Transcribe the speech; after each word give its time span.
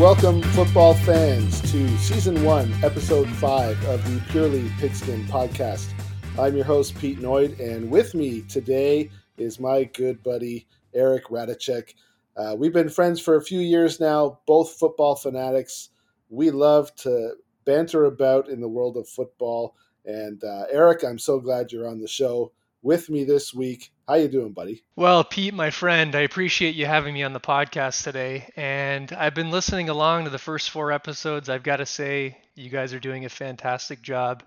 Welcome, 0.00 0.42
football 0.42 0.92
fans, 0.92 1.58
to 1.72 1.88
season 1.96 2.44
one, 2.44 2.70
episode 2.84 3.30
five 3.30 3.82
of 3.86 4.04
the 4.04 4.20
Purely 4.30 4.70
Pigskin 4.78 5.24
podcast. 5.24 5.90
I'm 6.38 6.54
your 6.54 6.66
host, 6.66 6.98
Pete 6.98 7.18
Noyd, 7.18 7.58
and 7.58 7.90
with 7.90 8.14
me 8.14 8.42
today 8.42 9.08
is 9.38 9.58
my 9.58 9.84
good 9.84 10.22
buddy, 10.22 10.66
Erik 10.92 11.28
Radicek. 11.28 11.94
Uh, 12.36 12.54
we've 12.58 12.74
been 12.74 12.90
friends 12.90 13.22
for 13.22 13.36
a 13.36 13.42
few 13.42 13.60
years 13.60 13.98
now, 13.98 14.38
both 14.46 14.74
football 14.74 15.16
fanatics. 15.16 15.88
We 16.28 16.50
love 16.50 16.94
to 16.96 17.32
banter 17.64 18.04
about 18.04 18.50
in 18.50 18.60
the 18.60 18.68
world 18.68 18.98
of 18.98 19.08
football. 19.08 19.76
And 20.04 20.44
uh, 20.44 20.64
Erik, 20.70 21.04
I'm 21.04 21.18
so 21.18 21.40
glad 21.40 21.72
you're 21.72 21.88
on 21.88 22.00
the 22.00 22.06
show 22.06 22.52
with 22.86 23.10
me 23.10 23.24
this 23.24 23.52
week. 23.52 23.90
How 24.06 24.14
you 24.14 24.28
doing, 24.28 24.52
buddy? 24.52 24.84
Well, 24.94 25.24
Pete, 25.24 25.52
my 25.52 25.70
friend, 25.70 26.14
I 26.14 26.20
appreciate 26.20 26.76
you 26.76 26.86
having 26.86 27.14
me 27.14 27.24
on 27.24 27.32
the 27.32 27.40
podcast 27.40 28.04
today. 28.04 28.48
And 28.54 29.12
I've 29.12 29.34
been 29.34 29.50
listening 29.50 29.88
along 29.88 30.24
to 30.24 30.30
the 30.30 30.38
first 30.38 30.70
four 30.70 30.92
episodes. 30.92 31.48
I've 31.48 31.64
got 31.64 31.78
to 31.78 31.86
say, 31.86 32.38
you 32.54 32.70
guys 32.70 32.94
are 32.94 33.00
doing 33.00 33.24
a 33.24 33.28
fantastic 33.28 34.02
job. 34.02 34.44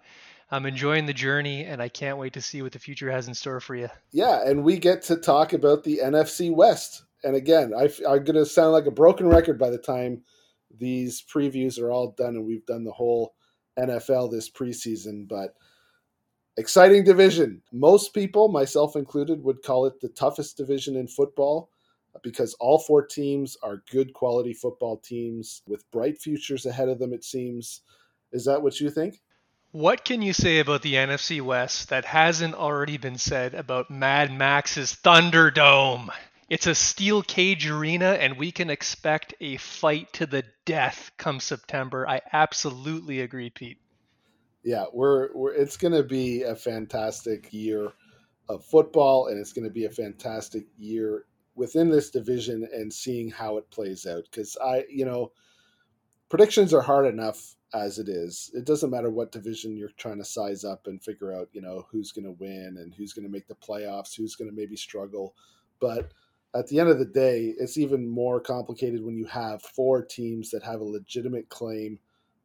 I'm 0.50 0.66
enjoying 0.66 1.06
the 1.06 1.14
journey, 1.14 1.66
and 1.66 1.82
I 1.82 1.90
can't 1.90 2.18
wait 2.18 2.34
to 2.34 2.42
see 2.42 2.62
what 2.62 2.72
the 2.72 2.80
future 2.80 3.12
has 3.12 3.28
in 3.28 3.34
store 3.34 3.60
for 3.60 3.76
you. 3.76 3.90
Yeah, 4.12 4.42
and 4.48 4.64
we 4.64 4.80
get 4.80 5.04
to 5.04 5.18
talk 5.18 5.52
about 5.52 5.84
the 5.84 6.00
NFC 6.02 6.50
West. 6.50 7.04
And 7.26 7.36
again, 7.36 7.74
I, 7.78 7.84
am 7.84 8.24
going 8.24 8.36
to 8.36 8.46
sound 8.46 8.72
like 8.72 8.86
a 8.86 8.92
broken 8.92 9.28
record 9.28 9.60
by 9.60 9.70
the 9.70 9.78
time 9.78 10.24
these 10.80 11.22
previews 11.22 11.78
are 11.78 11.92
all 11.92 12.16
done 12.18 12.38
and 12.38 12.46
we've 12.46 12.66
done 12.66 12.86
the 12.86 12.92
whole 12.92 13.36
NFL 13.78 14.32
this 14.32 14.50
preseason. 14.50 15.28
But 15.28 15.54
exciting 16.60 17.06
division. 17.06 17.62
Most 17.72 18.14
people, 18.14 18.50
myself 18.50 18.98
included, 18.98 19.42
would 19.44 19.64
call 19.64 19.86
it 19.86 20.02
the 20.02 20.10
toughest 20.10 20.58
division 20.58 20.98
in 20.98 21.08
football 21.08 21.70
uh, 22.14 22.20
because 22.22 22.54
all 22.56 22.78
four 22.78 23.06
teams 23.06 23.56
are 23.64 23.82
good 23.90 24.14
quality 24.14 24.54
football 24.54 24.98
teams 24.98 25.62
with 25.68 25.90
bright 25.90 26.22
futures 26.22 26.66
ahead 26.66 26.90
of 26.90 27.00
them, 27.00 27.14
it 27.14 27.24
seems. 27.24 27.82
Is 28.34 28.46
that 28.46 28.62
what 28.62 28.80
you 28.80 28.90
think? 28.90 29.22
What 29.72 30.04
can 30.04 30.22
you 30.22 30.34
say 30.34 30.60
about 30.60 30.82
the 30.82 30.96
NFC 30.96 31.42
West 31.42 31.90
that 31.90 32.04
hasn't 32.04 32.56
already 32.56 32.98
been 32.98 33.18
said 33.18 33.54
about 33.54 33.90
Mad 33.90 34.32
Max's 34.32 34.98
Thunderdome? 35.02 36.10
It's 36.50 36.68
a 36.68 36.76
steel 36.76 37.22
cage 37.22 37.70
arena, 37.70 38.18
and 38.20 38.38
we 38.38 38.52
can 38.52 38.70
expect 38.70 39.36
a 39.40 39.58
fight 39.58 40.12
to 40.14 40.26
the 40.26 40.44
death 40.66 41.12
come 41.18 41.40
September. 41.40 42.10
I 42.10 42.22
absolutely 42.34 43.22
agree, 43.22 43.52
Pete 43.52 43.78
yeah, 44.64 44.86
we're, 44.94 45.30
we're 45.34 45.54
it's 45.54 45.78
going 45.78 45.94
to 45.94 46.04
be 46.04 46.44
a 46.44 46.56
fantastic 46.56 47.52
year 47.52 47.92
of 48.50 48.66
football, 48.66 49.28
and 49.28 49.40
it's 49.40 49.54
going 49.54 49.68
to 49.68 49.74
be 49.74 49.86
a 49.86 49.90
fantastic 49.90 50.66
year 50.78 51.26
within 51.56 51.90
this 51.90 52.10
division 52.10 52.68
and 52.74 52.92
seeing 52.92 53.30
how 53.30 53.58
it 53.58 53.70
plays 53.70 54.06
out. 54.06 54.24
Because 54.30 54.58
I, 54.64 54.86
you 54.90 55.06
know, 55.06 55.32
predictions 56.30 56.74
are 56.74 56.82
hard 56.82 57.06
enough 57.06 57.56
as 57.74 58.00
it 58.00 58.10
is. 58.10 58.52
It 58.54 58.66
doesn't 58.66 58.90
matter 58.90 59.10
what 59.10 59.32
division 59.32 59.78
you're 59.78 59.92
trying 59.98 60.18
to 60.18 60.26
size 60.26 60.64
up 60.64 60.88
and 60.88 61.04
figure 61.04 61.34
out, 61.34 61.50
you 61.52 61.62
know, 61.62 61.86
who's 61.92 62.12
going 62.12 62.26
to 62.26 62.32
win 62.40 62.78
and 62.80 62.94
who's 62.94 63.14
going 63.14 63.26
to 63.26 63.32
make 63.32 63.48
the 63.48 63.56
playoffs, 63.56 64.16
who's 64.16 64.36
going 64.36 64.50
to 64.50 64.56
maybe 64.56 64.76
struggle. 64.76 65.36
But 65.80 66.12
at 66.56 66.68
the 66.68 66.80
end 66.80 66.90
of 66.90 66.98
the 66.98 67.06
day, 67.06 67.54
it's 67.58 67.78
even 67.78 68.10
more 68.10 68.40
complicated 68.40 69.04
when 69.04 69.16
you 69.16 69.26
have 69.26 69.62
four 69.62 70.04
teams 70.04 70.50
that 70.50 70.64
have 70.64 70.82
a 70.82 70.86
legitimate 70.86 71.50
claim 71.50 72.00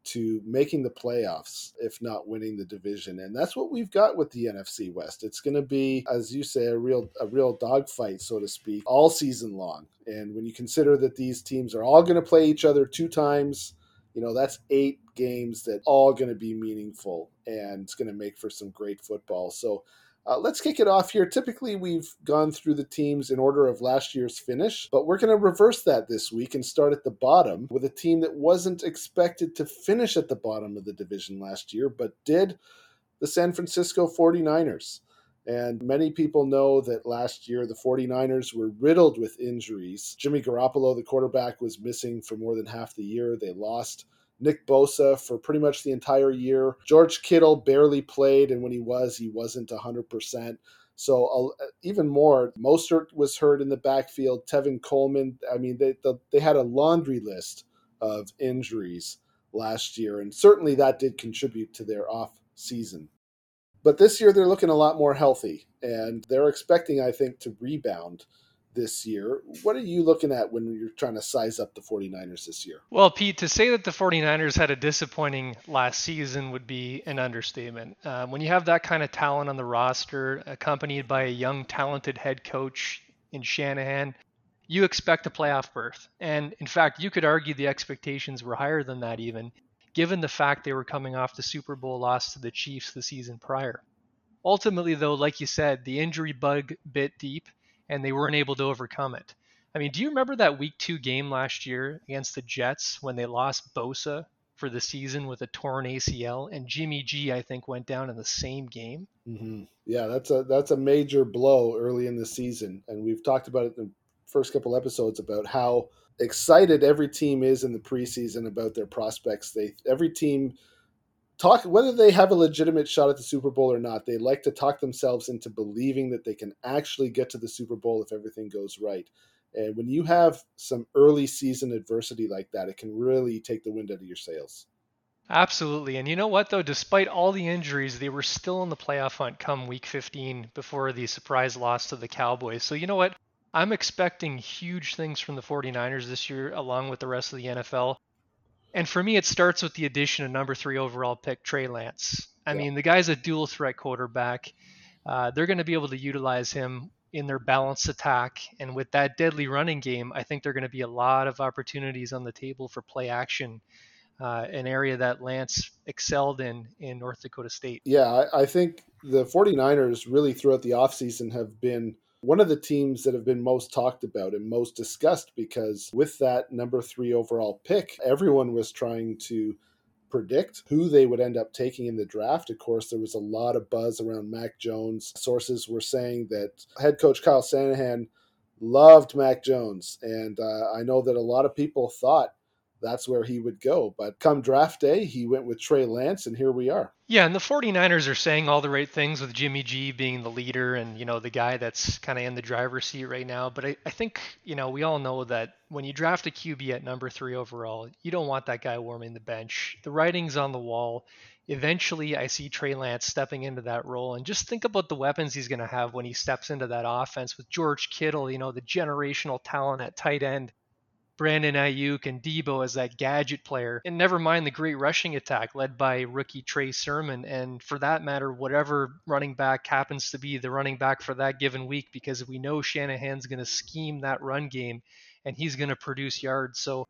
to 0.05 0.43
making 0.45 0.83
the 0.83 0.91
playoffs, 0.91 1.73
if 1.81 2.01
not 2.03 2.29
winning 2.29 2.57
the 2.57 2.65
division. 2.65 3.21
And 3.21 3.35
that's 3.35 3.57
what 3.57 3.71
we've 3.71 3.91
got 3.91 4.17
with 4.17 4.31
the 4.31 4.47
NFC 4.47 4.93
West. 4.93 5.25
It's 5.25 5.41
going 5.41 5.55
to 5.55 5.63
be, 5.63 6.07
as 6.13 6.35
you 6.35 6.43
say, 6.43 6.67
a 6.67 6.77
real 6.77 7.11
a 7.21 7.27
real 7.27 7.57
dogfight, 7.57 8.21
so 8.21 8.39
to 8.39 8.49
speak, 8.49 8.83
all 8.87 9.11
season 9.11 9.55
long. 9.55 9.87
And 10.07 10.35
when 10.35 10.45
you 10.45 10.53
consider 10.53 10.97
that 10.99 11.17
these 11.17 11.43
teams 11.43 11.75
are 11.75 11.83
all 11.83 12.03
going 12.03 12.17
to 12.17 12.23
play 12.23 12.47
each 12.47 12.65
other 12.65 12.85
two 12.87 13.09
times, 13.09 13.75
you 14.15 14.21
know 14.21 14.35
that's 14.35 14.61
eight 14.71 15.01
games 15.15 15.63
that 15.65 15.81
all 15.87 16.13
going 16.13 16.29
to 16.29 16.35
be 16.35 16.55
meaningful 16.55 17.31
and 17.47 17.83
it's 17.83 17.95
going 17.95 18.09
to 18.09 18.15
make 18.15 18.37
for 18.39 18.51
some 18.51 18.71
great 18.71 19.01
football. 19.01 19.51
So 19.51 19.85
uh, 20.27 20.39
let's 20.39 20.61
kick 20.61 20.81
it 20.81 20.89
off 20.89 21.11
here. 21.11 21.27
Typically, 21.27 21.77
we've 21.77 22.09
gone 22.25 22.51
through 22.51 22.75
the 22.75 22.85
teams 22.85 23.31
in 23.31 23.39
order 23.39 23.67
of 23.67 23.83
last 23.83 24.15
year's 24.15 24.39
finish, 24.39 24.89
but 24.91 25.07
we're 25.07 25.19
going 25.19 25.31
to 25.31 25.37
reverse 25.37 25.83
that 25.83 26.09
this 26.09 26.33
week 26.33 26.55
and 26.55 26.65
start 26.65 26.93
at 26.93 27.05
the 27.05 27.11
bottom 27.11 27.67
with 27.71 27.85
a 27.85 27.91
team 27.91 28.21
that 28.21 28.35
wasn't 28.35 28.83
expected 28.83 29.55
to 29.57 29.67
finish 29.67 30.17
at 30.17 30.29
the 30.29 30.37
bottom 30.37 30.77
of 30.77 30.85
the 30.87 30.95
division 30.95 31.39
last 31.39 31.75
year, 31.75 31.91
but 31.91 32.13
did 32.25 32.59
the 33.21 33.27
San 33.27 33.53
Francisco 33.53 34.09
49ers. 34.09 35.01
And 35.47 35.83
many 35.83 36.11
people 36.11 36.47
know 36.47 36.81
that 36.81 37.05
last 37.05 37.47
year 37.47 37.67
the 37.67 37.75
49ers 37.75 38.55
were 38.55 38.71
riddled 38.81 39.19
with 39.19 39.39
injuries. 39.39 40.17
Jimmy 40.19 40.41
Garoppolo, 40.41 40.97
the 40.97 41.03
quarterback, 41.03 41.61
was 41.61 41.79
missing 41.79 42.23
for 42.23 42.37
more 42.37 42.57
than 42.57 42.65
half 42.65 42.95
the 42.95 43.05
year. 43.05 43.37
They 43.39 43.53
lost 43.53 44.07
Nick 44.45 44.67
Bosa 44.67 45.19
for 45.19 45.39
pretty 45.39 45.59
much 45.59 45.83
the 45.83 45.91
entire 45.91 46.31
year. 46.31 46.77
George 46.87 47.23
Kittle 47.23 47.57
barely 47.57 48.03
played, 48.03 48.51
and 48.51 48.63
when 48.63 48.73
he 48.73 48.79
was, 48.79 49.17
he 49.17 49.29
wasn't 49.29 49.71
100%. 49.71 50.59
So 50.97 51.55
uh, 51.61 51.65
even 51.83 52.09
more, 52.09 52.53
Mostert 52.59 53.07
was 53.15 53.39
hurt 53.39 53.61
in 53.61 53.69
the 53.69 53.77
backfield. 53.77 54.47
Tevin 54.47 54.81
Coleman, 54.81 55.39
I 55.53 55.59
mean, 55.59 55.79
they, 55.79 55.97
the, 56.05 56.19
they 56.31 56.39
had 56.39 56.57
a 56.57 56.63
laundry 56.63 57.21
list 57.21 57.65
of 58.01 58.29
injuries 58.39 59.19
last 59.53 59.99
year, 59.99 60.21
and 60.21 60.33
certainly 60.33 60.75
that 60.77 60.99
did 60.99 61.19
contribute 61.19 61.73
to 61.75 61.85
their 61.85 62.09
off 62.09 62.39
season. 62.55 63.09
But 63.83 63.99
this 63.99 64.21
year, 64.21 64.33
they're 64.33 64.47
looking 64.47 64.69
a 64.69 64.75
lot 64.75 64.99
more 64.99 65.15
healthy, 65.15 65.67
and 65.83 66.25
they're 66.29 66.49
expecting, 66.49 67.01
I 67.01 67.13
think, 67.13 67.41
to 67.41 67.57
rebound 67.61 68.27
this 68.75 69.07
year. 69.07 69.43
What 69.63 69.77
are 69.77 69.81
you 69.81 70.03
looking 70.03 70.33
at 70.33 70.53
when 70.53 70.73
you're 70.73 70.91
trying 70.91 71.15
to 71.15 71.23
size 71.23 71.59
up 71.59 71.75
the 71.75 71.81
49ers 71.81 72.47
this 72.47 72.67
year? 72.67 72.81
Well, 72.91 73.11
Pete, 73.11 73.39
to 73.39 73.49
say 73.49 73.71
that 73.71 73.85
the 73.85 73.91
49ers 73.91 74.57
had 74.57 74.71
a 74.71 74.77
disappointing 74.77 75.57
last 75.67 76.01
season 76.01 76.51
would 76.51 76.67
be 76.67 77.03
an 77.07 77.19
understatement. 77.19 77.97
Uh, 78.05 78.27
when 78.27 78.41
you 78.41 78.49
have 78.49 78.67
that 78.67 78.83
kind 78.83 79.03
of 79.03 79.13
talent 79.13 79.49
on 79.49 79.57
the 79.57 79.65
roster, 79.65 80.43
accompanied 80.47 81.09
by 81.09 81.25
a 81.25 81.31
young, 81.31 81.65
talented 81.65 82.19
head 82.19 82.45
coach 82.45 83.03
in 83.33 83.43
Shanahan, 83.43 84.15
you 84.67 84.85
expect 84.85 85.27
a 85.27 85.31
playoff 85.31 85.73
berth. 85.73 86.09
And 86.21 86.55
in 86.59 86.67
fact, 86.67 87.03
you 87.03 87.11
could 87.11 87.25
argue 87.25 87.55
the 87.55 87.69
expectations 87.69 88.43
were 88.43 88.55
higher 88.55 88.83
than 88.83 89.01
that, 89.01 89.21
even 89.21 89.53
given 89.95 90.21
the 90.21 90.29
fact 90.29 90.65
they 90.65 90.73
were 90.73 90.85
coming 90.85 91.15
off 91.15 91.37
the 91.37 91.43
Super 91.43 91.77
Bowl 91.77 92.01
loss 92.01 92.33
to 92.33 92.41
the 92.41 92.51
Chiefs 92.51 92.93
the 92.93 93.03
season 93.03 93.39
prior. 93.39 93.83
Ultimately, 94.45 94.95
though, 94.95 95.15
like 95.15 95.41
you 95.41 95.47
said, 95.47 95.85
the 95.85 96.01
injury 96.01 96.33
bug 96.33 96.75
bit 96.91 97.13
deep 97.19 97.49
and 97.89 98.05
they 98.05 98.13
weren't 98.13 98.35
able 98.35 98.55
to 98.57 98.65
overcome 98.65 99.15
it. 99.15 99.35
I 99.75 99.79
mean, 99.79 99.91
do 99.91 100.01
you 100.01 100.09
remember 100.09 100.37
that 100.37 100.59
week 100.59 100.75
two 100.79 100.99
game 100.99 101.31
last 101.31 101.67
year 101.67 102.01
against 102.09 102.35
the 102.35 102.43
Jets 102.43 103.03
when 103.03 103.17
they 103.17 103.27
lost 103.27 103.75
Bosa 103.75 104.25
for 104.57 104.69
the 104.71 104.81
season 104.81 105.27
with 105.27 105.43
a 105.43 105.49
torn 105.49 105.85
ACL, 105.85 106.49
and 106.53 106.69
Jimmy 106.69 107.03
G, 107.03 107.33
I 107.33 107.43
think, 107.43 107.67
went 107.67 107.87
down 107.87 108.09
in 108.09 108.17
the 108.17 108.25
same 108.25 108.67
game? 108.67 109.09
Mm-hmm. 109.29 109.65
Yeah, 109.85 110.07
that's 110.07 110.31
a 110.31 110.45
that's 110.45 110.71
a 110.71 110.77
major 110.77 111.25
blow 111.25 111.77
early 111.77 112.07
in 112.07 112.17
the 112.17 112.27
season, 112.27 112.83
and 112.89 113.05
we've 113.05 113.25
talked 113.25 113.49
about 113.49 113.67
it 113.67 113.75
in 113.77 113.85
the 113.85 113.91
first 114.27 114.53
couple 114.53 114.77
episodes 114.77 115.19
about 115.19 115.47
how 115.47 115.89
excited 116.21 116.85
every 116.85 117.09
team 117.09 117.43
is 117.43 117.65
in 117.65 117.73
the 117.73 117.79
preseason 117.79 118.47
about 118.47 118.75
their 118.75 118.87
prospects. 118.87 119.51
They 119.51 119.75
every 119.89 120.11
team 120.11 120.55
talk 121.39 121.65
whether 121.65 121.93
they 121.93 122.11
have 122.11 122.31
a 122.31 122.35
legitimate 122.35 122.89
shot 122.89 123.11
at 123.11 123.17
the 123.17 123.23
Super 123.23 123.51
Bowl 123.51 123.73
or 123.73 123.79
not, 123.79 124.07
they 124.07 124.19
like 124.19 124.43
to 124.45 124.51
talk 124.51 124.81
themselves 124.81 125.29
into 125.29 125.51
believing 125.51 126.11
that 126.11 126.25
they 126.25 126.35
can 126.35 126.53
actually 126.65 127.11
get 127.11 127.31
to 127.31 127.39
the 127.39 127.49
Super 127.49 127.77
Bowl 127.77 128.03
if 128.03 128.13
everything 128.13 128.49
goes 128.49 128.79
right. 128.81 129.09
And 129.55 129.77
when 129.77 129.89
you 129.89 130.03
have 130.05 130.43
some 130.57 130.87
early 130.95 131.27
season 131.27 131.73
adversity 131.73 132.27
like 132.27 132.51
that, 132.53 132.69
it 132.69 132.77
can 132.77 132.97
really 132.97 133.41
take 133.41 133.63
the 133.63 133.73
wind 133.73 133.91
out 133.91 133.99
of 133.99 134.03
your 134.03 134.17
sails. 134.17 134.67
Absolutely. 135.31 135.97
And 135.97 136.07
you 136.07 136.17
know 136.17 136.29
what, 136.29 136.51
though? 136.51 136.63
Despite 136.63 137.09
all 137.09 137.33
the 137.33 137.49
injuries, 137.49 137.99
they 137.99 138.11
were 138.11 138.23
still 138.23 138.63
in 138.63 138.69
the 138.69 138.77
playoff 138.77 139.17
hunt 139.17 139.39
come 139.39 139.67
week 139.67 139.87
15 139.87 140.51
before 140.55 140.93
the 140.93 141.07
surprise 141.07 141.57
loss 141.57 141.89
to 141.89 141.97
the 141.97 142.09
Cowboys. 142.09 142.63
So, 142.63 142.75
you 142.75 142.87
know 142.87 142.97
what? 142.97 143.17
I'm 143.55 143.73
expecting 143.73 144.37
huge 144.37 144.97
things 144.97 145.21
from 145.21 145.37
the 145.37 145.43
49ers 145.43 146.07
this 146.07 146.29
year, 146.29 146.53
along 146.53 146.89
with 146.89 146.99
the 146.99 147.07
rest 147.07 147.33
of 147.33 147.39
the 147.39 147.47
NFL. 147.47 147.97
And 148.75 148.89
for 148.89 149.03
me, 149.03 149.17
it 149.17 149.25
starts 149.25 149.63
with 149.63 149.73
the 149.75 149.87
addition 149.87 150.25
of 150.25 150.33
number 150.33 150.55
three 150.55 150.79
overall 150.79 151.15
pick 151.15 151.45
Trey 151.45 151.69
Lance. 151.69 152.27
I 152.45 152.53
yeah. 152.53 152.59
mean, 152.59 152.75
the 152.75 152.83
guy's 152.83 153.09
a 153.09 153.17
dual 153.17 153.47
threat 153.47 153.77
quarterback. 153.77 154.53
Uh, 155.07 155.31
they're 155.31 155.47
going 155.47 155.59
to 155.59 155.65
be 155.65 155.75
able 155.75 155.89
to 155.89 155.97
utilize 155.97 156.53
him 156.53 156.91
in 157.13 157.29
their 157.29 157.39
balanced 157.39 157.89
attack. 157.89 158.41
And 158.59 158.75
with 158.75 158.91
that 158.91 159.17
deadly 159.17 159.47
running 159.47 159.79
game, 159.79 160.13
I 160.15 160.25
think 160.25 160.43
there 160.43 160.51
are 160.51 160.55
going 160.55 160.65
to 160.65 160.69
be 160.69 160.81
a 160.81 160.89
lot 160.89 161.29
of 161.29 161.41
opportunities 161.41 162.13
on 162.13 162.25
the 162.25 162.33
table 162.33 162.69
for 162.69 162.83
play 162.83 163.09
action, 163.09 163.61
uh, 164.21 164.47
an 164.51 164.67
area 164.67 164.97
that 164.97 165.23
Lance 165.23 165.71
excelled 165.87 166.41
in 166.41 166.67
in 166.81 166.99
North 166.99 167.23
Dakota 167.23 167.51
State. 167.51 167.83
Yeah, 167.85 168.27
I, 168.33 168.41
I 168.41 168.47
think 168.47 168.83
the 169.05 169.25
49ers 169.25 170.07
really 170.11 170.33
throughout 170.33 170.63
the 170.63 170.71
offseason 170.71 171.33
have 171.33 171.61
been 171.61 171.95
one 172.25 172.41
of 172.41 172.49
the 172.49 172.57
teams 172.57 173.03
that 173.03 173.15
have 173.15 173.25
been 173.25 173.43
most 173.43 173.73
talked 173.73 174.03
about 174.03 174.33
and 174.33 174.49
most 174.49 174.77
discussed 174.77 175.33
because 175.37 175.91
with 175.93 176.19
that 176.19 176.51
number 176.51 176.81
three 176.81 177.13
overall 177.13 177.61
pick, 177.65 177.99
everyone 178.05 178.53
was 178.53 178.73
trying 178.73 179.19
to 179.19 179.55
predict 180.09 180.63
who 180.69 180.89
they 180.89 181.07
would 181.07 181.21
end 181.21 181.37
up 181.37 181.53
taking 181.53 181.87
in 181.87 181.97
the 181.97 182.07
draft. 182.07 182.49
Of 182.49 182.59
course, 182.59 182.89
there 182.89 183.01
was 183.01 183.15
a 183.15 183.19
lot 183.19 183.57
of 183.57 183.69
buzz 183.69 184.01
around 184.01 184.31
Mac 184.31 184.59
Jones. 184.59 185.13
Sources 185.17 185.69
were 185.69 185.81
saying 185.81 186.29
that 186.31 186.53
head 186.81 186.99
coach 186.99 187.23
Kyle 187.23 187.43
Shanahan 187.43 188.09
loved 188.61 189.15
Mac 189.15 189.45
Jones. 189.45 189.99
And 190.03 190.39
uh, 190.41 190.73
I 190.73 190.83
know 190.83 191.03
that 191.03 191.17
a 191.17 191.21
lot 191.21 191.45
of 191.45 191.55
people 191.55 191.91
thought 192.01 192.31
that's 192.85 193.09
where 193.09 193.25
he 193.25 193.41
would 193.41 193.61
go. 193.61 193.95
But 193.97 194.21
come 194.21 194.43
draft 194.43 194.81
day, 194.81 195.05
he 195.05 195.27
went 195.27 195.47
with 195.47 195.61
Trey 195.61 195.87
Lance, 195.87 196.27
and 196.27 196.37
here 196.37 196.53
we 196.53 196.71
are. 196.71 196.93
Yeah, 197.07 197.27
and 197.27 197.35
the 197.35 197.39
49ers 197.39 198.09
are 198.09 198.15
saying 198.15 198.49
all 198.49 198.61
the 198.61 198.71
right 198.71 198.89
things 198.89 199.21
with 199.21 199.33
Jimmy 199.33 199.63
G 199.63 199.93
being 199.93 200.23
the 200.23 200.31
leader 200.31 200.75
and, 200.75 200.99
you 200.99 201.05
know, 201.05 201.21
the 201.21 201.31
guy 201.31 201.57
that's 201.57 201.99
kind 201.99 202.19
of 202.19 202.25
in 202.25 202.35
the 202.35 202.43
driver's 202.43 202.87
seat 202.87 203.05
right 203.05 203.27
now. 203.27 203.51
But 203.51 203.65
I, 203.65 203.77
I 203.85 203.91
think, 203.91 204.21
you 204.43 204.55
know, 204.55 204.71
we 204.71 204.85
all 204.85 204.99
know 204.99 205.25
that 205.25 205.55
when 205.69 205.85
you 205.85 205.93
draft 205.93 206.27
a 206.27 206.31
QB 206.31 206.71
at 206.71 206.85
number 206.85 207.11
three 207.11 207.35
overall, 207.35 207.89
you 208.03 208.11
don't 208.11 208.27
want 208.27 208.47
that 208.47 208.63
guy 208.63 208.79
warming 208.79 209.13
the 209.13 209.21
bench. 209.21 209.79
The 209.83 209.91
writing's 209.91 210.37
on 210.37 210.53
the 210.53 210.59
wall. 210.59 211.07
Eventually, 211.47 212.17
I 212.17 212.29
see 212.29 212.49
Trey 212.49 212.75
Lance 212.75 213.05
stepping 213.05 213.43
into 213.43 213.63
that 213.63 213.85
role. 213.85 214.15
And 214.15 214.25
just 214.25 214.49
think 214.49 214.65
about 214.65 214.89
the 214.89 214.95
weapons 214.95 215.35
he's 215.35 215.49
going 215.49 215.59
to 215.59 215.67
have 215.67 215.93
when 215.93 216.07
he 216.07 216.15
steps 216.15 216.49
into 216.49 216.69
that 216.69 216.85
offense 216.87 217.37
with 217.37 217.51
George 217.51 217.91
Kittle, 217.91 218.31
you 218.31 218.39
know, 218.39 218.53
the 218.53 218.63
generational 218.63 219.41
talent 219.45 219.83
at 219.83 219.97
tight 219.97 220.23
end 220.23 220.53
Brandon 221.17 221.55
Aiyuk 221.55 222.07
and 222.07 222.23
Deebo 222.23 222.65
as 222.65 222.75
that 222.75 222.97
gadget 222.97 223.45
player. 223.45 223.81
And 223.85 223.99
never 223.99 224.19
mind 224.19 224.47
the 224.47 224.51
great 224.51 224.75
rushing 224.75 225.17
attack 225.17 225.55
led 225.55 225.79
by 225.79 226.03
rookie 226.03 226.43
Trey 226.43 226.73
Sermon. 226.73 227.25
And 227.25 227.63
for 227.63 227.79
that 227.79 228.03
matter, 228.03 228.33
whatever 228.33 228.95
running 229.07 229.35
back 229.35 229.67
happens 229.67 230.11
to 230.11 230.19
be 230.19 230.39
the 230.39 230.51
running 230.51 230.77
back 230.77 231.03
for 231.03 231.15
that 231.15 231.39
given 231.39 231.67
week, 231.67 231.89
because 231.93 232.27
we 232.27 232.39
know 232.39 232.63
Shanahan's 232.63 233.27
going 233.27 233.39
to 233.39 233.47
scheme 233.47 234.01
that 234.01 234.23
run 234.23 234.49
game 234.49 234.83
and 235.25 235.37
he's 235.37 235.57
going 235.57 235.71
to 235.71 235.77
produce 235.77 236.23
yards. 236.23 236.59
So 236.59 236.89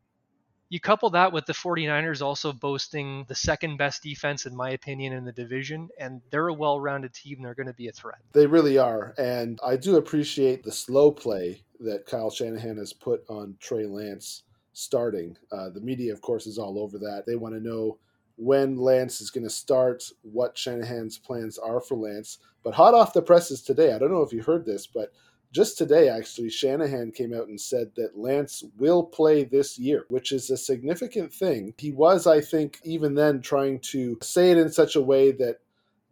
you 0.69 0.79
couple 0.79 1.11
that 1.11 1.31
with 1.31 1.45
the 1.45 1.53
49ers 1.53 2.21
also 2.21 2.51
boasting 2.51 3.25
the 3.27 3.35
second 3.35 3.77
best 3.77 4.01
defense, 4.01 4.45
in 4.45 4.55
my 4.55 4.71
opinion, 4.71 5.13
in 5.13 5.23
the 5.23 5.31
division, 5.31 5.89
and 5.99 6.21
they're 6.31 6.47
a 6.47 6.53
well 6.53 6.79
rounded 6.79 7.13
team. 7.13 7.43
They're 7.43 7.53
going 7.53 7.67
to 7.67 7.73
be 7.73 7.87
a 7.87 7.91
threat. 7.91 8.17
They 8.33 8.47
really 8.47 8.77
are. 8.77 9.13
And 9.17 9.59
I 9.63 9.75
do 9.75 9.97
appreciate 9.97 10.63
the 10.63 10.71
slow 10.71 11.11
play 11.11 11.61
that 11.79 12.05
Kyle 12.05 12.29
Shanahan 12.29 12.77
has 12.77 12.93
put 12.93 13.23
on 13.29 13.55
Trey 13.59 13.85
Lance 13.85 14.43
starting. 14.73 15.37
Uh, 15.51 15.69
the 15.69 15.81
media, 15.81 16.13
of 16.13 16.21
course, 16.21 16.47
is 16.47 16.57
all 16.57 16.79
over 16.79 16.97
that. 16.99 17.23
They 17.25 17.35
want 17.35 17.55
to 17.55 17.61
know 17.61 17.97
when 18.37 18.77
Lance 18.77 19.21
is 19.21 19.29
going 19.29 19.45
to 19.45 19.49
start, 19.49 20.03
what 20.21 20.57
Shanahan's 20.57 21.17
plans 21.17 21.57
are 21.57 21.79
for 21.79 21.95
Lance. 21.95 22.39
But 22.63 22.75
hot 22.75 22.93
off 22.93 23.13
the 23.13 23.21
presses 23.21 23.61
today, 23.61 23.93
I 23.93 23.99
don't 23.99 24.11
know 24.11 24.23
if 24.23 24.33
you 24.33 24.41
heard 24.41 24.65
this, 24.65 24.85
but 24.87 25.13
just 25.51 25.77
today, 25.77 26.09
actually, 26.09 26.49
Shanahan 26.49 27.11
came 27.11 27.33
out 27.33 27.47
and 27.47 27.59
said 27.59 27.91
that 27.95 28.17
Lance 28.17 28.63
will 28.77 29.03
play 29.03 29.45
this 29.45 29.79
year, 29.79 30.03
which 30.09 30.33
is 30.33 30.49
a 30.49 30.57
significant 30.57 31.33
thing. 31.33 31.73
He 31.77 31.91
was, 31.91 32.27
I 32.27 32.41
think, 32.41 32.79
even 32.83 33.15
then 33.15 33.41
trying 33.41 33.79
to 33.91 34.17
say 34.21 34.51
it 34.51 34.57
in 34.57 34.69
such 34.69 34.97
a 34.97 35.01
way 35.01 35.31
that 35.31 35.59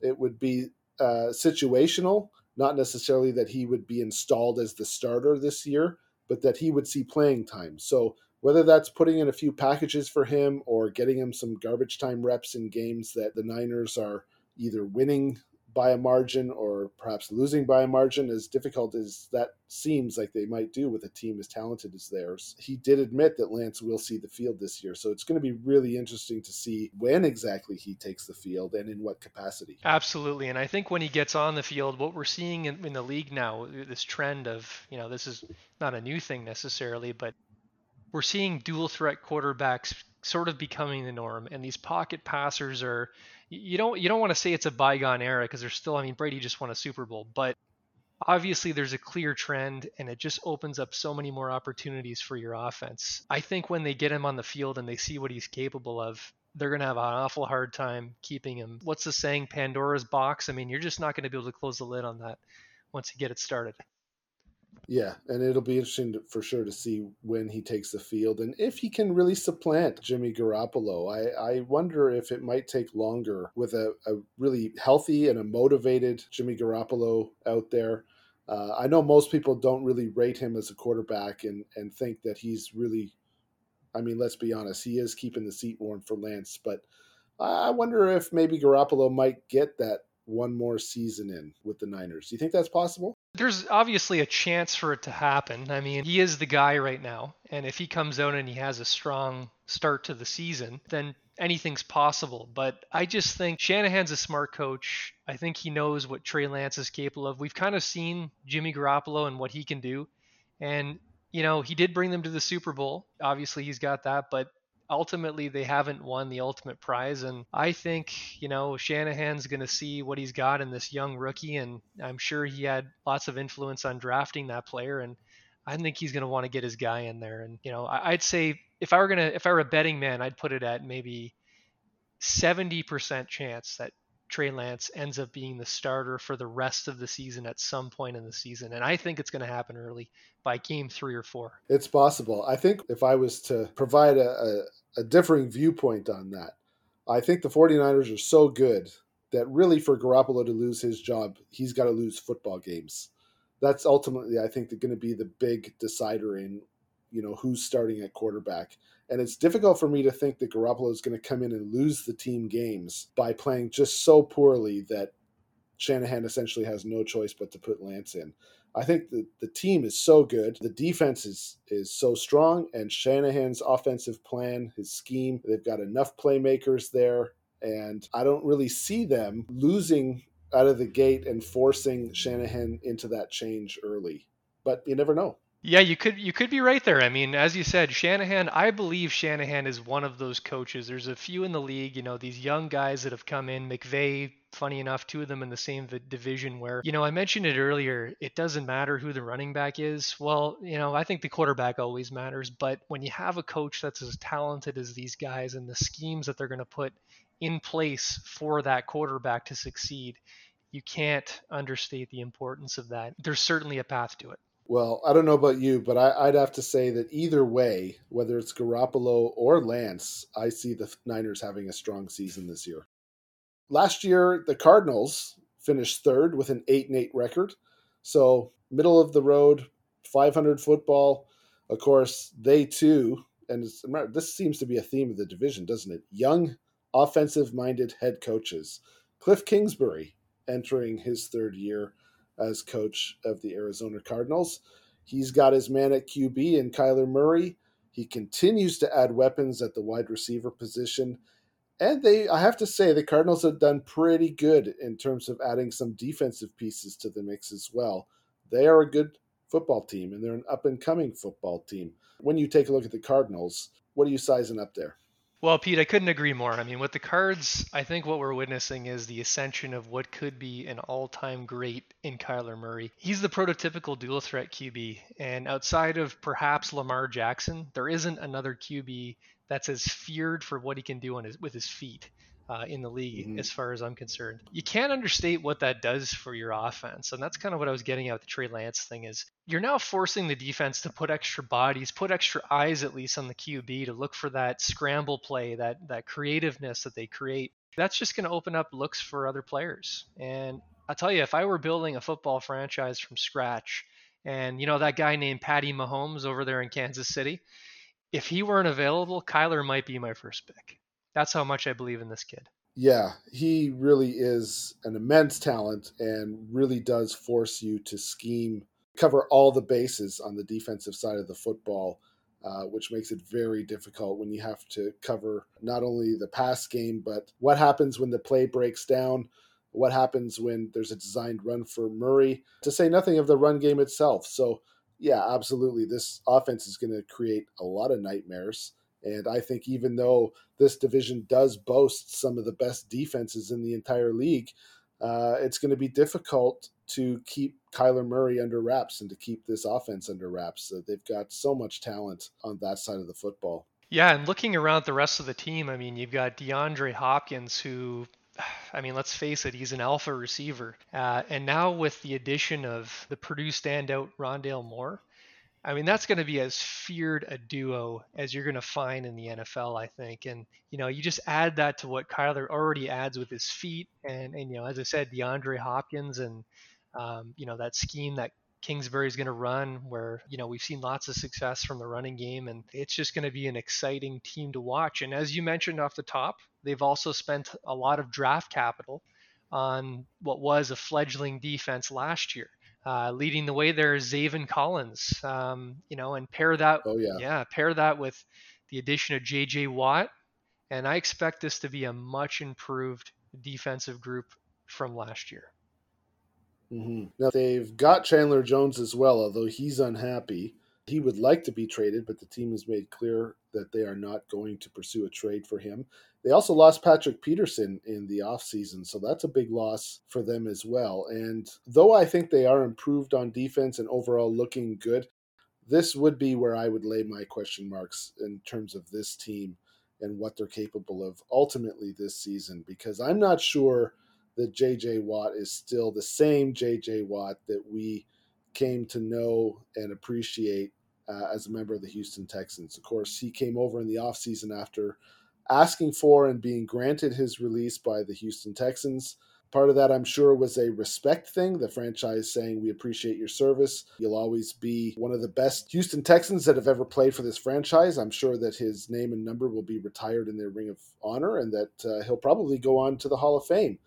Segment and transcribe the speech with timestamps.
[0.02, 0.68] it would be
[1.00, 5.98] uh, situational, not necessarily that he would be installed as the starter this year,
[6.28, 7.80] but that he would see playing time.
[7.80, 11.98] So whether that's putting in a few packages for him or getting him some garbage
[11.98, 14.26] time reps in games that the Niners are
[14.58, 15.40] either winning
[15.74, 20.32] by a margin or perhaps losing by a margin, as difficult as that seems like
[20.34, 22.56] they might do with a team as talented as theirs.
[22.60, 24.94] He did admit that Lance will see the field this year.
[24.94, 28.74] So it's going to be really interesting to see when exactly he takes the field
[28.74, 29.80] and in what capacity.
[29.84, 30.50] Absolutely.
[30.50, 33.02] And I think when he gets on the field, what we're seeing in, in the
[33.02, 35.44] league now, this trend of, you know, this is
[35.82, 37.34] not a new thing necessarily, but
[38.12, 43.10] we're seeing dual threat quarterbacks sort of becoming the norm and these pocket passers are
[43.50, 46.04] you don't you don't want to say it's a bygone era because there's still I
[46.04, 47.56] mean Brady just won a Super Bowl, but
[48.28, 52.36] obviously there's a clear trend and it just opens up so many more opportunities for
[52.36, 53.24] your offense.
[53.30, 56.00] I think when they get him on the field and they see what he's capable
[56.00, 58.80] of, they're going to have an awful hard time keeping him.
[58.84, 60.50] What's the saying Pandora's box?
[60.50, 62.38] I mean, you're just not going to be able to close the lid on that
[62.92, 63.74] once you get it started.
[64.88, 68.40] Yeah, and it'll be interesting to, for sure to see when he takes the field
[68.40, 71.10] and if he can really supplant Jimmy Garoppolo.
[71.10, 75.44] I, I wonder if it might take longer with a, a really healthy and a
[75.44, 78.04] motivated Jimmy Garoppolo out there.
[78.50, 82.22] Uh, I know most people don't really rate him as a quarterback and, and think
[82.24, 83.14] that he's really,
[83.96, 86.82] I mean, let's be honest, he is keeping the seat warm for Lance, but
[87.40, 92.30] I wonder if maybe Garoppolo might get that one more season in with the Niners.
[92.30, 93.18] Do you think that's possible?
[93.36, 95.72] There's obviously a chance for it to happen.
[95.72, 97.36] I mean, he is the guy right now.
[97.50, 101.16] And if he comes out and he has a strong start to the season, then
[101.40, 102.48] anything's possible.
[102.54, 105.16] But I just think Shanahan's a smart coach.
[105.28, 107.40] I think he knows what Trey Lance is capable of.
[107.40, 110.08] We've kind of seen Jimmy Garoppolo and what he can do.
[110.60, 111.00] And,
[111.32, 113.08] you know, he did bring them to the Super Bowl.
[113.22, 114.26] Obviously, he's got that.
[114.30, 114.52] But
[114.90, 117.24] ultimately they haven't won the ultimate prize.
[117.24, 121.18] And I think, you know, Shanahan's going to see what he's got in this young
[121.18, 121.58] rookie.
[121.58, 125.00] And I'm sure he had lots of influence on drafting that player.
[125.00, 125.16] And
[125.66, 127.42] I think he's going to want to get his guy in there.
[127.42, 130.00] And, you know, I'd say if I were going to, if I were a betting
[130.00, 131.34] man, I'd put it at maybe
[132.22, 133.92] 70% chance that
[134.34, 137.92] Trey Lance ends up being the starter for the rest of the season at some
[137.92, 138.74] point in the season.
[138.74, 140.10] And I think it's going to happen early
[140.44, 141.62] by game three or four.
[141.70, 142.44] It's possible.
[142.48, 144.32] I think if I was to provide a,
[144.98, 146.54] a, a differing viewpoint on that,
[147.08, 148.90] I think the 49ers are so good
[149.34, 153.10] that really for Garoppolo to lose his job, he's got to lose football games.
[153.62, 156.64] That's ultimately, I think, going to be the big decider in,
[157.14, 158.78] you know, who's starting at quarterback.
[159.10, 161.72] And it's difficult for me to think that Garoppolo is going to come in and
[161.72, 165.12] lose the team games by playing just so poorly that
[165.78, 168.34] Shanahan essentially has no choice but to put Lance in.
[168.76, 170.58] I think the, the team is so good.
[170.60, 176.18] The defense is is so strong, and Shanahan's offensive plan, his scheme, they've got enough
[176.18, 182.14] playmakers there, and I don't really see them losing out of the gate and forcing
[182.14, 184.28] Shanahan into that change early.
[184.64, 185.38] But you never know.
[185.66, 187.02] Yeah, you could you could be right there.
[187.02, 190.88] I mean, as you said, Shanahan, I believe Shanahan is one of those coaches.
[190.88, 193.70] There's a few in the league, you know, these young guys that have come in,
[193.70, 197.46] McVay, funny enough, two of them in the same division where, you know, I mentioned
[197.46, 200.16] it earlier, it doesn't matter who the running back is.
[200.20, 203.82] Well, you know, I think the quarterback always matters, but when you have a coach
[203.82, 206.92] that's as talented as these guys and the schemes that they're going to put
[207.40, 210.18] in place for that quarterback to succeed,
[210.74, 213.14] you can't understate the importance of that.
[213.24, 216.36] There's certainly a path to it Well, I don't know about you, but I, would
[216.36, 221.42] have to say that either way, whether it's Garoppolo or Lance, I see the Niners
[221.42, 222.88] having a strong season this year.
[223.70, 227.54] Last year, the Cardinals finished third with an 8 and 8 record.
[228.04, 229.68] So, middle of the road,
[230.06, 231.28] 500 football.
[231.70, 233.66] Of course, they too, and
[234.14, 236.04] this seems to be a theme of the division, doesn't it?
[236.12, 236.56] Young,
[236.94, 238.80] offensive minded head coaches.
[239.20, 240.16] Cliff Kingsbury
[240.48, 241.94] entering his third year
[242.40, 244.60] as coach of the Arizona Cardinals.
[245.04, 247.58] He's got his man at QB in Kyler Murray.
[247.92, 251.20] He continues to add weapons at the wide receiver position.
[251.80, 255.40] And they, I have to say, the Cardinals have done pretty good in terms of
[255.46, 258.08] adding some defensive pieces to the mix as well.
[258.52, 259.18] They are a good
[259.50, 261.92] football team, and they're an up and coming football team.
[262.20, 264.98] When you take a look at the Cardinals, what are you sizing up there?
[265.44, 266.54] Well, Pete, I couldn't agree more.
[266.54, 270.10] I mean, with the cards, I think what we're witnessing is the ascension of what
[270.10, 272.94] could be an all time great in Kyler Murray.
[272.96, 275.00] He's the prototypical dual threat QB.
[275.20, 279.18] And outside of perhaps Lamar Jackson, there isn't another QB
[279.50, 282.10] that's as feared for what he can do his, with his feet
[282.50, 283.40] uh, in the league, mm-hmm.
[283.40, 284.40] as far as I'm concerned.
[284.52, 287.72] You can't understate what that does for your offense, and that's kind of what I
[287.72, 289.06] was getting at with the Trey Lance thing.
[289.06, 293.18] Is you're now forcing the defense to put extra bodies, put extra eyes at least
[293.18, 297.54] on the QB to look for that scramble play, that that creativeness that they create.
[297.76, 300.06] That's just going to open up looks for other players.
[300.20, 303.86] And I'll tell you, if I were building a football franchise from scratch,
[304.26, 307.40] and you know that guy named Patty Mahomes over there in Kansas City,
[308.12, 310.80] if he weren't available, Kyler might be my first pick.
[311.14, 312.48] That's how much I believe in this kid.
[312.76, 318.64] Yeah, he really is an immense talent and really does force you to scheme,
[318.98, 322.00] cover all the bases on the defensive side of the football,
[322.44, 326.66] uh, which makes it very difficult when you have to cover not only the pass
[326.66, 329.30] game, but what happens when the play breaks down,
[329.72, 333.60] what happens when there's a designed run for Murray, to say nothing of the run
[333.60, 334.26] game itself.
[334.26, 334.62] So,
[335.00, 335.86] yeah, absolutely.
[335.86, 338.74] This offense is going to create a lot of nightmares.
[339.04, 343.62] And I think even though this division does boast some of the best defenses in
[343.62, 344.50] the entire league,
[345.02, 349.46] uh, it's going to be difficult to keep Kyler Murray under wraps and to keep
[349.46, 350.64] this offense under wraps.
[350.64, 353.68] So they've got so much talent on that side of the football.
[353.90, 357.60] Yeah, and looking around the rest of the team, I mean, you've got DeAndre Hopkins,
[357.60, 358.08] who,
[358.74, 360.78] I mean, let's face it, he's an alpha receiver.
[360.94, 365.02] Uh, and now with the addition of the Purdue standout Rondale Moore,
[365.66, 369.06] I mean, that's going to be as feared a duo as you're going to find
[369.06, 370.26] in the NFL, I think.
[370.26, 373.88] And, you know, you just add that to what Kyler already adds with his feet.
[374.04, 376.44] And, and you know, as I said, DeAndre Hopkins and,
[376.96, 380.62] um, you know, that scheme that Kingsbury is going to run, where, you know, we've
[380.62, 382.50] seen lots of success from the running game.
[382.50, 385.02] And it's just going to be an exciting team to watch.
[385.02, 389.02] And as you mentioned off the top, they've also spent a lot of draft capital
[389.50, 392.50] on what was a fledgling defense last year.
[392.86, 395.14] Uh, leading the way there is Zaven Collins.
[395.24, 397.18] Um, you know, and pair that, oh, yeah.
[397.20, 398.22] yeah, pair that with
[398.70, 399.68] the addition of J.J.
[399.68, 400.10] Watt,
[400.70, 403.12] and I expect this to be a much improved
[403.42, 404.26] defensive group
[404.66, 405.46] from last year.
[406.72, 407.06] Mm-hmm.
[407.20, 410.56] Now they've got Chandler Jones as well, although he's unhappy.
[410.88, 413.96] He would like to be traded, but the team has made clear that they are
[413.96, 415.86] not going to pursue a trade for him.
[416.24, 420.48] They also lost Patrick Peterson in the offseason, so that's a big loss for them
[420.48, 421.06] as well.
[421.10, 425.08] And though I think they are improved on defense and overall looking good,
[425.70, 429.56] this would be where I would lay my question marks in terms of this team
[430.02, 433.94] and what they're capable of ultimately this season because I'm not sure
[434.36, 438.06] that JJ Watt is still the same JJ Watt that we
[438.54, 440.72] came to know and appreciate
[441.08, 442.78] uh, as a member of the Houston Texans.
[442.78, 444.98] Of course, he came over in the offseason after
[445.50, 449.18] asking for and being granted his release by the Houston Texans.
[449.52, 451.60] Part of that, I'm sure, was a respect thing.
[451.60, 453.86] The franchise saying, We appreciate your service.
[454.00, 457.38] You'll always be one of the best Houston Texans that have ever played for this
[457.38, 458.00] franchise.
[458.00, 461.38] I'm sure that his name and number will be retired in their ring of honor
[461.38, 463.78] and that uh, he'll probably go on to the Hall of Fame.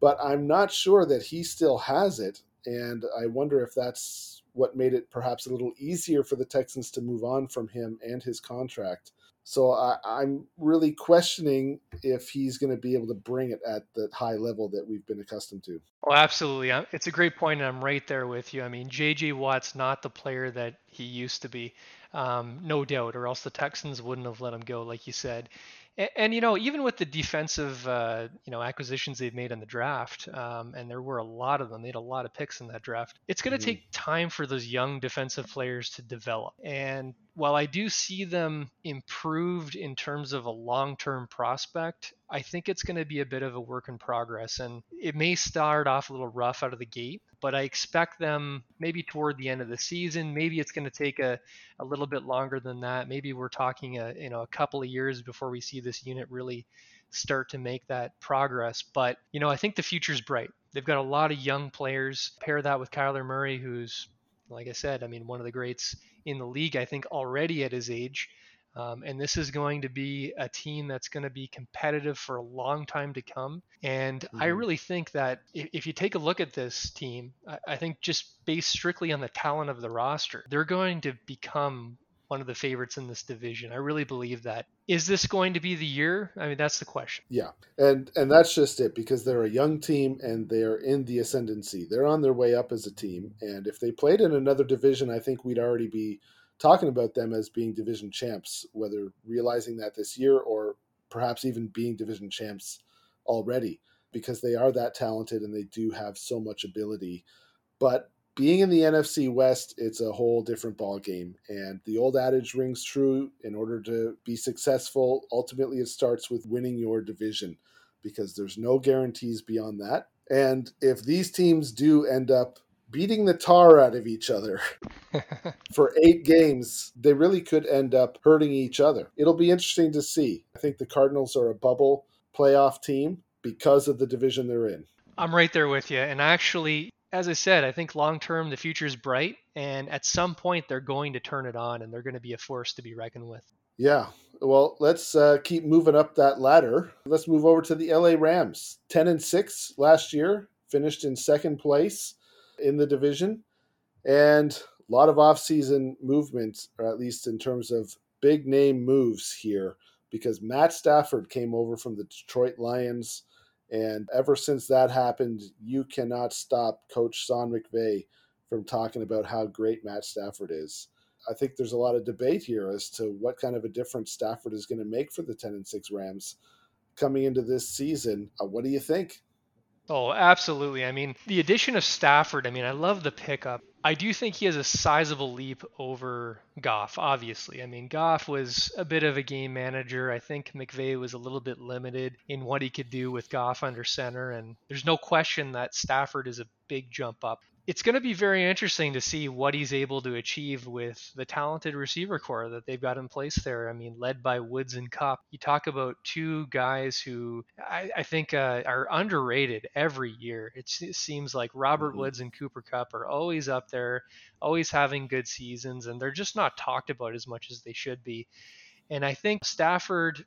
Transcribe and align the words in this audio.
But 0.00 0.16
I'm 0.24 0.46
not 0.46 0.72
sure 0.72 1.04
that 1.04 1.24
he 1.24 1.42
still 1.42 1.76
has 1.76 2.18
it. 2.18 2.40
And 2.66 3.04
I 3.18 3.26
wonder 3.26 3.62
if 3.62 3.74
that's 3.74 4.42
what 4.52 4.76
made 4.76 4.94
it 4.94 5.10
perhaps 5.10 5.46
a 5.46 5.50
little 5.50 5.72
easier 5.78 6.22
for 6.22 6.36
the 6.36 6.44
Texans 6.44 6.90
to 6.92 7.00
move 7.00 7.24
on 7.24 7.48
from 7.48 7.68
him 7.68 7.98
and 8.02 8.22
his 8.22 8.40
contract. 8.40 9.12
So 9.42 9.72
I, 9.72 10.22
am 10.22 10.46
really 10.58 10.92
questioning 10.92 11.80
if 12.02 12.28
he's 12.28 12.58
going 12.58 12.70
to 12.70 12.80
be 12.80 12.94
able 12.94 13.08
to 13.08 13.14
bring 13.14 13.50
it 13.50 13.60
at 13.66 13.82
the 13.94 14.08
high 14.12 14.34
level 14.34 14.68
that 14.68 14.86
we've 14.86 15.04
been 15.06 15.20
accustomed 15.20 15.64
to. 15.64 15.80
Oh, 16.06 16.12
absolutely. 16.12 16.70
It's 16.92 17.06
a 17.06 17.10
great 17.10 17.36
point, 17.36 17.60
and 17.60 17.68
I'm 17.68 17.82
right 17.82 18.06
there 18.06 18.26
with 18.26 18.52
you. 18.52 18.62
I 18.62 18.68
mean, 18.68 18.88
J.J. 18.88 19.32
Watt's 19.32 19.74
not 19.74 20.02
the 20.02 20.10
player 20.10 20.50
that 20.52 20.76
he 20.86 21.04
used 21.04 21.42
to 21.42 21.48
be, 21.48 21.74
um, 22.12 22.60
no 22.62 22.84
doubt, 22.84 23.16
or 23.16 23.26
else 23.26 23.42
the 23.42 23.50
Texans 23.50 24.02
wouldn't 24.02 24.26
have 24.26 24.40
let 24.40 24.52
him 24.54 24.60
go, 24.60 24.82
like 24.82 25.06
you 25.06 25.12
said. 25.12 25.48
And, 25.96 26.08
and 26.16 26.34
you 26.34 26.40
know, 26.40 26.56
even 26.56 26.82
with 26.82 26.96
the 26.96 27.04
defensive, 27.04 27.86
uh, 27.86 28.28
you 28.44 28.50
know, 28.50 28.62
acquisitions 28.62 29.18
they've 29.18 29.34
made 29.34 29.52
in 29.52 29.60
the 29.60 29.66
draft, 29.66 30.28
um, 30.32 30.74
and 30.76 30.90
there 30.90 31.02
were 31.02 31.18
a 31.18 31.24
lot 31.24 31.60
of 31.60 31.70
them. 31.70 31.82
They 31.82 31.88
had 31.88 31.94
a 31.94 32.00
lot 32.00 32.24
of 32.24 32.34
picks 32.34 32.60
in 32.60 32.68
that 32.68 32.82
draft. 32.82 33.18
It's 33.28 33.42
going 33.42 33.58
to 33.58 33.58
mm-hmm. 33.58 33.76
take 33.76 33.88
time 33.92 34.30
for 34.30 34.46
those 34.46 34.66
young 34.66 35.00
defensive 35.00 35.46
players 35.46 35.90
to 35.90 36.02
develop. 36.02 36.54
And 36.64 37.14
while 37.34 37.54
I 37.54 37.66
do 37.66 37.88
see 37.88 38.24
them 38.24 38.70
improved 38.84 39.74
in 39.74 39.96
terms 39.96 40.32
of 40.32 40.44
a 40.44 40.50
long 40.50 40.96
term 40.96 41.26
prospect, 41.28 42.12
I 42.28 42.42
think 42.42 42.68
it's 42.68 42.82
going 42.82 42.98
to 42.98 43.04
be 43.04 43.20
a 43.20 43.26
bit 43.26 43.42
of 43.42 43.54
a 43.54 43.60
work 43.60 43.88
in 43.88 43.98
progress. 43.98 44.60
And 44.60 44.82
it 45.00 45.14
may 45.14 45.34
start 45.34 45.86
off 45.86 46.10
a 46.10 46.12
little 46.12 46.28
rough 46.28 46.62
out 46.62 46.72
of 46.72 46.78
the 46.78 46.86
gate, 46.86 47.22
but 47.40 47.54
I 47.54 47.62
expect 47.62 48.18
them 48.18 48.62
maybe 48.78 49.02
toward 49.02 49.38
the 49.38 49.48
end 49.48 49.62
of 49.62 49.68
the 49.68 49.78
season. 49.78 50.34
Maybe 50.34 50.60
it's 50.60 50.72
going 50.72 50.84
to 50.84 50.90
take 50.90 51.18
a, 51.18 51.40
a 51.78 51.84
little 51.84 52.06
bit 52.06 52.24
longer 52.24 52.60
than 52.60 52.80
that. 52.80 53.08
Maybe 53.08 53.32
we're 53.32 53.48
talking 53.48 53.98
a, 53.98 54.12
you 54.16 54.30
know, 54.30 54.42
a 54.42 54.46
couple 54.46 54.82
of 54.82 54.88
years 54.88 55.22
before 55.22 55.50
we 55.50 55.60
see 55.60 55.79
this 55.80 56.04
unit 56.06 56.26
really 56.30 56.66
start 57.10 57.50
to 57.50 57.58
make 57.58 57.86
that 57.88 58.18
progress. 58.20 58.82
But, 58.82 59.18
you 59.32 59.40
know, 59.40 59.48
I 59.48 59.56
think 59.56 59.76
the 59.76 59.82
future's 59.82 60.20
bright. 60.20 60.50
They've 60.72 60.84
got 60.84 60.98
a 60.98 61.02
lot 61.02 61.32
of 61.32 61.38
young 61.38 61.70
players. 61.70 62.32
Pair 62.40 62.62
that 62.62 62.78
with 62.78 62.90
Kyler 62.90 63.24
Murray, 63.24 63.58
who's, 63.58 64.08
like 64.48 64.68
I 64.68 64.72
said, 64.72 65.02
I 65.02 65.06
mean, 65.06 65.26
one 65.26 65.40
of 65.40 65.44
the 65.44 65.52
greats 65.52 65.96
in 66.24 66.38
the 66.38 66.46
league, 66.46 66.76
I 66.76 66.84
think, 66.84 67.06
already 67.06 67.64
at 67.64 67.72
his 67.72 67.90
age. 67.90 68.28
Um, 68.76 69.02
and 69.04 69.20
this 69.20 69.36
is 69.36 69.50
going 69.50 69.82
to 69.82 69.88
be 69.88 70.32
a 70.38 70.48
team 70.48 70.86
that's 70.86 71.08
going 71.08 71.24
to 71.24 71.30
be 71.30 71.48
competitive 71.48 72.16
for 72.16 72.36
a 72.36 72.42
long 72.42 72.86
time 72.86 73.12
to 73.14 73.22
come. 73.22 73.62
And 73.82 74.20
mm-hmm. 74.20 74.42
I 74.42 74.46
really 74.46 74.76
think 74.76 75.10
that 75.10 75.40
if, 75.52 75.68
if, 75.72 75.86
you 75.88 75.92
take 75.92 76.14
a 76.14 76.20
look 76.20 76.38
at 76.38 76.52
this 76.52 76.90
team, 76.90 77.32
I, 77.48 77.58
I 77.66 77.76
think 77.76 78.00
just 78.00 78.44
based 78.44 78.70
strictly 78.70 79.12
on 79.12 79.20
the 79.20 79.28
talent 79.28 79.70
of 79.70 79.80
the 79.80 79.90
roster, 79.90 80.44
they're 80.50 80.64
going 80.64 81.00
to 81.00 81.14
become 81.26 81.98
one 82.30 82.40
of 82.40 82.46
the 82.46 82.54
favorites 82.54 82.96
in 82.96 83.08
this 83.08 83.24
division. 83.24 83.72
I 83.72 83.76
really 83.76 84.04
believe 84.04 84.44
that. 84.44 84.66
Is 84.86 85.06
this 85.06 85.26
going 85.26 85.54
to 85.54 85.60
be 85.60 85.74
the 85.74 85.84
year? 85.84 86.30
I 86.36 86.46
mean, 86.46 86.56
that's 86.56 86.78
the 86.78 86.84
question. 86.84 87.24
Yeah, 87.28 87.50
and 87.76 88.10
and 88.14 88.30
that's 88.30 88.54
just 88.54 88.80
it 88.80 88.94
because 88.94 89.24
they're 89.24 89.42
a 89.42 89.50
young 89.50 89.80
team 89.80 90.18
and 90.22 90.48
they're 90.48 90.76
in 90.76 91.04
the 91.04 91.18
ascendancy. 91.18 91.86
They're 91.90 92.06
on 92.06 92.22
their 92.22 92.32
way 92.32 92.54
up 92.54 92.70
as 92.70 92.86
a 92.86 92.94
team, 92.94 93.34
and 93.40 93.66
if 93.66 93.80
they 93.80 93.90
played 93.90 94.20
in 94.20 94.34
another 94.34 94.64
division, 94.64 95.10
I 95.10 95.18
think 95.18 95.44
we'd 95.44 95.58
already 95.58 95.88
be 95.88 96.20
talking 96.60 96.88
about 96.88 97.14
them 97.14 97.32
as 97.32 97.48
being 97.48 97.74
division 97.74 98.10
champs, 98.10 98.66
whether 98.72 99.12
realizing 99.26 99.76
that 99.78 99.94
this 99.94 100.16
year 100.16 100.38
or 100.38 100.76
perhaps 101.08 101.44
even 101.44 101.66
being 101.68 101.96
division 101.96 102.30
champs 102.30 102.80
already 103.26 103.80
because 104.12 104.40
they 104.40 104.54
are 104.54 104.72
that 104.72 104.94
talented 104.94 105.42
and 105.42 105.54
they 105.54 105.64
do 105.64 105.90
have 105.90 106.16
so 106.18 106.38
much 106.38 106.64
ability. 106.64 107.24
But 107.78 108.10
being 108.40 108.60
in 108.60 108.70
the 108.70 108.80
NFC 108.80 109.30
West, 109.30 109.74
it's 109.76 110.00
a 110.00 110.10
whole 110.10 110.42
different 110.42 110.78
ball 110.78 110.98
game, 110.98 111.34
and 111.50 111.78
the 111.84 111.98
old 111.98 112.16
adage 112.16 112.54
rings 112.54 112.82
true. 112.82 113.30
In 113.44 113.54
order 113.54 113.82
to 113.82 114.16
be 114.24 114.34
successful, 114.34 115.26
ultimately 115.30 115.76
it 115.76 115.88
starts 115.88 116.30
with 116.30 116.46
winning 116.46 116.78
your 116.78 117.02
division, 117.02 117.58
because 118.02 118.34
there's 118.34 118.56
no 118.56 118.78
guarantees 118.78 119.42
beyond 119.42 119.78
that. 119.80 120.08
And 120.30 120.72
if 120.80 121.02
these 121.02 121.30
teams 121.30 121.70
do 121.70 122.06
end 122.06 122.30
up 122.30 122.58
beating 122.90 123.26
the 123.26 123.34
tar 123.34 123.78
out 123.78 123.94
of 123.94 124.06
each 124.06 124.30
other 124.30 124.58
for 125.74 125.94
eight 126.02 126.24
games, 126.24 126.92
they 126.98 127.12
really 127.12 127.42
could 127.42 127.66
end 127.66 127.94
up 127.94 128.16
hurting 128.24 128.52
each 128.52 128.80
other. 128.80 129.10
It'll 129.18 129.34
be 129.34 129.50
interesting 129.50 129.92
to 129.92 130.00
see. 130.00 130.46
I 130.56 130.60
think 130.60 130.78
the 130.78 130.86
Cardinals 130.86 131.36
are 131.36 131.50
a 131.50 131.54
bubble 131.54 132.06
playoff 132.34 132.80
team 132.80 133.18
because 133.42 133.86
of 133.86 133.98
the 133.98 134.06
division 134.06 134.48
they're 134.48 134.68
in. 134.68 134.86
I'm 135.18 135.34
right 135.34 135.52
there 135.52 135.68
with 135.68 135.90
you. 135.90 135.98
And 135.98 136.22
actually, 136.22 136.88
as 137.12 137.28
I 137.28 137.32
said, 137.32 137.64
I 137.64 137.72
think 137.72 137.94
long 137.94 138.20
term 138.20 138.50
the 138.50 138.56
future 138.56 138.86
is 138.86 138.96
bright, 138.96 139.36
and 139.56 139.88
at 139.88 140.04
some 140.04 140.34
point 140.34 140.66
they're 140.68 140.80
going 140.80 141.12
to 141.14 141.20
turn 141.20 141.46
it 141.46 141.56
on, 141.56 141.82
and 141.82 141.92
they're 141.92 142.02
going 142.02 142.14
to 142.14 142.20
be 142.20 142.34
a 142.34 142.38
force 142.38 142.72
to 142.74 142.82
be 142.82 142.94
reckoned 142.94 143.28
with. 143.28 143.44
Yeah. 143.76 144.06
Well, 144.40 144.76
let's 144.78 145.14
uh, 145.14 145.38
keep 145.42 145.64
moving 145.64 145.96
up 145.96 146.14
that 146.14 146.40
ladder. 146.40 146.92
Let's 147.04 147.28
move 147.28 147.44
over 147.44 147.62
to 147.62 147.74
the 147.74 147.92
LA 147.92 148.14
Rams. 148.18 148.78
Ten 148.88 149.08
and 149.08 149.20
six 149.20 149.74
last 149.76 150.12
year, 150.12 150.48
finished 150.68 151.04
in 151.04 151.16
second 151.16 151.58
place 151.58 152.14
in 152.62 152.76
the 152.76 152.86
division, 152.86 153.42
and 154.04 154.52
a 154.52 154.92
lot 154.92 155.08
of 155.08 155.16
offseason 155.16 155.94
movement, 156.02 156.68
or 156.78 156.86
at 156.88 156.98
least 156.98 157.26
in 157.26 157.38
terms 157.38 157.70
of 157.70 157.94
big 158.20 158.46
name 158.46 158.84
moves 158.84 159.32
here, 159.32 159.76
because 160.10 160.42
Matt 160.42 160.72
Stafford 160.72 161.28
came 161.28 161.54
over 161.54 161.76
from 161.76 161.96
the 161.96 162.04
Detroit 162.04 162.58
Lions 162.58 163.24
and 163.70 164.08
ever 164.12 164.34
since 164.34 164.66
that 164.66 164.90
happened, 164.90 165.42
you 165.62 165.84
cannot 165.84 166.32
stop 166.32 166.82
Coach 166.92 167.14
Sean 167.14 167.52
McVay 167.52 168.06
from 168.48 168.64
talking 168.64 169.02
about 169.02 169.24
how 169.24 169.46
great 169.46 169.84
Matt 169.84 170.04
Stafford 170.04 170.50
is. 170.52 170.88
I 171.28 171.34
think 171.34 171.54
there's 171.54 171.72
a 171.72 171.78
lot 171.78 171.94
of 171.94 172.04
debate 172.04 172.42
here 172.42 172.70
as 172.70 172.90
to 172.90 173.04
what 173.20 173.38
kind 173.38 173.54
of 173.54 173.64
a 173.64 173.68
difference 173.68 174.12
Stafford 174.12 174.54
is 174.54 174.66
going 174.66 174.78
to 174.78 174.84
make 174.84 175.12
for 175.12 175.22
the 175.22 175.34
10 175.34 175.52
and 175.52 175.66
6 175.66 175.90
Rams 175.90 176.36
coming 176.96 177.24
into 177.24 177.42
this 177.42 177.68
season. 177.68 178.30
Uh, 178.40 178.46
what 178.46 178.64
do 178.64 178.70
you 178.70 178.80
think? 178.80 179.20
Oh, 179.90 180.12
absolutely. 180.12 180.84
I 180.84 180.92
mean, 180.92 181.16
the 181.26 181.40
addition 181.40 181.74
of 181.74 181.82
Stafford, 181.82 182.46
I 182.46 182.50
mean, 182.50 182.64
I 182.64 182.70
love 182.70 183.02
the 183.02 183.10
pickup. 183.10 183.60
I 183.82 183.94
do 183.94 184.14
think 184.14 184.36
he 184.36 184.46
has 184.46 184.54
a 184.54 184.62
sizable 184.62 185.32
leap 185.32 185.64
over 185.80 186.38
Goff, 186.60 186.96
obviously. 186.96 187.60
I 187.60 187.66
mean, 187.66 187.88
Goff 187.88 188.28
was 188.28 188.72
a 188.78 188.84
bit 188.84 189.02
of 189.02 189.16
a 189.16 189.22
game 189.22 189.52
manager. 189.52 190.12
I 190.12 190.20
think 190.20 190.52
McVay 190.52 190.96
was 191.00 191.14
a 191.14 191.18
little 191.18 191.40
bit 191.40 191.58
limited 191.58 192.16
in 192.28 192.44
what 192.44 192.62
he 192.62 192.70
could 192.70 192.88
do 192.88 193.10
with 193.10 193.30
Goff 193.30 193.64
under 193.64 193.82
center. 193.82 194.30
And 194.30 194.54
there's 194.68 194.86
no 194.86 194.96
question 194.96 195.52
that 195.52 195.74
Stafford 195.74 196.28
is 196.28 196.38
a 196.38 196.46
big 196.68 196.92
jump 196.92 197.24
up 197.24 197.40
it's 197.66 197.82
going 197.82 197.94
to 197.94 198.00
be 198.00 198.14
very 198.14 198.48
interesting 198.48 198.94
to 198.94 199.00
see 199.00 199.28
what 199.28 199.54
he's 199.54 199.72
able 199.72 200.00
to 200.02 200.14
achieve 200.14 200.66
with 200.66 201.12
the 201.14 201.24
talented 201.24 201.74
receiver 201.74 202.18
corps 202.18 202.48
that 202.48 202.66
they've 202.66 202.80
got 202.80 202.98
in 202.98 203.08
place 203.08 203.36
there. 203.36 203.68
I 203.68 203.72
mean, 203.72 203.96
led 203.98 204.22
by 204.22 204.40
Woods 204.40 204.74
and 204.74 204.90
Kupp. 204.90 205.20
You 205.30 205.38
talk 205.38 205.66
about 205.66 205.96
two 206.02 206.46
guys 206.48 206.98
who 206.98 207.44
I, 207.58 207.90
I 207.96 208.02
think 208.02 208.32
uh, 208.34 208.62
are 208.64 208.88
underrated 208.90 209.68
every 209.74 210.12
year. 210.18 210.52
It, 210.54 210.70
it 210.80 210.96
seems 210.96 211.34
like 211.34 211.50
Robert 211.54 211.90
mm-hmm. 211.90 212.00
Woods 212.00 212.20
and 212.20 212.32
Cooper 212.32 212.62
Kupp 212.62 212.94
are 212.94 213.06
always 213.06 213.48
up 213.48 213.70
there, 213.70 214.04
always 214.40 214.70
having 214.70 215.06
good 215.06 215.28
seasons, 215.28 215.86
and 215.86 216.00
they're 216.00 216.10
just 216.10 216.36
not 216.36 216.56
talked 216.56 216.90
about 216.90 217.14
as 217.14 217.26
much 217.26 217.50
as 217.50 217.62
they 217.62 217.74
should 217.74 218.02
be. 218.02 218.26
And 218.88 219.04
I 219.04 219.14
think 219.14 219.44
Stafford, 219.44 220.24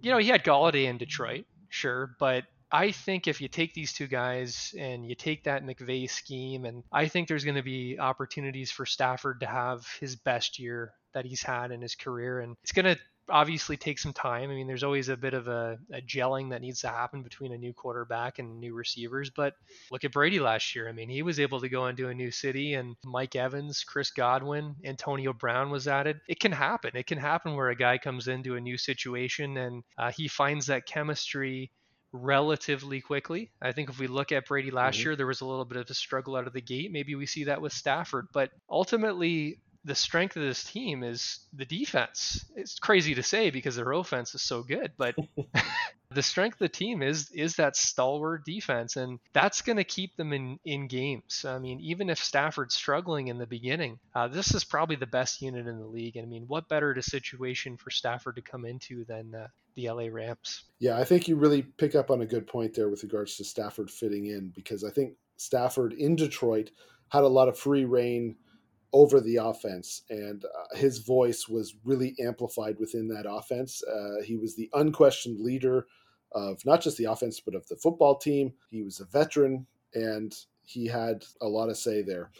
you 0.00 0.10
know, 0.10 0.18
he 0.18 0.28
had 0.28 0.44
Golladay 0.44 0.86
in 0.86 0.98
Detroit, 0.98 1.46
sure, 1.68 2.16
but 2.18 2.44
I 2.70 2.90
think 2.90 3.28
if 3.28 3.40
you 3.40 3.48
take 3.48 3.74
these 3.74 3.92
two 3.92 4.06
guys 4.08 4.74
and 4.78 5.08
you 5.08 5.14
take 5.14 5.44
that 5.44 5.64
McVay 5.64 6.10
scheme, 6.10 6.64
and 6.64 6.82
I 6.92 7.08
think 7.08 7.28
there's 7.28 7.44
going 7.44 7.56
to 7.56 7.62
be 7.62 7.98
opportunities 7.98 8.70
for 8.70 8.84
Stafford 8.86 9.40
to 9.40 9.46
have 9.46 9.86
his 10.00 10.16
best 10.16 10.58
year 10.58 10.92
that 11.14 11.24
he's 11.24 11.42
had 11.42 11.70
in 11.70 11.80
his 11.80 11.94
career. 11.94 12.40
And 12.40 12.56
it's 12.62 12.72
going 12.72 12.94
to 12.94 12.98
obviously 13.28 13.76
take 13.76 13.98
some 13.98 14.12
time. 14.12 14.50
I 14.50 14.54
mean, 14.54 14.66
there's 14.66 14.84
always 14.84 15.08
a 15.08 15.16
bit 15.16 15.34
of 15.34 15.48
a, 15.48 15.78
a, 15.92 16.00
gelling 16.00 16.50
that 16.50 16.60
needs 16.60 16.80
to 16.82 16.88
happen 16.88 17.22
between 17.22 17.52
a 17.52 17.58
new 17.58 17.72
quarterback 17.72 18.38
and 18.38 18.60
new 18.60 18.74
receivers. 18.74 19.30
But 19.30 19.54
look 19.90 20.04
at 20.04 20.12
Brady 20.12 20.38
last 20.38 20.74
year. 20.74 20.88
I 20.88 20.92
mean, 20.92 21.08
he 21.08 21.22
was 21.22 21.40
able 21.40 21.60
to 21.60 21.68
go 21.68 21.86
into 21.86 22.08
a 22.08 22.14
new 22.14 22.30
city, 22.30 22.74
and 22.74 22.96
Mike 23.04 23.36
Evans, 23.36 23.84
Chris 23.84 24.10
Godwin, 24.10 24.76
Antonio 24.84 25.32
Brown 25.32 25.70
was 25.70 25.88
added. 25.88 26.20
It 26.28 26.40
can 26.40 26.52
happen. 26.52 26.92
It 26.94 27.06
can 27.06 27.18
happen 27.18 27.54
where 27.54 27.70
a 27.70 27.76
guy 27.76 27.98
comes 27.98 28.28
into 28.28 28.56
a 28.56 28.60
new 28.60 28.76
situation 28.76 29.56
and 29.56 29.82
uh, 29.98 30.12
he 30.12 30.28
finds 30.28 30.66
that 30.66 30.86
chemistry 30.86 31.70
relatively 32.12 33.00
quickly. 33.00 33.50
I 33.60 33.72
think 33.72 33.88
if 33.88 33.98
we 33.98 34.06
look 34.06 34.32
at 34.32 34.46
Brady 34.46 34.70
last 34.70 34.98
mm-hmm. 34.98 35.08
year, 35.08 35.16
there 35.16 35.26
was 35.26 35.40
a 35.40 35.46
little 35.46 35.64
bit 35.64 35.78
of 35.78 35.90
a 35.90 35.94
struggle 35.94 36.36
out 36.36 36.46
of 36.46 36.52
the 36.52 36.60
gate. 36.60 36.92
Maybe 36.92 37.14
we 37.14 37.26
see 37.26 37.44
that 37.44 37.60
with 37.60 37.72
Stafford, 37.72 38.28
but 38.32 38.50
ultimately, 38.70 39.58
the 39.84 39.94
strength 39.94 40.36
of 40.36 40.42
this 40.42 40.64
team 40.64 41.04
is 41.04 41.38
the 41.52 41.64
defense. 41.64 42.44
It's 42.56 42.78
crazy 42.78 43.14
to 43.14 43.22
say 43.22 43.50
because 43.50 43.76
their 43.76 43.92
offense 43.92 44.34
is 44.34 44.42
so 44.42 44.64
good, 44.64 44.90
but 44.98 45.14
the 46.10 46.22
strength 46.22 46.54
of 46.54 46.58
the 46.58 46.68
team 46.68 47.02
is 47.02 47.30
is 47.30 47.56
that 47.56 47.76
stalwart 47.76 48.44
defense, 48.44 48.96
and 48.96 49.20
that's 49.32 49.62
going 49.62 49.76
to 49.76 49.84
keep 49.84 50.16
them 50.16 50.32
in 50.32 50.58
in 50.64 50.88
games. 50.88 51.44
I 51.46 51.58
mean, 51.58 51.80
even 51.80 52.10
if 52.10 52.18
Stafford's 52.18 52.74
struggling 52.74 53.28
in 53.28 53.38
the 53.38 53.46
beginning, 53.46 53.98
uh, 54.14 54.28
this 54.28 54.54
is 54.54 54.64
probably 54.64 54.96
the 54.96 55.06
best 55.06 55.40
unit 55.40 55.66
in 55.66 55.78
the 55.78 55.86
league. 55.86 56.16
And 56.16 56.26
I 56.26 56.28
mean, 56.28 56.44
what 56.48 56.68
better 56.68 56.92
to 56.92 57.02
situation 57.02 57.76
for 57.76 57.90
Stafford 57.90 58.36
to 58.36 58.42
come 58.42 58.64
into 58.64 59.04
than 59.04 59.34
uh, 59.34 59.46
the 59.76 59.90
LA 59.90 60.08
Rams? 60.10 60.64
Yeah, 60.80 60.98
I 60.98 61.04
think 61.04 61.28
you 61.28 61.36
really 61.36 61.62
pick 61.62 61.94
up 61.94 62.10
on 62.10 62.22
a 62.22 62.26
good 62.26 62.46
point 62.46 62.74
there 62.74 62.88
with 62.88 63.02
regards 63.02 63.36
to 63.36 63.44
Stafford 63.44 63.90
fitting 63.90 64.26
in 64.26 64.52
because 64.54 64.82
I 64.82 64.90
think 64.90 65.14
Stafford 65.36 65.92
in 65.92 66.16
Detroit 66.16 66.70
had 67.08 67.22
a 67.22 67.28
lot 67.28 67.48
of 67.48 67.58
free 67.58 67.84
rein 67.84 68.36
over 68.92 69.20
the 69.20 69.36
offense, 69.36 70.02
and 70.10 70.44
uh, 70.44 70.76
his 70.76 70.98
voice 70.98 71.48
was 71.48 71.76
really 71.84 72.14
amplified 72.18 72.78
within 72.78 73.06
that 73.08 73.30
offense. 73.30 73.82
Uh, 73.84 74.22
he 74.24 74.36
was 74.36 74.56
the 74.56 74.70
unquestioned 74.72 75.40
leader 75.40 75.86
of 76.32 76.64
not 76.64 76.80
just 76.80 76.96
the 76.96 77.04
offense, 77.04 77.40
but 77.40 77.54
of 77.54 77.66
the 77.68 77.76
football 77.76 78.16
team. 78.16 78.52
He 78.70 78.82
was 78.82 79.00
a 79.00 79.04
veteran, 79.04 79.66
and 79.94 80.34
he 80.64 80.86
had 80.86 81.24
a 81.40 81.46
lot 81.46 81.68
of 81.68 81.76
say 81.76 82.02
there. 82.02 82.30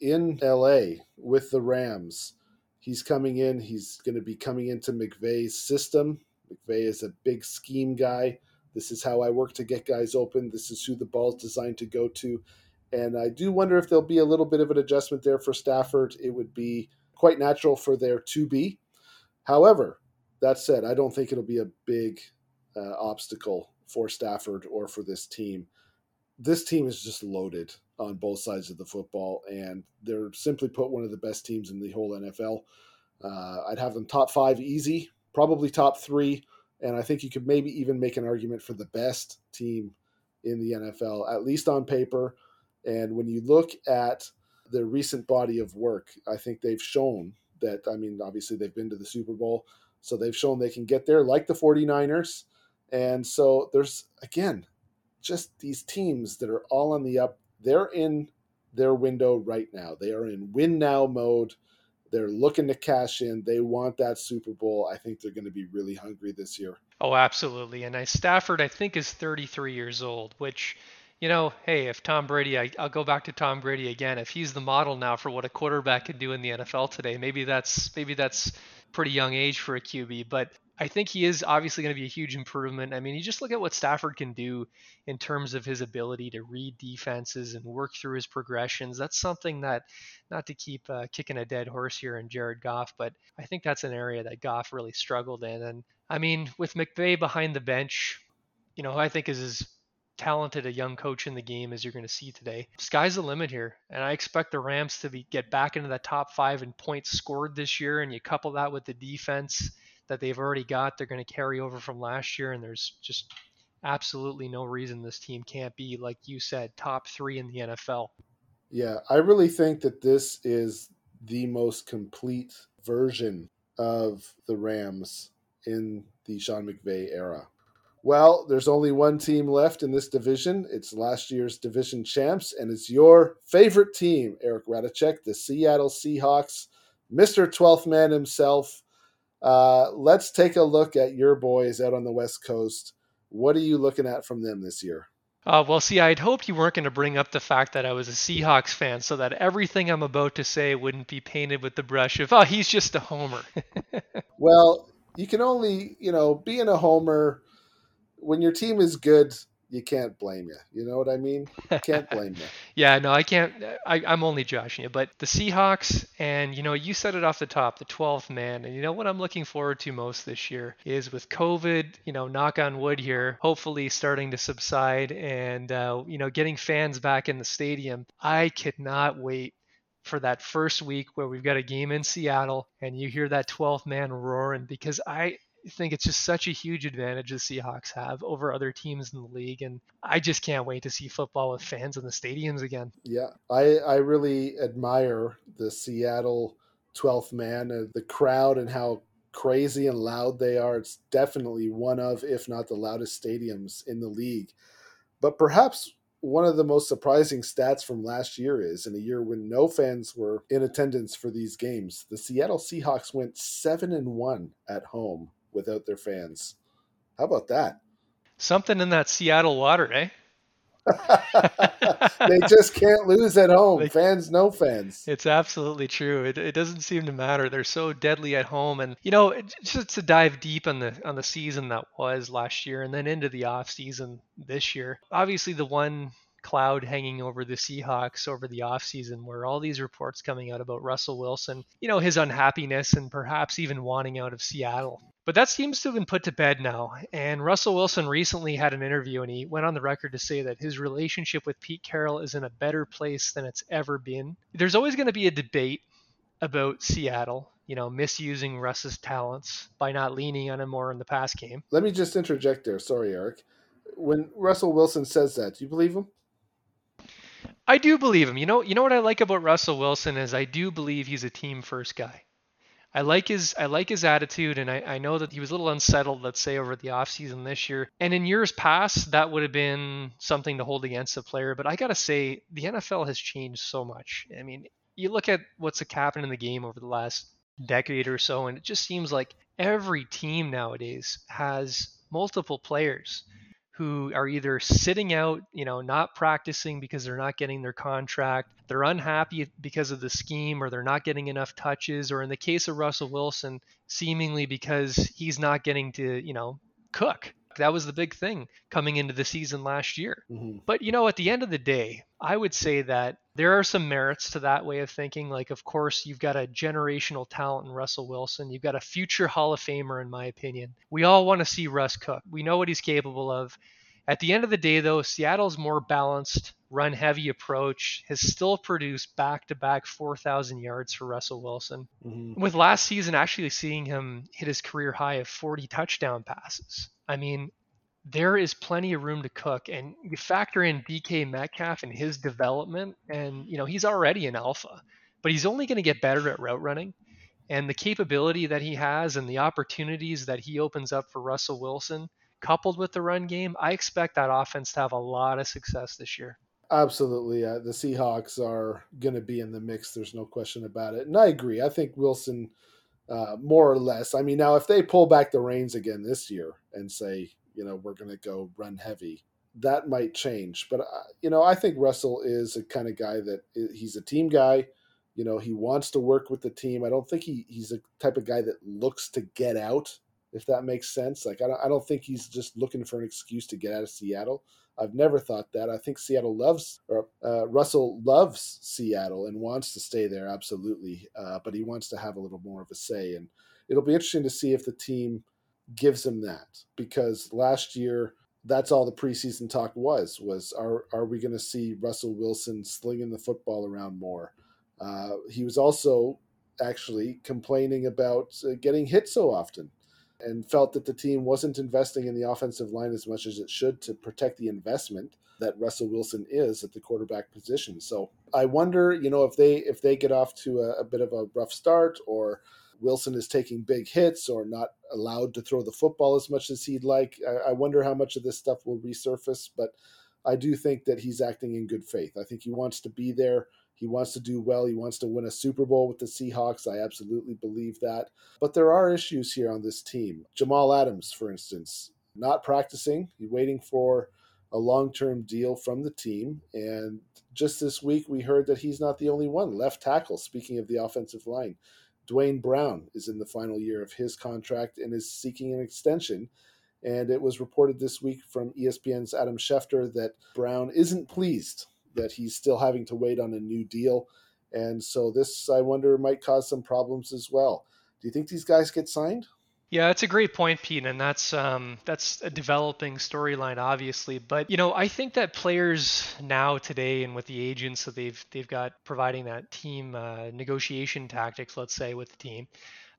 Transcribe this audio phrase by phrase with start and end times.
[0.00, 2.34] In LA with the Rams,
[2.80, 6.18] he's coming in, he's going to be coming into McVay's system.
[6.52, 8.38] McVay is a big scheme guy.
[8.74, 10.50] This is how I work to get guys open.
[10.50, 12.42] This is who the ball's designed to go to.
[12.92, 15.52] And I do wonder if there'll be a little bit of an adjustment there for
[15.52, 16.14] Stafford.
[16.22, 18.78] It would be quite natural for there to be.
[19.44, 20.00] However,
[20.40, 22.20] that said, I don't think it'll be a big
[22.76, 25.66] uh, obstacle for Stafford or for this team.
[26.38, 30.90] This team is just loaded on both sides of the football, and they're simply put
[30.90, 32.62] one of the best teams in the whole NFL.
[33.22, 36.44] Uh, I'd have them top five easy, probably top three,
[36.80, 39.92] and I think you could maybe even make an argument for the best team
[40.44, 42.36] in the NFL, at least on paper.
[42.84, 44.28] And when you look at
[44.70, 48.90] the recent body of work, I think they've shown that, I mean, obviously they've been
[48.90, 49.66] to the Super Bowl,
[50.00, 52.44] so they've shown they can get there like the 49ers.
[52.90, 54.66] And so there's, again,
[55.22, 57.38] just these teams that are all on the up.
[57.60, 58.28] They're in
[58.74, 59.96] their window right now.
[59.98, 61.54] They are in win now mode.
[62.12, 63.42] They're looking to cash in.
[63.44, 64.88] They want that Super Bowl.
[64.92, 66.78] I think they're going to be really hungry this year.
[67.00, 67.84] Oh, absolutely.
[67.84, 70.76] And I, Stafford, I think, is 33 years old, which,
[71.20, 74.18] you know, hey, if Tom Brady, I, will go back to Tom Brady again.
[74.18, 77.16] If he's the model now for what a quarterback can do in the NFL today,
[77.16, 78.52] maybe that's maybe that's
[78.92, 80.28] pretty young age for a QB.
[80.28, 82.94] But I think he is obviously going to be a huge improvement.
[82.94, 84.66] I mean, you just look at what Stafford can do
[85.06, 88.98] in terms of his ability to read defenses and work through his progressions.
[88.98, 89.82] That's something that,
[90.30, 93.62] not to keep uh, kicking a dead horse here in Jared Goff, but I think
[93.62, 95.62] that's an area that Goff really struggled in.
[95.62, 98.20] And I mean, with McVay behind the bench,
[98.74, 99.68] you know, I think is as
[100.22, 102.68] talented a young coach in the game as you're going to see today.
[102.78, 105.98] Sky's the limit here, and I expect the Rams to be get back into the
[105.98, 108.00] top five in points scored this year.
[108.00, 109.72] And you couple that with the defense
[110.08, 113.32] that they've already got they're going to carry over from last year and there's just
[113.84, 118.08] absolutely no reason this team can't be like you said top 3 in the NFL.
[118.70, 120.90] Yeah, I really think that this is
[121.24, 122.54] the most complete
[122.84, 125.30] version of the Rams
[125.66, 127.48] in the Sean McVay era.
[128.02, 130.66] Well, there's only one team left in this division.
[130.72, 136.66] It's last year's division champs, and it's your favorite team, Erik Radicek, the Seattle Seahawks,
[137.12, 137.46] Mr.
[137.46, 138.82] 12th man himself,
[139.42, 142.92] uh, let's take a look at your boys out on the West Coast.
[143.28, 145.08] What are you looking at from them this year?
[145.44, 147.92] Uh, well, see, I'd hoped you weren't going to bring up the fact that I
[147.92, 151.74] was a Seahawks fan so that everything I'm about to say wouldn't be painted with
[151.74, 153.42] the brush of, oh, he's just a homer.
[154.38, 157.42] well, you can only, you know, being a homer,
[158.22, 159.34] when your team is good,
[159.72, 160.56] you can't blame you.
[160.70, 161.46] You know what I mean?
[161.82, 162.44] Can't blame you.
[162.76, 163.54] yeah, no, I can't.
[163.86, 164.90] I, I'm only joshing you.
[164.90, 168.66] But the Seahawks, and you know, you said it off the top, the 12th man.
[168.66, 172.12] And you know what I'm looking forward to most this year is with COVID, you
[172.12, 177.00] know, knock on wood here, hopefully starting to subside and, uh, you know, getting fans
[177.00, 178.06] back in the stadium.
[178.20, 179.54] I could not wait
[180.02, 183.48] for that first week where we've got a game in Seattle and you hear that
[183.48, 185.38] 12th man roaring because I
[185.70, 189.28] think it's just such a huge advantage the Seahawks have over other teams in the
[189.28, 192.92] league, and I just can't wait to see football with fans in the stadiums again.
[193.04, 196.56] Yeah, I I really admire the Seattle
[196.94, 200.76] 12th man, uh, the crowd, and how crazy and loud they are.
[200.76, 204.50] It's definitely one of, if not the loudest stadiums in the league.
[205.20, 209.22] But perhaps one of the most surprising stats from last year is in a year
[209.22, 214.06] when no fans were in attendance for these games, the Seattle Seahawks went 7 and
[214.06, 216.56] 1 at home without their fans.
[217.18, 217.80] How about that?
[218.38, 220.08] Something in that Seattle water, eh?
[222.28, 223.78] they just can't lose at home.
[223.78, 225.04] They, fans, no fans.
[225.06, 226.24] It's absolutely true.
[226.24, 227.48] It, it doesn't seem to matter.
[227.48, 231.14] They're so deadly at home, and you know, just to dive deep on the on
[231.14, 234.98] the season that was last year, and then into the off season this year.
[235.12, 236.10] Obviously, the one
[236.42, 240.82] cloud hanging over the Seahawks over the offseason where all these reports coming out about
[240.82, 245.00] Russell Wilson, you know, his unhappiness and perhaps even wanting out of Seattle.
[245.24, 246.94] But that seems to have been put to bed now.
[247.12, 250.42] And Russell Wilson recently had an interview and he went on the record to say
[250.42, 254.36] that his relationship with Pete Carroll is in a better place than it's ever been.
[254.52, 255.82] There's always going to be a debate
[256.40, 261.04] about Seattle, you know, misusing Russ's talents by not leaning on him more in the
[261.04, 261.62] pass game.
[261.70, 262.80] Let me just interject there.
[262.80, 263.44] Sorry, Erik.
[263.94, 266.08] When Russell Wilson says that, do you believe him?
[267.66, 268.36] I do believe him.
[268.36, 271.24] You know, you know what I like about Russell Wilson is I do believe he's
[271.24, 272.22] a team first guy.
[272.94, 275.54] I like his I like his attitude and I, I know that he was a
[275.54, 277.88] little unsettled, let's say, over the offseason this year.
[278.00, 281.54] And in years past, that would have been something to hold against a player.
[281.54, 284.26] But I gotta say, the NFL has changed so much.
[284.38, 287.26] I mean, you look at what's happened in the game over the last
[287.64, 293.24] decade or so, and it just seems like every team nowadays has multiple players
[293.82, 298.48] who are either sitting out, you know, not practicing because they're not getting their contract,
[298.68, 302.36] they're unhappy because of the scheme or they're not getting enough touches, or in the
[302.36, 306.60] case of Russell Wilson, seemingly because he's not getting to, you know,
[306.92, 307.34] cook.
[307.58, 310.24] That was the big thing coming into the season last year.
[310.30, 310.58] Mm-hmm.
[310.66, 313.64] But, you know, at the end of the day, I would say that there are
[313.64, 315.30] some merits to that way of thinking.
[315.30, 318.50] Like, of course, you've got a generational talent in Russell Wilson.
[318.50, 320.74] You've got a future Hall of Famer, in my opinion.
[320.90, 322.22] We all want to see Russ cook.
[322.30, 323.56] We know what he's capable of.
[324.08, 328.56] At the end of the day, though, Seattle's more balanced run heavy approach has still
[328.56, 331.86] produced back to back 4,000 yards for Russell Wilson.
[332.04, 332.40] Mm-hmm.
[332.40, 336.88] With last season actually seeing him hit his career high of 40 touchdown passes.
[337.12, 337.50] I mean,
[338.04, 339.68] there is plenty of room to cook.
[339.68, 344.36] And you factor in DK Metcalf and his development, and you know he's already an
[344.36, 344.82] alpha,
[345.22, 346.94] but he's only going to get better at route running.
[347.50, 351.60] And the capability that he has and the opportunities that he opens up for Russell
[351.60, 352.08] Wilson,
[352.40, 355.96] coupled with the run game, I expect that offense to have a lot of success
[355.96, 356.38] this year.
[356.70, 357.44] Absolutely.
[357.44, 359.92] Uh, the Seahawks are going to be in the mix.
[359.92, 361.06] There's no question about it.
[361.06, 361.60] And I agree.
[361.60, 362.48] I think Wilson,
[363.08, 366.30] uh, more or less, I mean, now if they pull back the reins again this
[366.30, 369.24] year and say, you know, we're going to go run heavy.
[369.56, 370.84] That might change, but uh,
[371.20, 373.42] you know, I think Russell is a kind of guy that
[373.74, 374.66] he's a team guy.
[375.14, 376.84] You know, he wants to work with the team.
[376.84, 379.98] I don't think he, he's a type of guy that looks to get out,
[380.32, 381.26] if that makes sense.
[381.26, 383.82] Like, I don't, I don't think he's just looking for an excuse to get out
[383.82, 384.42] of Seattle.
[384.78, 385.68] I've never thought that.
[385.68, 391.08] I think Seattle loves, or uh, Russell loves Seattle and wants to stay there, absolutely.
[391.16, 393.14] Uh, but he wants to have a little more of a say.
[393.14, 393.28] And
[393.68, 395.24] it'll be interesting to see if the team
[395.74, 401.06] gives him that because last year that's all the preseason talk was was are are
[401.06, 404.34] we going to see Russell Wilson slinging the football around more?
[404.80, 406.18] Uh, he was also
[406.60, 409.70] actually complaining about uh, getting hit so often
[410.24, 413.50] and felt that the team wasn't investing in the offensive line as much as it
[413.50, 417.80] should to protect the investment that Russell Wilson is at the quarterback position.
[417.80, 421.00] So I wonder, you know, if they if they get off to a, a bit
[421.00, 422.40] of a rough start or
[422.80, 426.64] Wilson is taking big hits or not allowed to throw the football as much as
[426.64, 427.16] he'd like.
[427.26, 429.70] I, I, wonder how much of this stuff will resurface, but
[430.26, 432.16] I do think that he's acting in good faith.
[432.20, 433.46] I think he wants to be there.
[433.82, 434.64] He wants to do well.
[434.64, 436.68] He wants to win a Super Bowl with the Seahawks.
[436.68, 438.10] I absolutely believe that.
[438.40, 440.24] But there are issues here on this team.
[440.36, 443.08] Jamal Adams, for instance, not practicing.
[443.18, 444.10] He's waiting for
[444.52, 446.40] a long term deal from the team.
[446.54, 447.00] And
[447.34, 449.58] just this week, we heard that he's not the only one.
[449.58, 451.56] Left tackle, speaking of the offensive line.
[452.06, 456.28] Duane Brown is in the final year of his contract and is seeking an extension.
[456.84, 462.12] And it was reported this week from ESPN's Adam Schefter that Brown isn't pleased that
[462.12, 464.08] he's still having to wait on a new deal.
[464.52, 467.64] And so this, I wonder, might cause some problems as well.
[468.00, 469.26] Do you think these guys get signed?
[469.72, 474.18] Yeah, that's a great point, Pete, and that's um, that's a developing storyline, obviously.
[474.18, 478.22] But you know, I think that players now today, and with the agents that they've
[478.32, 482.48] they've got providing that team uh, negotiation tactics, let's say with the team,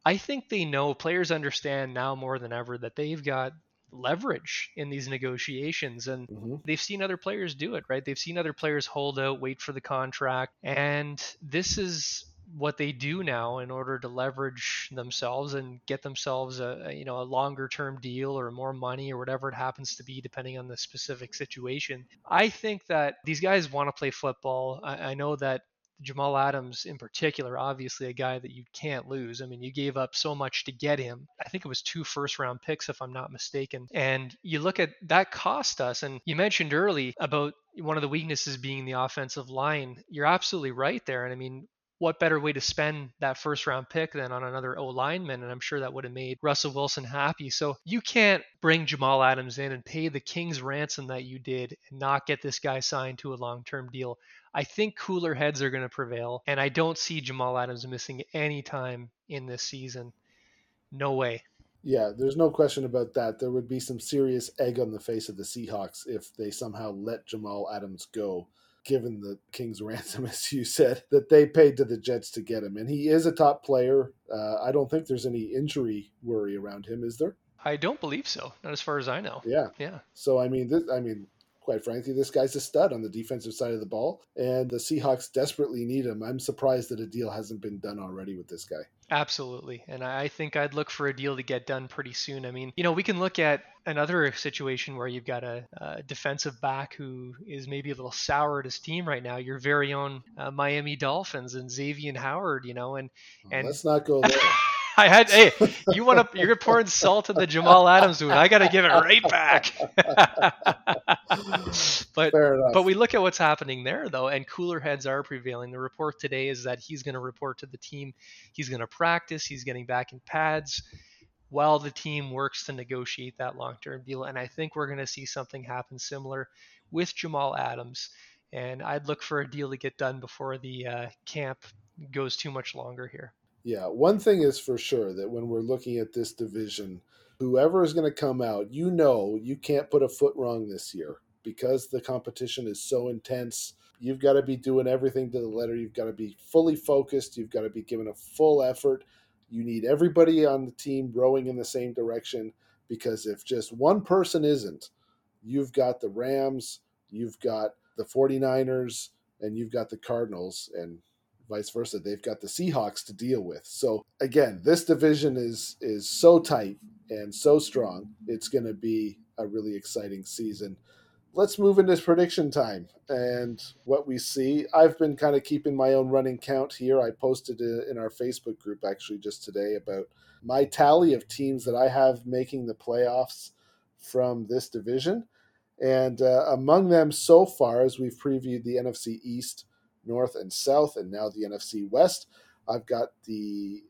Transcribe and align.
I 0.04 0.18
think 0.18 0.50
they 0.50 0.66
know 0.66 0.96
players 0.96 1.32
understand 1.32 1.94
now 1.94 2.16
more 2.16 2.40
than 2.40 2.52
ever 2.52 2.76
that 2.80 2.96
they've 2.96 3.24
got 3.24 3.54
leverage 3.94 4.72
in 4.76 4.90
these 4.90 5.08
negotiations 5.08 6.08
and 6.08 6.28
mm-hmm. 6.28 6.56
they've 6.66 6.82
seen 6.82 7.02
other 7.02 7.18
players 7.18 7.56
do 7.56 7.76
it 7.76 7.84
right? 7.88 8.04
They've 8.04 8.18
seen 8.18 8.38
other 8.38 8.54
players 8.54 8.86
hold 8.86 9.20
out 9.20 9.40
wait 9.40 9.62
for 9.62 9.72
the 9.72 9.82
contract 9.82 10.54
and 10.64 11.24
this 11.42 11.78
is 11.78 12.26
what 12.56 12.78
they 12.78 12.92
do 12.92 13.24
now 13.24 13.60
in 13.60 13.72
order 13.72 13.98
to 14.00 14.08
leverage 14.08 14.90
themselves 14.92 15.54
and 15.54 15.80
get 15.86 16.02
themselves 16.02 16.60
a, 16.60 16.92
you 16.94 17.06
know 17.06 17.20
a 17.20 17.24
longer 17.24 17.68
term 17.68 18.00
deal 18.00 18.38
or 18.38 18.52
more 18.52 18.74
money 18.74 19.12
or 19.12 19.18
whatever 19.18 19.50
it 19.50 19.56
happens 19.56 19.96
to 19.96 20.04
be 20.04 20.22
depending 20.22 20.58
on 20.58 20.68
the 20.68 20.78
specific 20.78 21.34
situation. 21.34 22.06
I 22.30 22.50
think 22.50 22.86
that 22.88 23.16
these 23.26 23.40
guys 23.40 23.72
want 23.72 23.88
to 23.88 23.94
play 23.94 24.12
football. 24.12 24.80
I, 24.84 25.12
I 25.12 25.14
know 25.14 25.36
that 25.38 25.62
Jamal 26.04 26.38
Adams 26.38 26.86
in 26.86 26.98
particular, 26.98 27.58
obviously 27.58 28.08
a 28.08 28.14
guy 28.14 28.40
that 28.40 28.52
you 28.52 28.64
can't 28.74 29.08
lose. 29.08 29.42
I 29.42 29.46
mean, 29.46 29.64
you 29.64 29.72
gave 29.72 29.98
up 29.98 30.16
so 30.16 30.36
much 30.36 30.66
to 30.66 30.72
get 30.72 31.00
him. 31.00 31.28
I 31.44 31.50
think 31.50 31.66
it 31.66 31.70
was 31.70 31.82
two 31.82 32.04
first 32.04 32.40
round 32.40 32.62
picks, 32.62 32.90
if 32.90 33.02
I'm 33.02 33.14
not 33.14 33.32
mistaken. 33.32 33.88
And 33.94 34.36
you 34.44 34.60
look 34.60 34.80
at 34.80 34.92
that 35.08 35.32
cost 35.32 35.82
us. 35.82 36.04
And 36.04 36.20
you 36.26 36.36
mentioned 36.36 36.74
early 36.74 37.14
about 37.20 37.54
one 37.78 37.98
of 37.98 38.02
the 38.02 38.10
weaknesses 38.10 38.58
being 38.58 38.86
the 38.86 38.94
offensive 38.94 39.50
line. 39.50 40.04
You're 40.10 40.26
absolutely 40.26 40.72
right 40.72 41.04
there. 41.06 41.24
And 41.24 41.34
I 41.34 41.36
mean, 41.36 41.68
what 42.04 42.20
better 42.20 42.38
way 42.38 42.52
to 42.52 42.60
spend 42.60 43.12
that 43.22 43.38
first 43.38 43.66
round 43.66 43.88
pick 43.88 44.12
than 44.12 44.34
on 44.34 44.44
another 44.44 44.78
O 44.78 44.88
lineman? 44.88 45.42
And 45.42 45.50
I'm 45.50 45.62
sure 45.62 45.80
that 45.80 45.94
would 45.94 46.04
have 46.04 46.12
made 46.12 46.38
Russell 46.42 46.74
Wilson 46.74 47.06
happy. 47.06 47.50
So 47.50 47.78
you 47.86 48.02
can't 48.02 48.44
bring 48.60 48.86
Jamal 48.86 49.24
Adams 49.24 49.58
in 49.58 49.72
and 49.72 49.86
pay 49.86 50.10
the 50.10 50.20
King's 50.20 50.62
ransom 50.62 51.08
that 51.08 51.24
you 51.24 51.40
did 51.40 51.78
and 51.90 52.02
not 52.02 52.28
get 52.28 52.42
this 52.42 52.60
guy 52.60 52.82
signed 52.82 53.20
to 53.20 53.34
a 53.34 53.36
long 53.36 53.64
term 53.64 53.88
deal. 53.90 54.20
I 54.54 54.66
think 54.66 54.98
cooler 54.98 55.34
heads 55.34 55.62
are 55.62 55.70
going 55.70 55.84
to 55.84 55.88
prevail. 55.88 56.44
And 56.46 56.60
I 56.60 56.68
don't 56.68 56.98
see 56.98 57.22
Jamal 57.22 57.58
Adams 57.58 57.88
missing 57.88 58.24
any 58.34 58.62
time 58.62 59.10
in 59.30 59.46
this 59.46 59.64
season. 59.64 60.12
No 60.92 61.14
way. 61.14 61.42
Yeah, 61.84 62.12
there's 62.18 62.36
no 62.36 62.50
question 62.50 62.84
about 62.84 63.14
that. 63.14 63.40
There 63.40 63.52
would 63.52 63.70
be 63.70 63.80
some 63.80 64.02
serious 64.02 64.52
egg 64.60 64.78
on 64.78 64.92
the 64.92 65.00
face 65.00 65.30
of 65.30 65.38
the 65.38 65.44
Seahawks 65.44 66.06
if 66.06 66.36
they 66.36 66.52
somehow 66.52 66.92
let 66.92 67.28
Jamal 67.28 67.70
Adams 67.74 68.08
go 68.14 68.50
given 68.84 69.22
the 69.22 69.38
King's 69.52 69.82
ransom, 69.84 70.26
as 70.26 70.52
you 70.52 70.64
said, 70.64 71.04
that 71.12 71.30
they 71.30 71.46
paid 71.46 71.78
to 71.78 71.86
the 71.86 71.98
Jets 71.98 72.32
to 72.32 72.42
get 72.42 72.64
him. 72.64 72.78
And 72.78 72.90
he 72.90 73.08
is 73.08 73.26
a 73.26 73.32
top 73.32 73.64
player. 73.64 74.14
Uh, 74.34 74.62
I 74.62 74.72
don't 74.72 74.90
think 74.90 75.08
there's 75.08 75.26
any 75.26 75.54
injury 75.56 76.12
worry 76.22 76.56
around 76.56 76.86
him, 76.86 77.04
is 77.04 77.18
there? 77.18 77.36
I 77.66 77.78
don't 77.78 78.02
believe 78.02 78.28
so. 78.28 78.54
Not 78.64 78.74
as 78.74 78.82
far 78.82 78.98
as 78.98 79.08
I 79.08 79.22
know. 79.22 79.42
Yeah. 79.46 79.68
Yeah. 79.78 80.00
So 80.14 80.40
I 80.40 80.50
mean, 80.50 80.68
this, 80.68 80.84
I 80.92 81.00
mean, 81.00 81.28
quite 81.62 81.84
frankly, 81.84 82.14
this 82.14 82.30
guy's 82.30 82.56
a 82.56 82.62
stud 82.62 82.92
on 82.92 83.02
the 83.02 83.10
defensive 83.10 83.54
side 83.54 83.74
of 83.74 83.80
the 83.80 83.86
ball, 83.86 84.22
and 84.36 84.70
the 84.70 84.78
Seahawks 84.78 85.32
desperately 85.32 85.86
need 85.86 86.06
him. 86.06 86.22
I'm 86.22 86.40
surprised 86.40 86.90
that 86.90 87.00
a 87.00 87.08
deal 87.08 87.32
hasn't 87.32 87.62
been 87.62 87.80
done 87.80 88.00
already 88.00 88.36
with 88.36 88.48
this 88.48 88.66
guy. 88.66 88.84
Absolutely. 89.14 89.84
And 89.88 90.04
I 90.04 90.28
think 90.28 90.56
I'd 90.56 90.74
look 90.74 90.90
for 90.90 91.08
a 91.08 91.16
deal 91.16 91.36
to 91.36 91.44
get 91.44 91.68
done 91.68 91.88
pretty 91.88 92.14
soon. 92.14 92.48
I 92.48 92.52
mean, 92.52 92.74
you 92.76 92.84
know, 92.84 92.92
we 92.92 93.04
can 93.04 93.20
look 93.20 93.38
at 93.38 93.64
another 93.86 94.32
situation 94.32 94.96
where 94.98 95.08
you've 95.08 95.24
got 95.24 95.44
a, 95.44 95.68
a 95.78 96.02
defensive 96.02 96.60
back 96.62 96.96
who 96.96 97.36
is 97.46 97.68
maybe 97.68 97.92
a 97.92 97.96
little 97.96 98.12
sour 98.12 98.58
at 98.58 98.66
his 98.66 98.80
team 98.80 99.08
right 99.08 99.22
now, 99.22 99.38
your 99.38 99.60
very 99.60 99.94
own 99.94 100.24
uh, 100.36 100.50
Miami 100.50 100.96
Dolphins 100.96 101.54
and 101.54 101.70
Xavier 101.70 102.18
Howard, 102.18 102.66
you 102.66 102.74
know, 102.74 102.96
and, 102.96 103.12
and 103.52 103.68
let's 103.68 103.86
not 103.86 104.04
go 104.04 104.20
there. 104.22 104.32
I 104.98 105.08
had 105.08 105.30
hey, 105.30 105.52
you 105.92 106.06
want 106.06 106.32
to 106.32 106.40
you're 106.40 106.56
pouring 106.56 106.88
salt 106.88 107.30
in 107.30 107.36
the 107.36 107.48
Jamal 107.48 107.88
Adams 107.88 108.22
wound. 108.22 108.34
I 108.34 108.48
got 108.48 108.60
to 108.60 108.70
give 108.70 108.86
it 108.86 108.90
right 108.90 109.24
back. 109.24 109.74
but 112.16 112.34
but 112.74 112.84
we 112.84 112.94
look 112.94 113.14
at 113.14 113.22
what's 113.22 113.38
happening 113.38 113.84
there 113.84 114.10
though, 114.10 114.28
and 114.28 114.48
cooler 114.48 114.80
heads 114.80 115.06
are 115.06 115.24
prevailing. 115.24 115.72
The 115.72 115.80
report 115.80 116.20
today 116.20 116.50
is 116.50 116.64
that 116.64 116.80
he's 116.80 117.04
going 117.04 117.14
to 117.14 117.20
report 117.20 117.60
to 117.60 117.66
the 117.66 117.78
team. 117.78 118.14
He's 118.54 118.70
going 118.70 118.82
to 118.82 118.88
practice. 118.88 119.46
He's 119.46 119.64
getting 119.64 119.86
back 119.86 120.14
in 120.14 120.22
pads 120.26 120.84
while 121.50 121.78
the 121.78 121.92
team 121.92 122.32
works 122.32 122.66
to 122.66 122.74
negotiate 122.74 123.38
that 123.38 123.56
long-term 123.56 124.04
deal. 124.06 124.24
And 124.24 124.40
I 124.40 124.48
think 124.48 124.76
we're 124.76 124.88
going 124.88 124.98
to 124.98 125.08
see 125.08 125.26
something 125.26 125.64
happen 125.64 126.00
similar 126.00 126.48
with 126.90 127.16
Jamal 127.16 127.56
Adams. 127.56 128.10
And 128.52 128.82
I'd 128.82 129.08
look 129.08 129.22
for 129.22 129.40
a 129.40 129.50
deal 129.50 129.70
to 129.70 129.78
get 129.78 129.98
done 129.98 130.20
before 130.20 130.58
the 130.58 130.88
uh, 130.88 131.08
camp 131.26 131.60
goes 132.12 132.38
too 132.38 132.52
much 132.52 132.74
longer 132.74 133.08
here. 133.08 133.34
Yeah, 133.64 133.88
one 133.88 134.20
thing 134.20 134.42
is 134.42 134.60
for 134.60 134.78
sure 134.78 135.14
that 135.14 135.30
when 135.30 135.48
we're 135.48 135.62
looking 135.62 135.98
at 135.98 136.14
this 136.14 136.34
division, 136.34 137.02
whoever 137.40 137.84
is 137.84 137.94
going 137.94 138.10
to 138.10 138.12
come 138.20 138.42
out, 138.42 138.72
you 138.74 138.92
know, 138.92 139.38
you 139.42 139.56
can't 139.56 139.90
put 139.90 140.04
a 140.04 140.10
foot 140.10 140.34
wrong 140.36 140.68
this 140.68 140.94
year. 140.94 141.18
because 141.44 141.88
the 141.88 142.02
competition 142.02 142.68
is 142.68 142.82
so 142.82 143.10
intense. 143.10 143.74
You've 144.00 144.20
got 144.20 144.34
to 144.34 144.42
be 144.42 144.56
doing 144.58 144.88
everything 144.88 145.32
to 145.32 145.40
the 145.40 145.48
letter. 145.48 145.76
You've 145.76 145.94
got 145.94 146.06
to 146.06 146.14
be 146.14 146.38
fully 146.40 146.76
focused. 146.76 147.38
You've 147.38 147.50
got 147.50 147.62
to 147.62 147.70
be 147.70 147.84
giving 147.84 148.08
a 148.08 148.14
full 148.14 148.64
effort. 148.64 149.04
You 149.50 149.64
need 149.64 149.86
everybody 149.86 150.46
on 150.46 150.66
the 150.66 150.72
team 150.72 151.12
rowing 151.14 151.48
in 151.48 151.56
the 151.58 151.66
same 151.66 151.94
direction 151.94 152.54
because 152.88 153.26
if 153.26 153.44
just 153.46 153.74
one 153.74 154.02
person 154.02 154.44
isn't, 154.46 154.90
you've 155.42 155.74
got 155.74 156.00
the 156.00 156.10
Rams, 156.10 156.80
you've 157.10 157.40
got 157.40 157.72
the 157.98 158.06
49ers, 158.06 159.10
and 159.42 159.58
you've 159.58 159.72
got 159.72 159.90
the 159.90 159.98
Cardinals, 159.98 160.70
and 160.76 161.00
vice 161.50 161.70
versa. 161.70 162.00
They've 162.00 162.22
got 162.22 162.42
the 162.42 162.48
Seahawks 162.48 163.06
to 163.06 163.14
deal 163.14 163.42
with. 163.42 163.62
So 163.64 164.06
again, 164.20 164.62
this 164.64 164.86
division 164.86 165.38
is 165.38 165.78
is 165.82 166.10
so 166.10 166.40
tight 166.40 166.78
and 167.10 167.34
so 167.34 167.60
strong. 167.60 168.10
It's 168.28 168.48
going 168.48 168.66
to 168.66 168.74
be 168.74 169.20
a 169.38 169.48
really 169.48 169.76
exciting 169.76 170.24
season. 170.24 170.78
Let's 171.36 171.58
move 171.58 171.80
into 171.80 171.98
prediction 171.98 172.52
time 172.52 172.88
and 173.10 173.62
what 173.86 174.08
we 174.08 174.20
see. 174.20 174.68
I've 174.74 175.00
been 175.00 175.16
kind 175.16 175.36
of 175.36 175.44
keeping 175.44 175.76
my 175.76 175.94
own 175.94 176.10
running 176.10 176.38
count 176.38 176.74
here. 176.74 177.02
I 177.02 177.10
posted 177.10 177.60
in 177.60 177.98
our 177.98 178.12
Facebook 178.12 178.60
group 178.60 178.84
actually 178.88 179.18
just 179.18 179.44
today 179.44 179.76
about 179.76 180.06
my 180.44 180.66
tally 180.66 181.14
of 181.16 181.28
teams 181.28 181.66
that 181.66 181.76
I 181.76 181.90
have 181.90 182.28
making 182.28 182.68
the 182.68 182.76
playoffs 182.76 183.52
from 183.98 184.46
this 184.48 184.70
division. 184.70 185.26
And 185.82 186.22
uh, 186.22 186.46
among 186.50 186.90
them 186.90 187.12
so 187.12 187.46
far, 187.46 187.82
as 187.82 187.98
we've 187.98 188.18
previewed 188.18 188.64
the 188.64 188.76
NFC 188.76 189.20
East, 189.24 189.66
North, 190.06 190.36
and 190.36 190.52
South, 190.52 190.98
and 190.98 191.12
now 191.12 191.30
the 191.30 191.44
NFC 191.44 191.90
West, 191.90 192.28
I've 192.68 192.86
got 192.86 193.10
the 193.26 193.84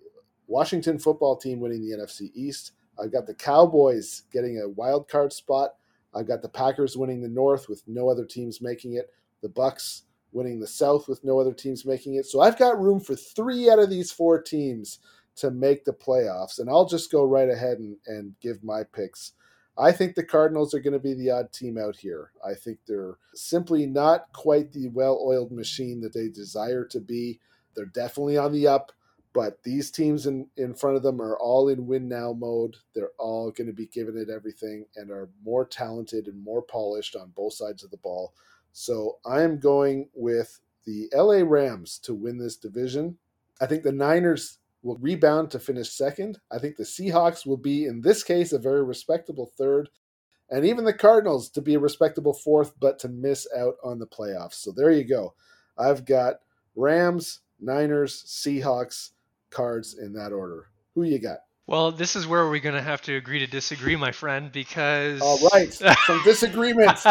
Washington 0.47 0.99
football 0.99 1.35
team 1.35 1.59
winning 1.59 1.81
the 1.81 1.97
NFC 1.97 2.31
East. 2.33 2.73
I've 3.01 3.11
got 3.11 3.25
the 3.25 3.33
Cowboys 3.33 4.23
getting 4.31 4.59
a 4.59 4.69
wild 4.69 5.07
card 5.07 5.33
spot. 5.33 5.75
I've 6.13 6.27
got 6.27 6.41
the 6.41 6.49
Packers 6.49 6.95
winning 6.95 7.21
the 7.21 7.29
North 7.29 7.67
with 7.67 7.83
no 7.87 8.09
other 8.09 8.25
teams 8.25 8.61
making 8.61 8.93
it. 8.93 9.09
The 9.41 9.49
Bucs 9.49 10.03
winning 10.31 10.59
the 10.59 10.67
South 10.67 11.07
with 11.07 11.23
no 11.23 11.39
other 11.39 11.53
teams 11.53 11.85
making 11.85 12.15
it. 12.15 12.25
So 12.25 12.41
I've 12.41 12.57
got 12.57 12.79
room 12.79 12.99
for 12.99 13.15
three 13.15 13.69
out 13.69 13.79
of 13.79 13.89
these 13.89 14.11
four 14.11 14.41
teams 14.41 14.99
to 15.35 15.51
make 15.51 15.85
the 15.85 15.93
playoffs. 15.93 16.59
And 16.59 16.69
I'll 16.69 16.87
just 16.87 17.11
go 17.11 17.23
right 17.25 17.49
ahead 17.49 17.79
and, 17.79 17.97
and 18.07 18.33
give 18.41 18.63
my 18.63 18.83
picks. 18.83 19.33
I 19.77 19.91
think 19.91 20.15
the 20.15 20.23
Cardinals 20.23 20.73
are 20.73 20.79
going 20.79 20.93
to 20.93 20.99
be 20.99 21.13
the 21.13 21.31
odd 21.31 21.51
team 21.51 21.77
out 21.77 21.97
here. 21.97 22.31
I 22.45 22.53
think 22.53 22.79
they're 22.87 23.17
simply 23.33 23.85
not 23.85 24.31
quite 24.31 24.71
the 24.71 24.89
well 24.89 25.19
oiled 25.23 25.51
machine 25.51 26.01
that 26.01 26.13
they 26.13 26.29
desire 26.29 26.85
to 26.85 26.99
be. 26.99 27.39
They're 27.75 27.85
definitely 27.85 28.37
on 28.37 28.51
the 28.51 28.67
up, 28.67 28.91
but 29.33 29.63
these 29.63 29.89
teams 29.89 30.27
in, 30.27 30.47
in 30.57 30.75
front 30.75 30.95
of 30.95 31.01
them 31.01 31.19
are 31.19 31.37
all 31.37 31.69
in 31.69 31.87
win 31.87 32.07
now 32.07 32.33
mode. 32.33 32.77
They're 32.93 33.11
all 33.17 33.49
going 33.49 33.67
to 33.67 33.73
be 33.73 33.87
giving 33.87 34.17
it 34.17 34.29
everything 34.29 34.85
and 34.95 35.09
are 35.09 35.29
more 35.43 35.65
talented 35.65 36.27
and 36.27 36.43
more 36.43 36.61
polished 36.61 37.15
on 37.15 37.33
both 37.35 37.53
sides 37.53 37.83
of 37.83 37.89
the 37.89 37.97
ball. 37.97 38.33
So 38.73 39.17
I 39.25 39.41
am 39.41 39.59
going 39.59 40.09
with 40.13 40.59
the 40.85 41.09
LA 41.15 41.41
Rams 41.43 41.97
to 41.99 42.13
win 42.13 42.37
this 42.37 42.57
division. 42.57 43.17
I 43.59 43.65
think 43.65 43.83
the 43.83 43.91
Niners 43.91 44.59
will 44.83 44.97
rebound 44.97 45.49
to 45.51 45.59
finish 45.59 45.89
second. 45.89 46.37
I 46.51 46.59
think 46.59 46.75
the 46.75 46.83
Seahawks 46.83 47.45
will 47.45 47.57
be, 47.57 47.85
in 47.85 48.01
this 48.01 48.21
case, 48.23 48.51
a 48.51 48.59
very 48.59 48.83
respectable 48.83 49.49
third. 49.57 49.89
And 50.49 50.65
even 50.65 50.83
the 50.83 50.93
Cardinals 50.93 51.49
to 51.51 51.61
be 51.61 51.73
a 51.73 51.79
respectable 51.79 52.33
fourth, 52.33 52.73
but 52.79 52.99
to 52.99 53.09
miss 53.09 53.47
out 53.57 53.75
on 53.83 53.97
the 53.97 54.05
playoffs. 54.05 54.55
So 54.55 54.71
there 54.71 54.91
you 54.91 55.05
go. 55.05 55.33
I've 55.77 56.05
got 56.05 56.35
Rams, 56.75 57.39
Niners, 57.59 58.23
Seahawks, 58.27 59.11
Cards 59.49 59.97
in 59.97 60.13
that 60.13 60.31
order. 60.33 60.67
Who 60.95 61.03
you 61.03 61.19
got? 61.19 61.39
Well, 61.65 61.91
this 61.91 62.15
is 62.15 62.27
where 62.27 62.47
we're 62.49 62.59
going 62.59 62.75
to 62.75 62.81
have 62.81 63.01
to 63.03 63.15
agree 63.15 63.39
to 63.39 63.47
disagree, 63.47 63.95
my 63.95 64.11
friend, 64.11 64.51
because. 64.51 65.21
All 65.21 65.39
right, 65.53 65.73
some 65.73 66.21
disagreements. 66.25 67.05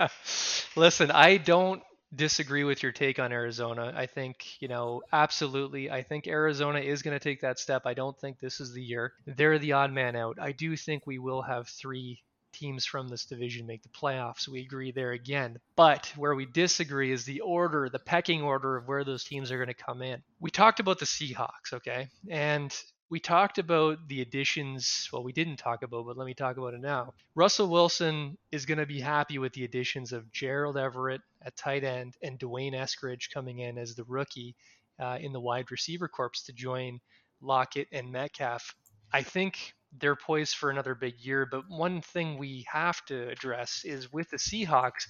Listen, 0.76 1.10
I 1.10 1.38
don't 1.38 1.82
disagree 2.14 2.64
with 2.64 2.82
your 2.82 2.92
take 2.92 3.18
on 3.18 3.32
Arizona. 3.32 3.92
I 3.96 4.06
think, 4.06 4.60
you 4.60 4.68
know, 4.68 5.02
absolutely. 5.12 5.90
I 5.90 6.02
think 6.02 6.26
Arizona 6.26 6.80
is 6.80 7.02
going 7.02 7.18
to 7.18 7.22
take 7.22 7.40
that 7.40 7.58
step. 7.58 7.82
I 7.86 7.94
don't 7.94 8.18
think 8.18 8.38
this 8.38 8.60
is 8.60 8.72
the 8.72 8.82
year. 8.82 9.12
They're 9.26 9.58
the 9.58 9.72
odd 9.72 9.92
man 9.92 10.16
out. 10.16 10.38
I 10.40 10.52
do 10.52 10.76
think 10.76 11.06
we 11.06 11.18
will 11.18 11.42
have 11.42 11.68
three 11.68 12.20
teams 12.52 12.84
from 12.84 13.08
this 13.08 13.24
division 13.24 13.66
make 13.66 13.82
the 13.82 13.88
playoffs. 13.88 14.46
We 14.46 14.60
agree 14.60 14.92
there 14.92 15.12
again. 15.12 15.58
But 15.74 16.12
where 16.16 16.34
we 16.34 16.46
disagree 16.46 17.10
is 17.10 17.24
the 17.24 17.40
order, 17.40 17.88
the 17.88 17.98
pecking 17.98 18.42
order 18.42 18.76
of 18.76 18.86
where 18.86 19.04
those 19.04 19.24
teams 19.24 19.50
are 19.50 19.56
going 19.56 19.74
to 19.74 19.74
come 19.74 20.02
in. 20.02 20.22
We 20.38 20.50
talked 20.50 20.80
about 20.80 20.98
the 20.98 21.06
Seahawks, 21.06 21.72
okay? 21.72 22.08
And 22.28 22.74
we 23.12 23.20
talked 23.20 23.58
about 23.58 24.08
the 24.08 24.22
additions. 24.22 25.10
Well, 25.12 25.22
we 25.22 25.34
didn't 25.34 25.58
talk 25.58 25.82
about, 25.82 26.06
but 26.06 26.16
let 26.16 26.24
me 26.24 26.32
talk 26.32 26.56
about 26.56 26.72
it 26.72 26.80
now. 26.80 27.12
Russell 27.34 27.68
Wilson 27.68 28.38
is 28.50 28.64
going 28.64 28.78
to 28.78 28.86
be 28.86 29.00
happy 29.00 29.36
with 29.36 29.52
the 29.52 29.64
additions 29.64 30.14
of 30.14 30.32
Gerald 30.32 30.78
Everett 30.78 31.20
at 31.42 31.54
tight 31.54 31.84
end 31.84 32.16
and 32.22 32.38
D'Wayne 32.38 32.72
Eskridge 32.72 33.30
coming 33.30 33.58
in 33.58 33.76
as 33.76 33.94
the 33.94 34.04
rookie 34.04 34.56
uh, 34.98 35.18
in 35.20 35.34
the 35.34 35.40
wide 35.40 35.70
receiver 35.70 36.08
corps 36.08 36.42
to 36.46 36.54
join 36.54 37.00
Lockett 37.42 37.88
and 37.92 38.10
Metcalf. 38.10 38.74
I 39.12 39.22
think 39.22 39.74
they're 40.00 40.16
poised 40.16 40.56
for 40.56 40.70
another 40.70 40.94
big 40.94 41.20
year. 41.20 41.44
But 41.44 41.68
one 41.68 42.00
thing 42.00 42.38
we 42.38 42.64
have 42.72 43.04
to 43.06 43.28
address 43.28 43.82
is 43.84 44.10
with 44.10 44.30
the 44.30 44.38
Seahawks, 44.38 45.06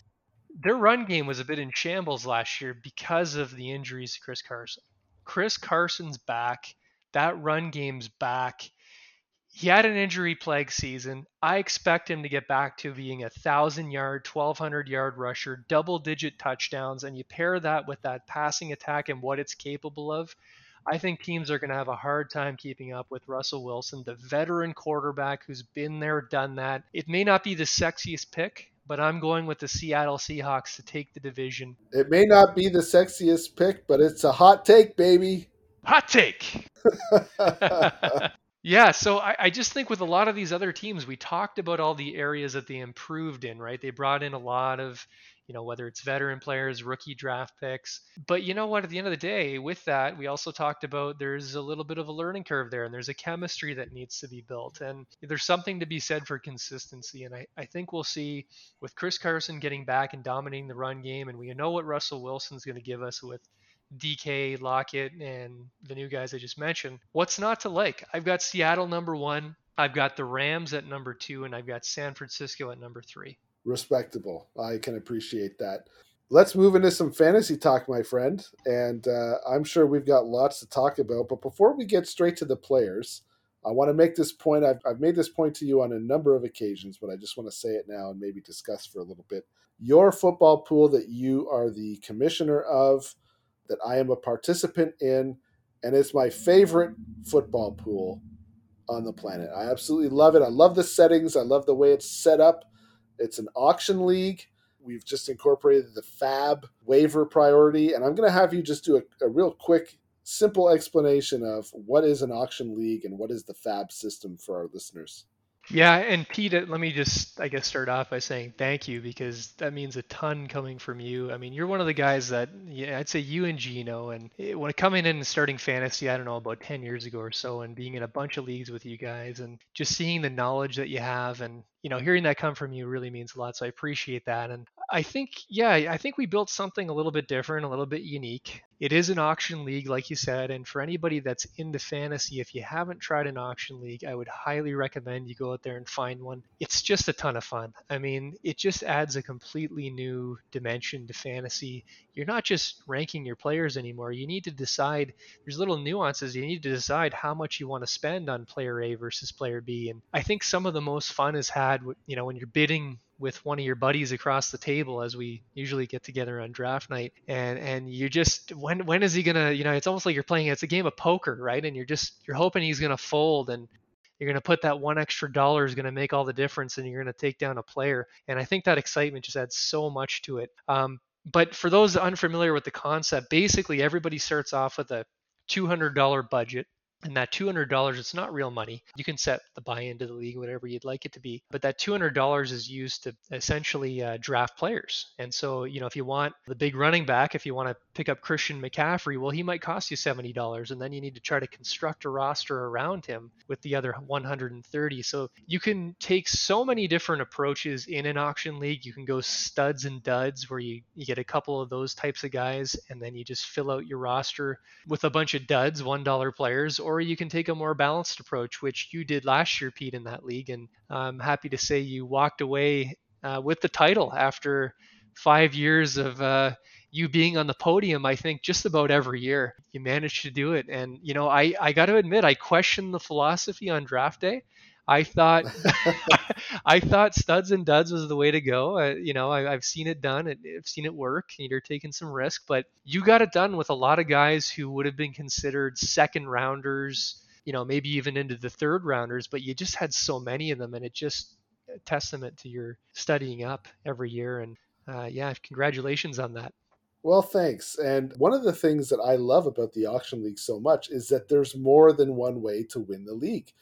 their 0.61 0.75
run 0.75 1.05
game 1.05 1.27
was 1.27 1.39
a 1.39 1.45
bit 1.45 1.61
in 1.61 1.71
shambles 1.73 2.27
last 2.27 2.61
year 2.61 2.75
because 2.75 3.37
of 3.37 3.55
the 3.55 3.71
injuries 3.71 4.15
to 4.15 4.21
Chris 4.23 4.43
Carson. 4.43 4.83
Chris 5.25 5.57
Carson's 5.57 6.19
back 6.19 6.75
that 7.13 7.41
run 7.43 7.71
game's 7.71 8.09
back. 8.09 8.71
He 9.55 9.69
had 9.69 9.85
an 9.85 9.97
injury 9.97 10.35
plague 10.35 10.73
season. 10.73 11.27
I 11.43 11.59
expect 11.59 12.11
him 12.11 12.23
to 12.23 12.29
get 12.31 12.49
back 12.49 12.79
to 12.79 12.95
being 12.95 13.23
a 13.23 13.31
thousand 13.31 13.91
yard, 13.91 14.27
1200 14.27 14.89
yard 14.89 15.19
rusher, 15.19 15.65
double 15.69 15.99
digit 15.99 16.39
touchdowns, 16.39 17.05
and 17.05 17.17
you 17.19 17.25
pair 17.25 17.61
that 17.61 17.87
with 17.87 18.01
that 18.03 18.27
passing 18.27 18.73
attack 18.73 19.11
and 19.11 19.21
what 19.21 19.39
it's 19.39 19.55
capable 19.55 20.11
of. 20.11 20.35
I 20.91 20.99
think 20.99 21.23
teams 21.23 21.51
are 21.51 21.59
going 21.59 21.71
to 21.71 21.77
have 21.77 21.89
a 21.89 21.97
hard 21.97 22.31
time 22.31 22.57
keeping 22.57 22.93
up 22.93 23.07
with 23.11 23.29
Russell 23.29 23.63
Wilson, 23.63 24.03
the 24.05 24.15
veteran 24.15 24.73
quarterback 24.73 25.45
who's 25.47 25.63
been 25.63 26.01
there, 26.01 26.23
done 26.23 26.57
that. 26.57 26.83
It 26.93 27.09
may 27.09 27.23
not 27.23 27.45
be 27.45 27.55
the 27.55 27.65
sexiest 27.65 28.33
pick, 28.33 28.73
but 28.87 28.99
I'm 28.99 29.21
going 29.21 29.47
with 29.47 29.59
the 29.59 29.69
Seattle 29.69 30.19
Seahawks 30.19 30.77
to 30.77 30.83
take 30.83 31.13
the 31.15 31.21
division. 31.21 31.77
It 31.93 32.11
may 32.11 32.25
not 32.25 32.57
be 32.57 32.69
the 32.69 32.81
sexiest 32.81 33.55
pick, 33.55 33.87
but 33.87 34.01
it's 34.01 34.25
a 34.25 34.33
hot 34.33 34.65
take, 34.65 34.97
baby. 34.97 35.51
Hot 35.85 36.07
take. 36.07 36.69
yeah, 38.63 38.93
so 38.93 39.19
I, 39.19 39.37
I, 39.39 39.51
just 39.51 39.73
think 39.73 39.91
with 39.91 40.01
a 40.01 40.05
lot 40.05 40.29
of 40.29 40.37
these 40.37 40.53
other 40.53 40.73
teams, 40.73 41.07
we 41.07 41.17
talked 41.17 41.59
about 41.59 41.81
all 41.81 41.95
the 41.95 42.15
areas 42.15 42.53
that 42.53 42.69
they 42.69 42.79
improved 42.79 43.45
in, 43.45 43.59
right? 43.59 43.81
They 43.81 43.91
brought 43.91 44.23
in 44.23 44.33
a 44.33 44.39
lot 44.39 44.79
of, 44.79 45.05
you 45.49 45.55
know, 45.55 45.65
whether 45.65 45.89
it's 45.89 46.01
veteran 46.03 46.39
players, 46.39 46.85
rookie 46.85 47.17
draft 47.17 47.55
picks. 47.59 48.01
But 48.29 48.45
you 48.45 48.55
know 48.55 48.69
what? 48.69 48.85
At 48.85 48.91
the 48.91 48.99
end 48.99 49.09
of 49.09 49.11
the 49.11 49.17
day, 49.17 49.59
with 49.59 49.85
that, 49.87 50.17
we 50.17 50.29
also 50.29 50.53
talked 50.53 50.85
about 50.85 51.19
there's 51.19 51.57
a 51.57 51.61
little 51.61 51.85
bit 51.85 51.99
of 51.99 52.07
a 52.07 52.13
learning 52.13 52.45
curve 52.45 52.71
there 52.71 52.85
and 52.85 52.95
there's 52.95 53.09
a 53.09 53.15
chemistry 53.15 53.75
that 53.75 53.93
needs 53.93 54.21
to 54.21 54.29
be 54.29 54.41
built. 54.41 54.81
And 54.81 55.05
there's 55.21 55.45
something 55.45 55.81
to 55.81 55.87
be 55.87 55.99
said 55.99 56.29
for 56.29 56.39
consistency. 56.39 57.25
And 57.25 57.35
I, 57.35 57.47
I 57.57 57.65
think 57.65 57.93
we'll 57.93 58.05
see 58.05 58.47
with 58.81 58.95
Chris 58.95 59.19
Carson 59.19 59.59
getting 59.59 59.85
back 59.85 60.15
and 60.15 60.23
dominating 60.23 60.69
the 60.69 60.77
run 60.77 61.03
game, 61.03 61.29
and 61.29 61.39
we 61.39 61.53
know 61.55 61.73
what 61.73 61.87
Russell 61.87 62.23
Wilson's 62.23 62.65
going 62.65 62.77
to 62.77 62.83
give 62.83 63.03
us 63.03 63.21
with 63.21 63.41
DK, 63.99 64.61
Lockett, 64.61 65.13
and 65.21 65.67
the 65.89 65.95
new 65.95 66.09
guys 66.09 66.35
I 66.35 66.39
just 66.39 66.59
mentioned. 66.59 66.99
What's 67.13 67.39
not 67.39 67.61
to 67.61 67.69
like? 67.69 68.05
I've 68.13 68.25
got 68.25 68.43
Seattle 68.43 68.87
number 68.87 69.17
one. 69.17 69.57
I've 69.79 69.95
got 69.95 70.17
the 70.17 70.25
Rams 70.25 70.75
at 70.75 70.87
number 70.87 71.15
two, 71.15 71.45
and 71.45 71.55
I've 71.55 71.67
got 71.67 71.85
San 71.85 72.15
Francisco 72.15 72.71
at 72.71 72.81
number 72.81 73.03
three. 73.03 73.39
Respectable. 73.65 74.49
I 74.59 74.79
can 74.79 74.97
appreciate 74.97 75.59
that. 75.59 75.89
Let's 76.31 76.55
move 76.55 76.75
into 76.75 76.91
some 76.91 77.13
fantasy 77.13 77.57
talk, 77.57 77.89
my 77.89 78.03
friend. 78.03 78.45
And 78.65 79.07
uh, 79.07 79.35
I'm 79.49 79.65
sure 79.65 79.87
we've 79.87 80.07
got 80.07 80.27
lots 80.27 80.61
to 80.61 80.69
talk 80.69 80.99
about. 80.99 81.29
But 81.29 81.43
before 81.43 81.77
we 81.77 81.85
get 81.85 82.07
straight 82.07 82.37
to 82.39 82.45
the 82.45 82.57
players, 82.57 83.23
I 83.65 83.71
want 83.71 83.91
to 83.91 83.95
make 83.95 84.15
this 84.15 84.33
point. 84.33 84.65
I've, 84.65 84.81
I've 84.85 85.01
made 85.01 85.15
this 85.15 85.29
point 85.29 85.55
to 85.57 85.67
you 85.67 85.83
on 85.83 85.93
a 85.93 85.99
number 85.99 86.35
of 86.35 86.45
occasions, 86.45 86.99
but 86.99 87.11
I 87.11 87.17
just 87.17 87.37
want 87.37 87.51
to 87.51 87.57
say 87.57 87.71
it 87.71 87.87
now 87.87 88.11
and 88.11 88.19
maybe 88.19 88.41
discuss 88.41 88.87
for 88.87 89.01
a 89.01 89.05
little 89.05 89.27
bit. 89.29 89.47
Your 89.79 90.11
football 90.11 90.59
pool 90.59 90.89
that 90.89 91.09
you 91.09 91.49
are 91.51 91.71
the 91.71 91.97
commissioner 91.99 92.63
of 92.63 93.15
that 93.73 93.79
I 93.87 93.97
am 93.97 94.11
a 94.11 94.17
participant 94.17 94.95
in, 95.01 95.39
and 95.83 95.97
it's 95.97 96.13
my 96.13 96.29
favorite 96.29 96.95
football 97.25 97.73
pool 97.73 98.21
on 98.87 99.03
the 99.03 99.15
planet. 99.15 99.49
I 99.57 99.71
absolutely 99.71 100.11
love 100.11 100.37
it. 100.37 100.43
I 100.43 100.49
love 100.49 100.75
the 100.75 100.85
settings. 100.85 101.37
I 101.37 101.41
love 101.41 101.65
the 101.65 101.75
way 101.75 101.93
it's 101.93 102.11
set 102.11 102.39
up. 102.39 102.67
It's 103.19 103.39
an 103.39 103.49
auction 103.57 104.05
league. 104.05 104.43
We've 104.79 105.05
just 105.05 105.31
incorporated 105.31 105.95
the 105.95 106.03
FAB 106.03 106.67
waiver 106.85 107.25
priority, 107.25 107.95
and 107.95 108.05
I'm 108.05 108.15
going 108.15 108.29
to 108.29 108.35
have 108.35 108.53
you 108.53 108.63
just 108.63 108.85
do 108.85 108.97
a, 108.97 109.25
a 109.25 109.29
real 109.29 109.53
quick, 109.53 109.97
simple 110.23 110.69
explanation 110.69 111.43
of 111.43 111.71
what 111.73 112.05
is 112.05 112.21
an 112.21 112.31
auction 112.31 112.77
league 112.77 113.07
and 113.07 113.19
what 113.19 113.31
is 113.31 113.45
the 113.45 113.55
FAB 113.55 113.91
system 113.91 114.37
for 114.37 114.59
our 114.59 114.69
listeners. 114.75 115.25
Yeah, 115.71 115.97
and 115.97 116.29
Pete, 116.29 116.55
uh, 116.55 116.65
let 116.69 116.81
me 116.81 116.93
just, 116.93 117.41
I 117.41 117.49
guess, 117.49 117.67
start 117.67 117.89
off 117.89 118.11
by 118.11 118.19
saying 118.19 118.55
thank 118.59 118.89
you 118.89 119.01
because 119.01 119.53
that 119.59 119.73
means 119.73 119.97
a 119.97 120.03
ton 120.03 120.49
coming 120.49 120.79
from 120.79 121.01
you. 121.01 121.33
I 121.33 121.39
mean, 121.39 121.53
you're 121.55 121.69
one 121.69 121.81
of 121.81 121.87
the 121.87 121.95
guys 121.95 122.29
that, 122.31 122.51
yeah, 122.67 122.99
I'd 122.99 123.09
say 123.09 123.21
you 123.21 123.47
and 123.47 123.59
Gino, 123.59 124.11
and 124.11 124.31
eh, 124.39 124.55
when 124.55 124.73
coming 124.73 125.07
in 125.07 125.17
and 125.17 125.27
starting 125.27 125.59
fantasy, 125.59 126.11
I 126.11 126.17
don't 126.17 126.27
know, 126.27 126.37
about 126.37 126.61
10 126.61 126.83
years 126.83 127.07
ago 127.07 127.21
or 127.21 127.31
so, 127.31 127.63
and 127.63 127.77
being 127.77 127.95
in 127.95 128.03
a 128.03 128.09
bunch 128.09 128.37
of 128.37 128.45
leagues 128.45 128.71
with 128.71 128.85
you 128.85 128.99
guys, 128.99 129.41
and 129.41 129.59
just 129.73 129.95
seeing 129.97 130.21
the 130.21 130.31
knowledge 130.31 130.77
that 130.77 130.89
you 130.89 130.99
have, 130.99 131.41
and 131.41 131.63
you 131.83 131.91
know, 131.91 131.99
hearing 131.99 132.25
that 132.25 132.37
come 132.39 132.55
from 132.55 132.73
you 132.73 132.87
really 132.87 133.11
means 133.11 133.35
a 133.35 133.39
lot. 133.41 133.57
So 133.57 133.65
I 133.65 133.69
appreciate 133.69 134.27
that. 134.27 134.51
And 134.51 134.69
I 134.91 135.03
think, 135.03 135.31
yeah, 135.49 135.71
I 135.73 135.97
think 135.97 136.19
we 136.19 136.27
built 136.27 136.51
something 136.51 136.89
a 136.89 136.93
little 136.93 137.11
bit 137.13 137.29
different, 137.29 137.65
a 137.65 137.69
little 137.69 137.87
bit 137.87 138.03
unique. 138.03 138.63
It 138.83 138.93
is 138.93 139.11
an 139.11 139.21
auction 139.21 139.65
league, 139.65 139.89
like 139.89 140.11
you 140.11 140.17
said. 140.17 140.51
And 140.51 140.67
for 140.67 140.83
anybody 140.83 141.21
that's 141.21 141.47
into 141.57 141.79
fantasy, 141.79 142.41
if 142.41 142.53
you 142.53 142.65
haven't 142.65 142.99
tried 142.99 143.29
an 143.29 143.39
auction 143.39 143.81
league, 143.81 144.05
I 144.05 144.13
would 144.13 144.27
highly 144.27 144.75
recommend 144.75 145.29
you 145.29 145.37
go 145.37 145.53
out 145.53 145.63
there 145.63 145.77
and 145.77 145.89
find 145.89 146.21
one. 146.21 146.43
It's 146.59 146.83
just 146.83 147.07
a 147.07 147.13
ton 147.13 147.37
of 147.37 147.45
fun. 147.45 147.75
I 147.89 147.99
mean, 147.99 148.35
it 148.43 148.57
just 148.57 148.83
adds 148.83 149.15
a 149.15 149.23
completely 149.23 149.89
new 149.89 150.37
dimension 150.51 151.07
to 151.07 151.15
fantasy. 151.15 151.85
You're 152.15 152.27
not 152.27 152.43
just 152.43 152.83
ranking 152.89 153.25
your 153.25 153.37
players 153.37 153.77
anymore. 153.77 154.11
You 154.11 154.27
need 154.27 154.43
to 154.45 154.51
decide, 154.51 155.15
there's 155.45 155.61
little 155.61 155.79
nuances. 155.79 156.35
You 156.35 156.43
need 156.43 156.65
to 156.65 156.71
decide 156.71 157.15
how 157.15 157.35
much 157.35 157.61
you 157.61 157.69
want 157.69 157.85
to 157.85 157.93
spend 157.93 158.29
on 158.29 158.47
player 158.47 158.83
A 158.83 158.97
versus 158.97 159.31
player 159.31 159.61
B. 159.61 159.91
And 159.91 160.03
I 160.13 160.23
think 160.23 160.43
some 160.43 160.67
of 160.67 160.75
the 160.75 160.81
most 160.81 161.13
fun 161.13 161.37
is 161.37 161.49
had, 161.49 161.83
you 162.09 162.17
know, 162.17 162.25
when 162.25 162.35
you're 162.35 162.49
bidding 162.49 162.99
with 163.23 163.43
one 163.45 163.61
of 163.61 163.65
your 163.65 163.77
buddies 163.77 164.11
across 164.11 164.51
the 164.51 164.59
table 164.59 165.01
as 165.01 165.17
we 165.17 165.43
usually 165.55 165.87
get 165.87 166.03
together 166.03 166.41
on 166.41 166.51
draft 166.51 166.91
night. 166.91 167.13
And 167.29 167.57
and 167.57 167.89
you 167.89 168.09
just 168.09 168.51
when 168.53 168.85
when 168.85 169.05
is 169.05 169.15
he 169.15 169.23
gonna 169.23 169.53
you 169.53 169.63
know 169.63 169.73
it's 169.73 169.87
almost 169.87 170.05
like 170.05 170.15
you're 170.15 170.25
playing 170.25 170.49
it's 170.49 170.65
a 170.65 170.67
game 170.67 170.87
of 170.87 170.97
poker 170.97 171.39
right? 171.41 171.65
And 171.65 171.77
you're 171.77 171.87
just 171.87 172.15
you're 172.27 172.37
hoping 172.37 172.65
he's 172.65 172.81
gonna 172.81 172.99
fold 172.99 173.49
and 173.49 173.69
you're 174.19 174.29
going 174.29 174.41
to 174.41 174.41
put 174.41 174.63
that 174.63 174.79
one 174.79 174.99
extra 174.99 175.33
dollar 175.33 175.65
is 175.65 175.75
going 175.75 175.85
to 175.87 175.91
make 175.91 176.13
all 176.13 176.25
the 176.25 176.33
difference 176.33 176.79
and 176.79 176.87
you're 176.87 177.03
going 177.03 177.13
to 177.13 177.19
take 177.19 177.39
down 177.39 177.59
a 177.59 177.63
player. 177.63 178.07
And 178.29 178.39
i 178.39 178.45
think 178.45 178.65
that 178.65 178.79
excitement 178.79 179.25
just 179.25 179.37
adds 179.37 179.57
so 179.57 179.91
much 179.91 180.23
to 180.23 180.39
it. 180.39 180.51
Um, 180.69 181.01
but 181.25 181.57
for 181.57 181.69
those 181.69 181.97
unfamiliar 181.97 182.53
with 182.53 182.63
the 182.63 182.71
concept 182.71 183.31
basically 183.31 183.83
everybody 183.83 184.19
starts 184.19 184.53
off 184.53 184.79
with 184.79 184.93
a 184.93 185.05
$200 185.51 186.31
budget 186.31 186.69
and 187.05 187.17
that 187.17 187.33
$200 187.33 187.99
it's 187.99 188.15
not 188.15 188.33
real 188.33 188.51
money. 188.51 188.83
You 188.97 189.05
can 189.05 189.17
set 189.17 189.41
the 189.55 189.61
buy 189.61 189.83
into 189.83 190.07
the 190.07 190.13
league 190.13 190.39
whatever 190.39 190.67
you'd 190.67 190.85
like 190.85 191.05
it 191.05 191.13
to 191.13 191.21
be 191.21 191.43
but 191.51 191.63
that 191.63 191.79
$200 191.79 192.53
is 192.53 192.69
used 192.69 193.05
to 193.05 193.15
essentially 193.31 194.03
uh, 194.03 194.19
draft 194.21 194.59
players. 194.59 195.13
And 195.19 195.33
so 195.33 195.65
you 195.65 195.81
know 195.81 195.87
if 195.87 195.97
you 195.97 196.05
want 196.05 196.35
the 196.47 196.55
big 196.55 196.75
running 196.75 197.05
back 197.05 197.35
if 197.35 197.47
you 197.47 197.55
want 197.55 197.69
to 197.69 197.77
pick 197.95 198.09
up 198.09 198.21
christian 198.21 198.61
mccaffrey 198.61 199.21
well 199.21 199.31
he 199.31 199.43
might 199.43 199.61
cost 199.61 199.91
you 199.91 199.97
$70 199.97 200.71
and 200.71 200.81
then 200.81 200.93
you 200.93 201.01
need 201.01 201.15
to 201.15 201.21
try 201.21 201.39
to 201.39 201.47
construct 201.47 202.05
a 202.05 202.09
roster 202.09 202.67
around 202.67 203.05
him 203.07 203.31
with 203.49 203.61
the 203.63 203.75
other 203.75 203.95
130 204.07 205.03
so 205.03 205.29
you 205.47 205.61
can 205.61 205.95
take 206.01 206.29
so 206.29 206.65
many 206.65 206.87
different 206.87 207.23
approaches 207.23 207.87
in 207.87 208.07
an 208.07 208.17
auction 208.17 208.59
league. 208.59 208.85
You 208.85 208.93
can 208.93 209.05
go 209.05 209.21
studs 209.21 209.85
and 209.85 210.03
duds 210.03 210.51
where 210.51 210.61
you, 210.61 210.83
you 210.95 211.07
get 211.07 211.19
a 211.19 211.25
couple 211.25 211.61
of 211.61 211.71
those 211.71 211.95
types 211.95 212.25
of 212.25 212.31
guys 212.31 212.77
and 212.89 213.01
then 213.01 213.15
you 213.15 213.25
just 213.25 213.47
fill 213.47 213.71
out 213.71 213.87
your 213.87 213.99
roster 213.99 214.59
with 214.87 215.05
a 215.05 215.11
bunch 215.11 215.35
of 215.35 215.47
duds 215.47 215.83
$1 215.83 216.35
players 216.35 216.79
or 216.79 216.92
or 216.93 217.01
you 217.01 217.17
can 217.17 217.29
take 217.29 217.49
a 217.49 217.55
more 217.55 217.75
balanced 217.75 218.21
approach, 218.21 218.63
which 218.63 218.89
you 218.93 219.05
did 219.05 219.25
last 219.25 219.61
year, 219.61 219.71
Pete, 219.71 219.95
in 219.95 220.05
that 220.05 220.25
league. 220.25 220.51
And 220.51 220.69
I'm 220.91 221.19
happy 221.21 221.49
to 221.51 221.59
say 221.59 221.81
you 221.81 222.07
walked 222.07 222.41
away 222.41 222.97
uh, 223.23 223.41
with 223.43 223.61
the 223.61 223.69
title 223.69 224.13
after 224.15 224.75
five 225.15 225.55
years 225.55 225.97
of 225.97 226.21
uh, 226.21 226.53
you 226.91 227.09
being 227.09 227.37
on 227.37 227.47
the 227.47 227.55
podium. 227.55 228.05
I 228.07 228.17
think 228.17 228.43
just 228.43 228.67
about 228.67 228.91
every 228.91 229.21
year 229.21 229.55
you 229.73 229.81
managed 229.81 230.23
to 230.23 230.31
do 230.31 230.53
it. 230.53 230.67
And 230.69 230.99
you 231.03 231.15
know, 231.15 231.29
I 231.29 231.55
I 231.61 231.73
got 231.73 231.87
to 231.87 231.97
admit, 231.97 232.25
I 232.25 232.35
questioned 232.35 232.93
the 232.95 233.01
philosophy 233.01 233.71
on 233.71 233.85
draft 233.85 234.21
day. 234.21 234.43
I 234.87 235.05
thought 235.05 235.45
I 236.67 236.81
thought 236.81 237.15
studs 237.15 237.53
and 237.53 237.65
duds 237.65 237.93
was 237.93 238.09
the 238.09 238.17
way 238.17 238.31
to 238.31 238.41
go. 238.41 238.79
Uh, 238.79 238.95
you 238.95 239.15
know, 239.15 239.31
I, 239.31 239.43
have 239.43 239.65
seen 239.65 239.87
it 239.87 240.01
done. 240.01 240.29
I've 240.29 240.67
seen 240.67 240.85
it 240.85 240.95
work. 240.95 241.31
You're 241.39 241.61
taking 241.61 241.93
some 241.93 242.09
risk, 242.09 242.43
but 242.47 242.67
you 242.85 243.03
got 243.03 243.23
it 243.23 243.33
done 243.33 243.57
with 243.57 243.71
a 243.71 243.75
lot 243.75 243.99
of 243.99 244.09
guys 244.09 244.49
who 244.49 244.71
would 244.71 244.87
have 244.87 244.97
been 244.97 245.13
considered 245.13 245.79
second 245.79 246.29
rounders. 246.29 247.25
You 247.45 247.53
know, 247.53 247.65
maybe 247.65 247.89
even 247.97 248.17
into 248.17 248.37
the 248.37 248.51
third 248.51 248.85
rounders, 248.85 249.27
but 249.27 249.43
you 249.43 249.53
just 249.53 249.75
had 249.75 249.93
so 249.93 250.21
many 250.21 250.53
of 250.53 250.59
them, 250.59 250.75
and 250.75 250.85
it 250.85 250.95
just 250.95 251.35
a 251.75 251.79
testament 251.81 252.37
to 252.39 252.49
your 252.49 252.79
studying 252.93 253.45
up 253.45 253.67
every 253.85 254.11
year. 254.11 254.41
And 254.41 254.57
uh, 254.87 255.09
yeah, 255.11 255.35
congratulations 255.43 256.19
on 256.19 256.35
that. 256.35 256.53
Well, 257.03 257.23
thanks. 257.23 257.79
And 257.79 258.13
one 258.17 258.33
of 258.33 258.45
the 258.45 258.53
things 258.53 258.89
that 258.91 259.01
I 259.01 259.17
love 259.17 259.47
about 259.47 259.73
the 259.73 259.87
auction 259.87 260.23
league 260.23 260.39
so 260.39 260.61
much 260.61 260.89
is 260.91 261.09
that 261.09 261.29
there's 261.29 261.57
more 261.57 261.93
than 261.93 262.15
one 262.15 262.43
way 262.43 262.63
to 262.71 262.79
win 262.79 263.05
the 263.05 263.15
league. 263.15 263.53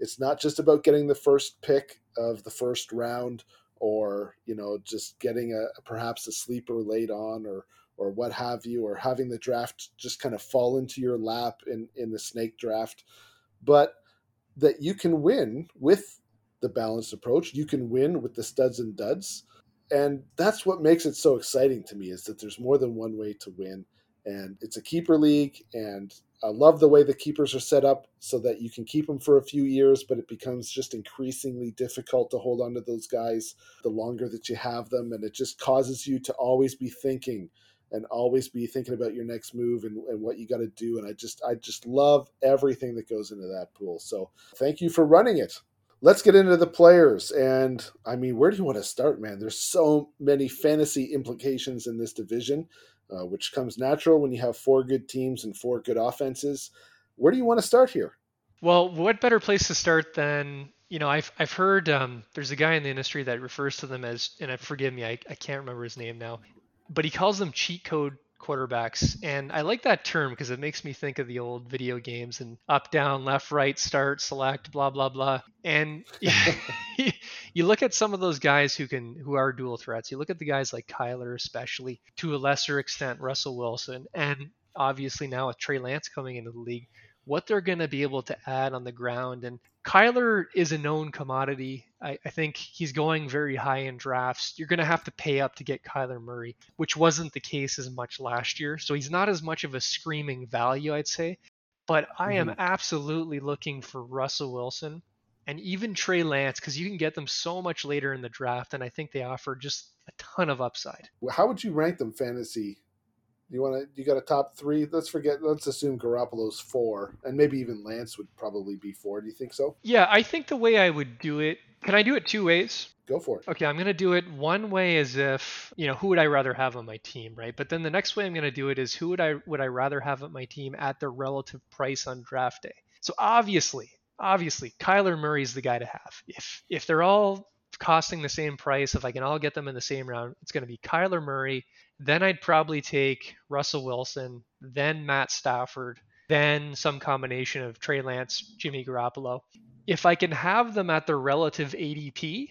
It's 0.00 0.20
not 0.20 0.40
just 0.40 0.58
about 0.58 0.84
getting 0.84 1.06
the 1.06 1.14
first 1.14 1.60
pick 1.62 2.00
of 2.16 2.42
the 2.44 2.50
first 2.50 2.92
round 2.92 3.44
or, 3.76 4.36
you 4.46 4.54
know, 4.54 4.78
just 4.84 5.18
getting 5.20 5.52
a 5.52 5.80
perhaps 5.82 6.26
a 6.26 6.32
sleeper 6.32 6.74
late 6.74 7.10
on 7.10 7.46
or 7.46 7.66
or 7.98 8.10
what 8.12 8.32
have 8.32 8.64
you, 8.64 8.86
or 8.86 8.94
having 8.94 9.28
the 9.28 9.38
draft 9.38 9.90
just 9.96 10.20
kind 10.22 10.34
of 10.34 10.40
fall 10.40 10.78
into 10.78 11.00
your 11.00 11.18
lap 11.18 11.60
in, 11.66 11.88
in 11.96 12.12
the 12.12 12.18
snake 12.18 12.56
draft. 12.56 13.02
But 13.64 13.94
that 14.56 14.80
you 14.80 14.94
can 14.94 15.20
win 15.20 15.68
with 15.74 16.20
the 16.60 16.68
balanced 16.68 17.12
approach. 17.12 17.54
You 17.54 17.66
can 17.66 17.90
win 17.90 18.22
with 18.22 18.34
the 18.34 18.42
studs 18.42 18.78
and 18.78 18.96
duds. 18.96 19.44
And 19.90 20.22
that's 20.36 20.64
what 20.64 20.82
makes 20.82 21.06
it 21.06 21.14
so 21.14 21.36
exciting 21.36 21.82
to 21.84 21.96
me 21.96 22.10
is 22.10 22.22
that 22.24 22.40
there's 22.40 22.60
more 22.60 22.78
than 22.78 22.94
one 22.94 23.16
way 23.16 23.34
to 23.40 23.50
win. 23.56 23.84
And 24.26 24.56
it's 24.60 24.76
a 24.76 24.82
keeper 24.82 25.16
league 25.16 25.56
and 25.74 26.12
I 26.42 26.48
love 26.48 26.78
the 26.78 26.88
way 26.88 27.02
the 27.02 27.14
keepers 27.14 27.54
are 27.54 27.60
set 27.60 27.84
up 27.84 28.06
so 28.20 28.38
that 28.40 28.60
you 28.60 28.70
can 28.70 28.84
keep 28.84 29.06
them 29.06 29.18
for 29.18 29.38
a 29.38 29.42
few 29.42 29.64
years, 29.64 30.04
but 30.04 30.18
it 30.18 30.28
becomes 30.28 30.70
just 30.70 30.94
increasingly 30.94 31.72
difficult 31.72 32.30
to 32.30 32.38
hold 32.38 32.60
on 32.60 32.74
to 32.74 32.80
those 32.80 33.08
guys 33.08 33.56
the 33.82 33.88
longer 33.88 34.28
that 34.28 34.48
you 34.48 34.54
have 34.54 34.88
them. 34.88 35.12
And 35.12 35.24
it 35.24 35.34
just 35.34 35.58
causes 35.58 36.06
you 36.06 36.20
to 36.20 36.32
always 36.34 36.76
be 36.76 36.90
thinking 36.90 37.50
and 37.90 38.04
always 38.06 38.48
be 38.48 38.66
thinking 38.66 38.94
about 38.94 39.14
your 39.14 39.24
next 39.24 39.54
move 39.54 39.84
and, 39.84 39.96
and 40.08 40.20
what 40.20 40.38
you 40.38 40.46
got 40.46 40.58
to 40.58 40.68
do. 40.68 40.98
And 40.98 41.08
I 41.08 41.12
just, 41.12 41.42
I 41.42 41.54
just 41.54 41.86
love 41.86 42.28
everything 42.42 42.94
that 42.96 43.08
goes 43.08 43.32
into 43.32 43.46
that 43.46 43.74
pool. 43.74 43.98
So 43.98 44.30
thank 44.56 44.80
you 44.80 44.90
for 44.90 45.04
running 45.04 45.38
it. 45.38 45.58
Let's 46.00 46.22
get 46.22 46.36
into 46.36 46.56
the 46.56 46.66
players. 46.68 47.32
And 47.32 47.84
I 48.06 48.14
mean, 48.14 48.36
where 48.36 48.52
do 48.52 48.56
you 48.56 48.64
want 48.64 48.78
to 48.78 48.84
start, 48.84 49.20
man? 49.20 49.40
There's 49.40 49.58
so 49.58 50.10
many 50.20 50.46
fantasy 50.46 51.12
implications 51.12 51.88
in 51.88 51.98
this 51.98 52.12
division 52.12 52.68
uh, 53.10 53.24
which 53.24 53.52
comes 53.52 53.78
natural 53.78 54.20
when 54.20 54.32
you 54.32 54.40
have 54.40 54.56
four 54.56 54.84
good 54.84 55.08
teams 55.08 55.44
and 55.44 55.56
four 55.56 55.80
good 55.80 55.96
offenses. 55.96 56.70
Where 57.16 57.32
do 57.32 57.38
you 57.38 57.44
want 57.44 57.60
to 57.60 57.66
start 57.66 57.90
here? 57.90 58.12
Well, 58.60 58.92
what 58.92 59.20
better 59.20 59.40
place 59.40 59.68
to 59.68 59.74
start 59.74 60.14
than 60.14 60.70
you 60.88 60.98
know? 60.98 61.08
I've 61.08 61.30
I've 61.38 61.52
heard 61.52 61.88
um, 61.88 62.24
there's 62.34 62.50
a 62.50 62.56
guy 62.56 62.74
in 62.74 62.82
the 62.82 62.90
industry 62.90 63.22
that 63.24 63.40
refers 63.40 63.76
to 63.78 63.86
them 63.86 64.04
as, 64.04 64.30
and 64.40 64.58
forgive 64.58 64.92
me, 64.92 65.04
I, 65.04 65.18
I 65.28 65.34
can't 65.34 65.60
remember 65.60 65.84
his 65.84 65.96
name 65.96 66.18
now, 66.18 66.40
but 66.90 67.04
he 67.04 67.10
calls 67.10 67.38
them 67.38 67.52
cheat 67.52 67.84
code 67.84 68.16
quarterbacks. 68.38 69.16
And 69.22 69.52
I 69.52 69.62
like 69.62 69.82
that 69.82 70.04
term 70.04 70.30
because 70.30 70.50
it 70.50 70.58
makes 70.58 70.84
me 70.84 70.92
think 70.92 71.18
of 71.18 71.26
the 71.26 71.38
old 71.40 71.68
video 71.68 71.98
games 71.98 72.40
and 72.40 72.58
up, 72.68 72.90
down, 72.90 73.24
left, 73.24 73.50
right, 73.50 73.78
start, 73.78 74.20
select, 74.20 74.72
blah, 74.72 74.90
blah, 74.90 75.08
blah. 75.08 75.40
And 75.64 76.04
you 77.52 77.66
look 77.66 77.82
at 77.82 77.94
some 77.94 78.14
of 78.14 78.20
those 78.20 78.38
guys 78.38 78.74
who 78.74 78.86
can 78.86 79.16
who 79.16 79.34
are 79.34 79.52
dual 79.52 79.76
threats. 79.76 80.10
You 80.10 80.18
look 80.18 80.30
at 80.30 80.38
the 80.38 80.44
guys 80.44 80.72
like 80.72 80.86
Kyler, 80.86 81.34
especially 81.34 82.00
to 82.16 82.34
a 82.34 82.38
lesser 82.38 82.78
extent, 82.78 83.20
Russell 83.20 83.56
Wilson, 83.56 84.06
and 84.14 84.50
obviously 84.76 85.26
now 85.26 85.48
with 85.48 85.58
Trey 85.58 85.78
Lance 85.78 86.08
coming 86.08 86.36
into 86.36 86.52
the 86.52 86.58
league, 86.58 86.88
what 87.28 87.46
they're 87.46 87.60
going 87.60 87.78
to 87.78 87.88
be 87.88 88.02
able 88.02 88.22
to 88.22 88.36
add 88.48 88.72
on 88.72 88.84
the 88.84 88.92
ground. 88.92 89.44
And 89.44 89.60
Kyler 89.84 90.46
is 90.54 90.72
a 90.72 90.78
known 90.78 91.12
commodity. 91.12 91.84
I, 92.02 92.18
I, 92.24 92.30
think 92.30 92.56
he's 92.56 92.92
going 92.92 93.28
very 93.28 93.54
high 93.54 93.80
in 93.80 93.98
drafts. 93.98 94.54
You're 94.56 94.66
going 94.66 94.78
to 94.78 94.84
have 94.84 95.04
to 95.04 95.10
pay 95.12 95.40
up 95.40 95.54
to 95.56 95.64
get 95.64 95.84
Kyler 95.84 96.22
Murray, 96.22 96.56
which 96.76 96.96
wasn't 96.96 97.34
the 97.34 97.40
case 97.40 97.78
as 97.78 97.90
much 97.90 98.18
last 98.18 98.58
year. 98.58 98.78
So 98.78 98.94
he's 98.94 99.10
not 99.10 99.28
as 99.28 99.42
much 99.42 99.64
of 99.64 99.74
a 99.74 99.80
screaming 99.80 100.46
value, 100.46 100.94
I'd 100.94 101.06
say. 101.06 101.36
But 101.86 102.08
I 102.18 102.34
am 102.34 102.48
mm-hmm. 102.48 102.60
absolutely 102.60 103.40
looking 103.40 103.82
for 103.82 104.02
Russell 104.02 104.52
Wilson 104.52 105.02
and 105.46 105.60
even 105.60 105.92
Trey 105.92 106.22
Lance 106.22 106.58
because 106.60 106.78
you 106.78 106.86
can 106.86 106.96
get 106.96 107.14
them 107.14 107.26
so 107.26 107.60
much 107.60 107.84
later 107.84 108.14
in 108.14 108.22
the 108.22 108.28
draft. 108.30 108.72
And 108.72 108.82
I 108.82 108.88
think 108.88 109.12
they 109.12 109.22
offer 109.22 109.54
just 109.54 109.92
a 110.08 110.12
ton 110.16 110.48
of 110.48 110.62
upside. 110.62 111.08
How 111.30 111.46
would 111.46 111.62
you 111.62 111.72
rank 111.72 111.98
them 111.98 112.12
fantasy 112.12 112.78
you 113.50 113.62
want 113.62 113.82
to? 113.82 113.88
You 113.94 114.04
got 114.04 114.16
a 114.16 114.22
top 114.22 114.56
three? 114.56 114.86
Let's 114.90 115.08
forget. 115.08 115.42
Let's 115.42 115.66
assume 115.66 115.98
Garoppolo's 115.98 116.60
four, 116.60 117.14
and 117.24 117.36
maybe 117.36 117.58
even 117.58 117.82
Lance 117.84 118.18
would 118.18 118.28
probably 118.36 118.76
be 118.76 118.92
four. 118.92 119.20
Do 119.20 119.26
you 119.26 119.32
think 119.32 119.52
so? 119.52 119.76
Yeah, 119.82 120.06
I 120.10 120.22
think 120.22 120.46
the 120.46 120.56
way 120.56 120.78
I 120.78 120.90
would 120.90 121.18
do 121.18 121.40
it. 121.40 121.58
Can 121.82 121.94
I 121.94 122.02
do 122.02 122.16
it 122.16 122.26
two 122.26 122.44
ways? 122.44 122.88
Go 123.06 123.20
for 123.20 123.40
it. 123.40 123.48
Okay, 123.48 123.64
I'm 123.64 123.78
gonna 123.78 123.94
do 123.94 124.12
it 124.12 124.30
one 124.30 124.70
way 124.70 124.98
as 124.98 125.16
if 125.16 125.72
you 125.76 125.86
know 125.86 125.94
who 125.94 126.08
would 126.08 126.18
I 126.18 126.26
rather 126.26 126.52
have 126.52 126.76
on 126.76 126.84
my 126.84 126.98
team, 126.98 127.34
right? 127.36 127.56
But 127.56 127.68
then 127.70 127.82
the 127.82 127.90
next 127.90 128.16
way 128.16 128.26
I'm 128.26 128.34
gonna 128.34 128.50
do 128.50 128.68
it 128.68 128.78
is 128.78 128.94
who 128.94 129.08
would 129.08 129.20
I 129.20 129.36
would 129.46 129.60
I 129.60 129.66
rather 129.66 130.00
have 130.00 130.22
on 130.22 130.32
my 130.32 130.44
team 130.44 130.74
at 130.78 131.00
their 131.00 131.10
relative 131.10 131.60
price 131.70 132.06
on 132.06 132.22
draft 132.22 132.62
day. 132.62 132.74
So 133.00 133.14
obviously, 133.18 133.90
obviously, 134.18 134.74
Kyler 134.78 135.18
Murray's 135.18 135.54
the 135.54 135.62
guy 135.62 135.78
to 135.78 135.86
have. 135.86 136.22
If 136.26 136.64
if 136.68 136.86
they're 136.86 137.02
all 137.02 137.50
costing 137.78 138.22
the 138.22 138.28
same 138.28 138.56
price, 138.56 138.94
if 138.94 139.04
I 139.04 139.12
can 139.12 139.22
all 139.22 139.38
get 139.38 139.54
them 139.54 139.68
in 139.68 139.74
the 139.74 139.80
same 139.80 140.08
round, 140.08 140.34
it's 140.42 140.52
going 140.52 140.62
to 140.62 140.68
be 140.68 140.78
Kyler 140.78 141.22
Murray. 141.22 141.64
Then 142.00 142.22
I'd 142.22 142.40
probably 142.40 142.80
take 142.80 143.36
Russell 143.48 143.84
Wilson, 143.84 144.44
then 144.60 145.04
Matt 145.04 145.30
Stafford, 145.30 146.00
then 146.28 146.74
some 146.74 147.00
combination 147.00 147.62
of 147.62 147.78
Trey 147.80 148.02
Lance, 148.02 148.40
Jimmy 148.58 148.84
Garoppolo. 148.84 149.40
if 149.86 150.04
I 150.06 150.14
can 150.14 150.30
have 150.30 150.74
them 150.74 150.90
at 150.90 151.06
their 151.06 151.18
relative 151.18 151.72
ADP, 151.72 152.50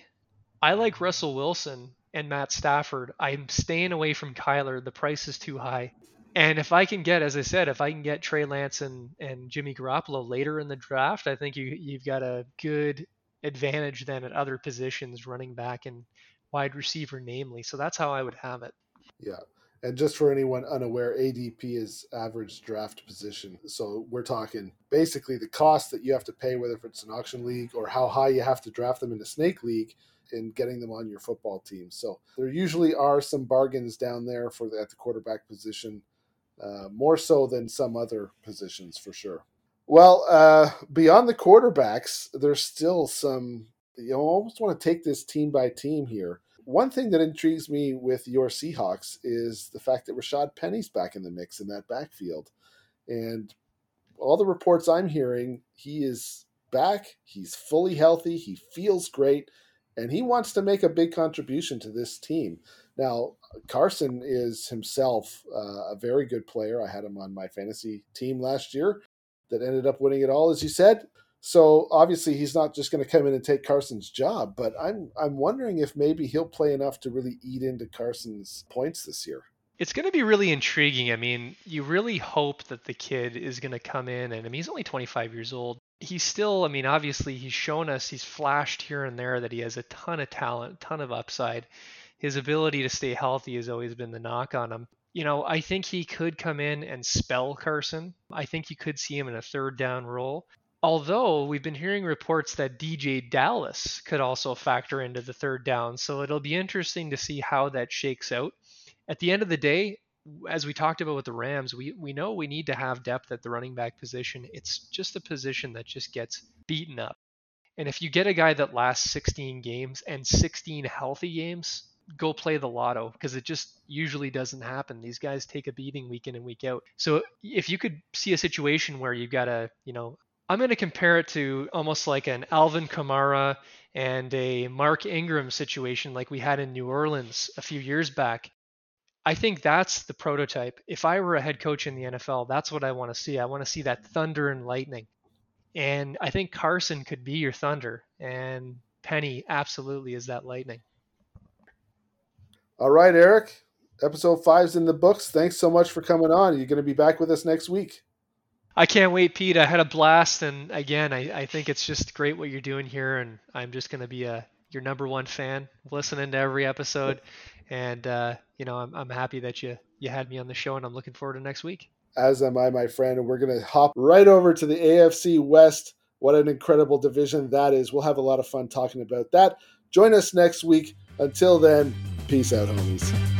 I 0.62 0.74
like 0.74 1.00
Russell 1.00 1.36
Wilson 1.36 1.92
and 2.14 2.30
Matt 2.30 2.52
Stafford. 2.52 3.14
I'm 3.20 3.48
staying 3.48 3.92
away 3.92 4.14
from 4.14 4.34
Kyler. 4.34 4.84
The 4.84 4.92
price 4.92 5.28
is 5.28 5.38
too 5.38 5.58
high. 5.58 5.94
And 6.36 6.60
if 6.60 6.72
I 6.72 6.86
can 6.86 7.04
get, 7.04 7.22
as 7.22 7.38
I 7.38 7.42
said, 7.42 7.68
if 7.68 7.82
I 7.82 7.92
can 7.92 8.04
get 8.04 8.22
Trey 8.22 8.46
Lance 8.46 8.82
and, 8.82 9.10
and 9.20 9.50
Jimmy 9.50 9.74
Garoppolo 9.74 10.28
later 10.28 10.60
in 10.60 10.68
the 10.68 10.76
draft, 10.76 11.28
I 11.28 11.36
think 11.36 11.56
you 11.56 11.66
you've 11.66 12.06
got 12.06 12.22
a 12.22 12.46
good 12.62 13.08
advantage 13.44 14.06
then 14.06 14.24
at 14.24 14.34
other 14.34 14.58
positions, 14.58 15.28
running 15.28 15.56
back 15.56 15.86
and 15.86 16.04
wide 16.52 16.76
receiver, 16.76 17.20
namely. 17.20 17.64
So 17.64 17.78
that's 17.78 17.98
how 17.98 18.14
I 18.14 18.24
would 18.24 18.36
have 18.36 18.64
it. 18.64 18.74
Yeah. 19.20 19.40
And 19.84 19.96
just 19.96 20.18
for 20.18 20.32
anyone 20.32 20.66
unaware, 20.66 21.16
ADP 21.18 21.60
is 21.62 22.06
average 22.12 22.62
draft 22.62 23.06
position. 23.06 23.60
So 23.68 24.08
we're 24.10 24.24
talking 24.24 24.72
basically 24.90 25.38
the 25.38 25.48
cost 25.48 25.92
that 25.92 26.04
you 26.04 26.14
have 26.14 26.24
to 26.26 26.34
pay, 26.34 26.56
whether 26.56 26.80
it's 26.84 27.04
an 27.04 27.12
auction 27.12 27.46
league 27.46 27.72
or 27.76 27.88
how 27.88 28.08
high 28.08 28.30
you 28.30 28.42
have 28.42 28.62
to 28.62 28.72
draft 28.72 29.02
them 29.02 29.12
in 29.12 29.22
a 29.22 29.26
snake 29.26 29.64
league 29.64 29.94
in 30.34 30.52
getting 30.52 30.80
them 30.80 30.92
on 30.92 31.08
your 31.08 31.20
football 31.20 31.60
team. 31.60 31.92
So 31.92 32.20
there 32.38 32.48
usually 32.48 32.96
are 32.96 33.22
some 33.22 33.46
bargains 33.46 33.98
down 33.98 34.26
there 34.26 34.50
for 34.50 34.68
the, 34.68 34.82
at 34.82 34.90
the 34.90 34.96
quarterback 34.96 35.48
position, 35.48 36.02
uh, 36.62 36.90
more 36.92 37.16
so 37.16 37.48
than 37.48 37.70
some 37.70 37.96
other 37.96 38.32
positions 38.44 38.98
for 38.98 39.14
sure. 39.14 39.46
Well, 39.86 40.26
uh, 40.30 40.72
beyond 40.92 41.30
the 41.30 41.34
quarterbacks, 41.34 42.30
there's 42.34 42.62
still 42.62 43.08
some. 43.08 43.68
You 43.96 44.16
almost 44.16 44.60
want 44.60 44.80
to 44.80 44.90
take 44.90 45.04
this 45.04 45.24
team 45.24 45.50
by 45.50 45.70
team 45.70 46.06
here 46.06 46.42
one 46.68 46.90
thing 46.90 47.12
that 47.12 47.22
intrigues 47.22 47.70
me 47.70 47.94
with 47.94 48.28
your 48.28 48.50
Seahawks 48.50 49.20
is 49.24 49.70
the 49.72 49.80
fact 49.80 50.06
that 50.06 50.18
Rashaad 50.18 50.54
Penny's 50.58 50.90
back 50.90 51.16
in 51.16 51.24
the 51.24 51.32
mix 51.32 51.62
in 51.62 51.68
that 51.68 51.88
backfield. 51.88 52.52
And 53.08 53.56
all 54.18 54.36
the 54.36 54.46
reports 54.46 54.90
I'm 54.90 55.08
hearing, 55.08 55.62
he 55.76 56.04
is 56.04 56.46
back, 56.70 57.16
he's 57.24 57.56
fully 57.56 57.96
healthy, 57.96 58.36
he 58.36 58.60
feels 58.74 59.08
great, 59.08 59.50
and 59.96 60.12
he 60.12 60.22
wants 60.22 60.52
to 60.54 60.62
make 60.62 60.84
a 60.84 60.90
big 60.90 61.14
contribution 61.14 61.80
to 61.80 61.90
this 61.90 62.20
team. 62.20 62.60
Now, 62.98 63.36
Carson 63.70 64.22
is 64.22 64.68
himself 64.68 65.44
uh, 65.56 65.94
a 65.94 65.96
very 65.96 66.26
good 66.26 66.48
player. 66.48 66.82
I 66.82 66.92
had 66.92 67.06
him 67.06 67.18
on 67.18 67.34
my 67.34 67.48
fantasy 67.48 68.04
team 68.14 68.42
last 68.42 68.74
year 68.74 69.04
that 69.52 69.62
ended 69.62 69.88
up 69.88 70.02
winning 70.02 70.22
it 70.22 70.30
all, 70.30 70.50
as 70.50 70.62
you 70.62 70.68
said. 70.68 71.08
So 71.48 71.88
obviously 71.92 72.36
he's 72.36 72.54
not 72.54 72.76
just 72.76 72.92
going 72.92 73.02
to 73.02 73.10
come 73.10 73.26
in 73.26 73.34
and 73.34 73.42
take 73.42 73.64
Carson's 73.64 74.10
job, 74.10 74.54
but 74.58 74.74
I'm 74.78 75.12
I'm 75.18 75.38
wondering 75.38 75.78
if 75.78 75.96
maybe 75.96 76.28
he'll 76.28 76.44
play 76.44 76.74
enough 76.74 77.00
to 77.00 77.10
really 77.10 77.38
eat 77.42 77.62
into 77.62 77.86
Carson's 77.86 78.66
points 78.70 79.04
this 79.06 79.26
year. 79.26 79.44
It's 79.80 79.94
going 79.94 80.08
to 80.08 80.12
be 80.12 80.24
really 80.24 80.52
intriguing. 80.52 81.10
I 81.10 81.16
mean, 81.16 81.56
you 81.64 81.84
really 81.84 82.18
hope 82.18 82.66
that 82.66 82.84
the 82.84 82.94
kid 82.94 83.38
is 83.38 83.62
going 83.62 83.72
to 83.72 83.80
come 83.80 84.10
in 84.10 84.34
and 84.34 84.46
I 84.46 84.50
mean 84.50 84.56
he's 84.56 84.68
only 84.68 84.84
25 84.84 85.34
years 85.34 85.54
old. 85.54 85.80
He's 86.02 86.22
still, 86.22 86.66
I 86.66 86.68
mean, 86.68 86.86
obviously 86.86 87.38
he's 87.38 87.54
shown 87.54 87.88
us 87.88 88.10
he's 88.10 88.26
flashed 88.26 88.82
here 88.82 89.06
and 89.06 89.18
there 89.18 89.40
that 89.40 89.54
he 89.54 89.60
has 89.60 89.78
a 89.78 89.84
ton 89.84 90.20
of 90.20 90.30
talent, 90.30 90.74
a 90.74 90.86
ton 90.86 91.00
of 91.00 91.14
upside. 91.14 91.66
His 92.18 92.36
ability 92.36 92.84
to 92.84 92.90
stay 92.90 93.14
healthy 93.14 93.56
has 93.56 93.70
always 93.70 93.96
been 93.96 94.12
the 94.12 94.20
knock 94.20 94.54
on 94.54 94.70
him 94.70 94.88
you 95.14 95.24
know, 95.24 95.44
I 95.44 95.62
think 95.62 95.86
he 95.86 96.04
could 96.04 96.38
come 96.38 96.60
in 96.60 96.84
and 96.84 97.04
spell 97.04 97.56
Carson. 97.56 98.14
I 98.32 98.46
think 98.46 98.70
you 98.70 98.76
could 98.76 99.00
see 99.00 99.18
him 99.18 99.28
in 99.28 99.36
a 99.36 99.42
third 99.42 99.76
down 99.76 100.06
role. 100.06 100.46
Although 100.84 101.46
we've 101.46 101.64
been 101.64 101.76
hearing 101.76 102.06
reports 102.06 102.56
that 102.56 102.78
DeeJay 102.78 103.32
Dallas 103.32 104.02
could 104.02 104.22
also 104.22 104.54
factor 104.54 105.02
into 105.02 105.22
the 105.22 105.34
third 105.34 105.66
down. 105.66 105.98
So 105.98 106.22
it'll 106.22 106.40
be 106.40 106.56
interesting 106.56 107.10
to 107.10 107.18
see 107.18 107.40
how 107.40 107.70
that 107.70 107.92
shakes 107.92 108.32
out. 108.32 108.54
At 109.08 109.20
the 109.20 109.32
end 109.32 109.42
of 109.42 109.50
the 109.50 109.58
day, 109.58 109.98
as 110.50 110.66
we 110.66 110.74
talked 110.74 111.02
about 111.02 111.16
with 111.16 111.26
the 111.26 111.34
Rams, 111.34 111.74
we, 111.74 111.94
we 111.98 112.14
know 112.14 112.34
we 112.34 112.48
need 112.48 112.68
to 112.68 112.76
have 112.76 113.04
depth 113.04 113.32
at 113.32 113.42
the 113.42 113.50
running 113.50 113.74
back 113.74 113.98
position. 113.98 114.46
It's 114.54 114.88
just 114.90 115.16
a 115.16 115.22
position 115.22 115.74
that 115.74 115.86
just 115.86 116.14
gets 116.14 116.46
beaten 116.68 117.00
up. 117.00 117.18
And 117.78 117.88
if 117.88 118.02
you 118.02 118.10
get 118.10 118.28
a 118.28 118.34
guy 118.34 118.54
that 118.54 118.74
lasts 118.74 119.10
16 119.12 119.62
games 119.62 120.04
and 120.08 120.26
16 120.26 120.86
healthy 120.86 121.34
games, 121.34 121.84
go 122.18 122.34
play 122.34 122.58
the 122.58 122.68
lotto 122.70 123.10
because 123.10 123.36
it 123.36 123.44
just 123.44 123.80
usually 123.88 124.30
doesn't 124.30 124.62
happen. 124.62 125.02
These 125.02 125.20
guys 125.20 125.46
take 125.46 125.68
a 125.68 125.74
beating 125.74 126.10
week 126.10 126.28
in 126.28 126.36
and 126.36 126.46
week 126.46 126.64
out. 126.64 126.84
So 126.98 127.22
if 127.44 127.70
you 127.70 127.78
could 127.78 128.02
see 128.14 128.34
a 128.34 128.38
situation 128.38 129.00
where 129.00 129.14
you've 129.14 129.32
got 129.32 129.48
a, 129.48 129.70
you 129.86 129.94
know, 129.94 130.18
I'm 130.50 130.60
going 130.60 130.70
to 130.70 130.76
compare 130.76 131.20
it 131.20 131.28
to 131.30 131.70
almost 131.74 132.08
like 132.08 132.28
an 132.28 132.46
Alvin 132.52 132.88
Kamara 132.88 133.58
and 133.94 134.34
a 134.34 134.68
Mark 134.68 135.06
Ingram 135.06 135.52
situation 135.52 136.14
like 136.14 136.32
we 136.32 136.40
had 136.40 136.60
in 136.60 136.72
New 136.72 136.88
Orleans 136.88 137.50
a 137.58 137.62
few 137.62 137.80
years 137.80 138.10
back. 138.10 138.52
I 139.26 139.36
think 139.36 139.62
that's 139.62 140.04
the 140.04 140.14
prototype. 140.14 140.80
If 140.88 141.04
I 141.04 141.20
were 141.20 141.36
a 141.36 141.42
head 141.42 141.60
coach 141.60 141.86
in 141.86 141.96
the 141.96 142.04
NFL, 142.04 142.48
that's 142.48 142.72
what 142.72 142.86
I 142.86 142.94
want 142.94 143.14
to 143.14 143.20
see. 143.20 143.40
I 143.40 143.46
want 143.46 143.66
to 143.66 143.70
see 143.70 143.82
that 143.82 144.06
thunder 144.06 144.50
and 144.50 144.66
lightning. 144.66 145.08
And 145.76 146.18
I 146.22 146.30
think 146.30 146.52
Carson 146.52 147.04
could 147.04 147.26
be 147.26 147.34
your 147.34 147.52
thunder, 147.52 148.04
and 148.20 148.78
Penny 149.04 149.44
absolutely 149.50 150.14
is 150.14 150.28
that 150.28 150.46
lightning. 150.46 150.80
All 152.80 152.90
right, 152.90 153.14
Erik. 153.14 153.64
Episode 154.02 154.44
five's 154.44 154.76
in 154.76 154.86
the 154.86 154.94
books. 154.94 155.30
Thanks 155.30 155.58
so 155.58 155.70
much 155.70 155.92
for 155.92 156.02
coming 156.02 156.32
on. 156.32 156.54
You're 156.54 156.62
you 156.62 156.68
going 156.68 156.78
to 156.78 156.84
be 156.84 156.94
back 156.94 157.20
with 157.20 157.32
us 157.32 157.44
next 157.44 157.68
week? 157.68 158.04
I 158.78 158.86
can't 158.86 159.12
wait, 159.12 159.34
Pete. 159.34 159.58
I 159.58 159.66
had 159.66 159.80
a 159.80 159.86
blast, 159.86 160.44
and 160.44 160.70
again, 160.70 161.12
I, 161.12 161.40
I 161.42 161.46
think 161.48 161.68
it's 161.68 161.84
just 161.84 162.14
great 162.14 162.38
what 162.38 162.52
you're 162.52 162.62
doing 162.62 162.86
here, 162.86 163.18
and 163.18 163.40
I'm 163.52 163.72
just 163.72 163.90
going 163.90 164.02
to 164.02 164.08
be 164.08 164.26
a 164.26 164.46
your 164.70 164.84
number 164.84 165.08
one 165.08 165.26
fan, 165.26 165.68
listening 165.90 166.32
to 166.32 166.38
every 166.38 166.64
episode, 166.64 167.22
and 167.72 168.06
uh, 168.06 168.36
you 168.60 168.66
know, 168.66 168.78
I'm, 168.78 168.94
I'm 168.94 169.10
happy 169.10 169.40
that 169.40 169.64
you 169.64 169.80
you 169.98 170.10
had 170.10 170.30
me 170.30 170.38
on 170.38 170.48
the 170.48 170.54
show, 170.54 170.76
and 170.78 170.86
I'm 170.86 170.94
looking 170.94 171.16
forward 171.16 171.34
to 171.34 171.40
next 171.40 171.64
week. 171.64 171.90
As 172.16 172.44
am 172.44 172.56
I, 172.56 172.70
my 172.70 172.86
friend, 172.86 173.18
and 173.18 173.28
we're 173.28 173.40
going 173.40 173.60
to 173.60 173.66
hop 173.66 173.94
right 173.96 174.28
over 174.28 174.54
to 174.54 174.66
the 174.68 174.76
AFC 174.76 175.44
West. 175.44 175.96
What 176.20 176.36
an 176.36 176.48
incredible 176.48 177.00
division 177.00 177.50
that 177.50 177.74
is! 177.74 177.92
We'll 177.92 178.04
have 178.04 178.18
a 178.18 178.22
lot 178.22 178.38
of 178.38 178.48
fun 178.48 178.68
talking 178.68 179.02
about 179.02 179.32
that. 179.32 179.58
Join 179.90 180.14
us 180.14 180.36
next 180.36 180.64
week. 180.64 180.96
Until 181.18 181.58
then, 181.58 181.96
peace 182.28 182.54
out, 182.54 182.68
homies. 182.68 183.37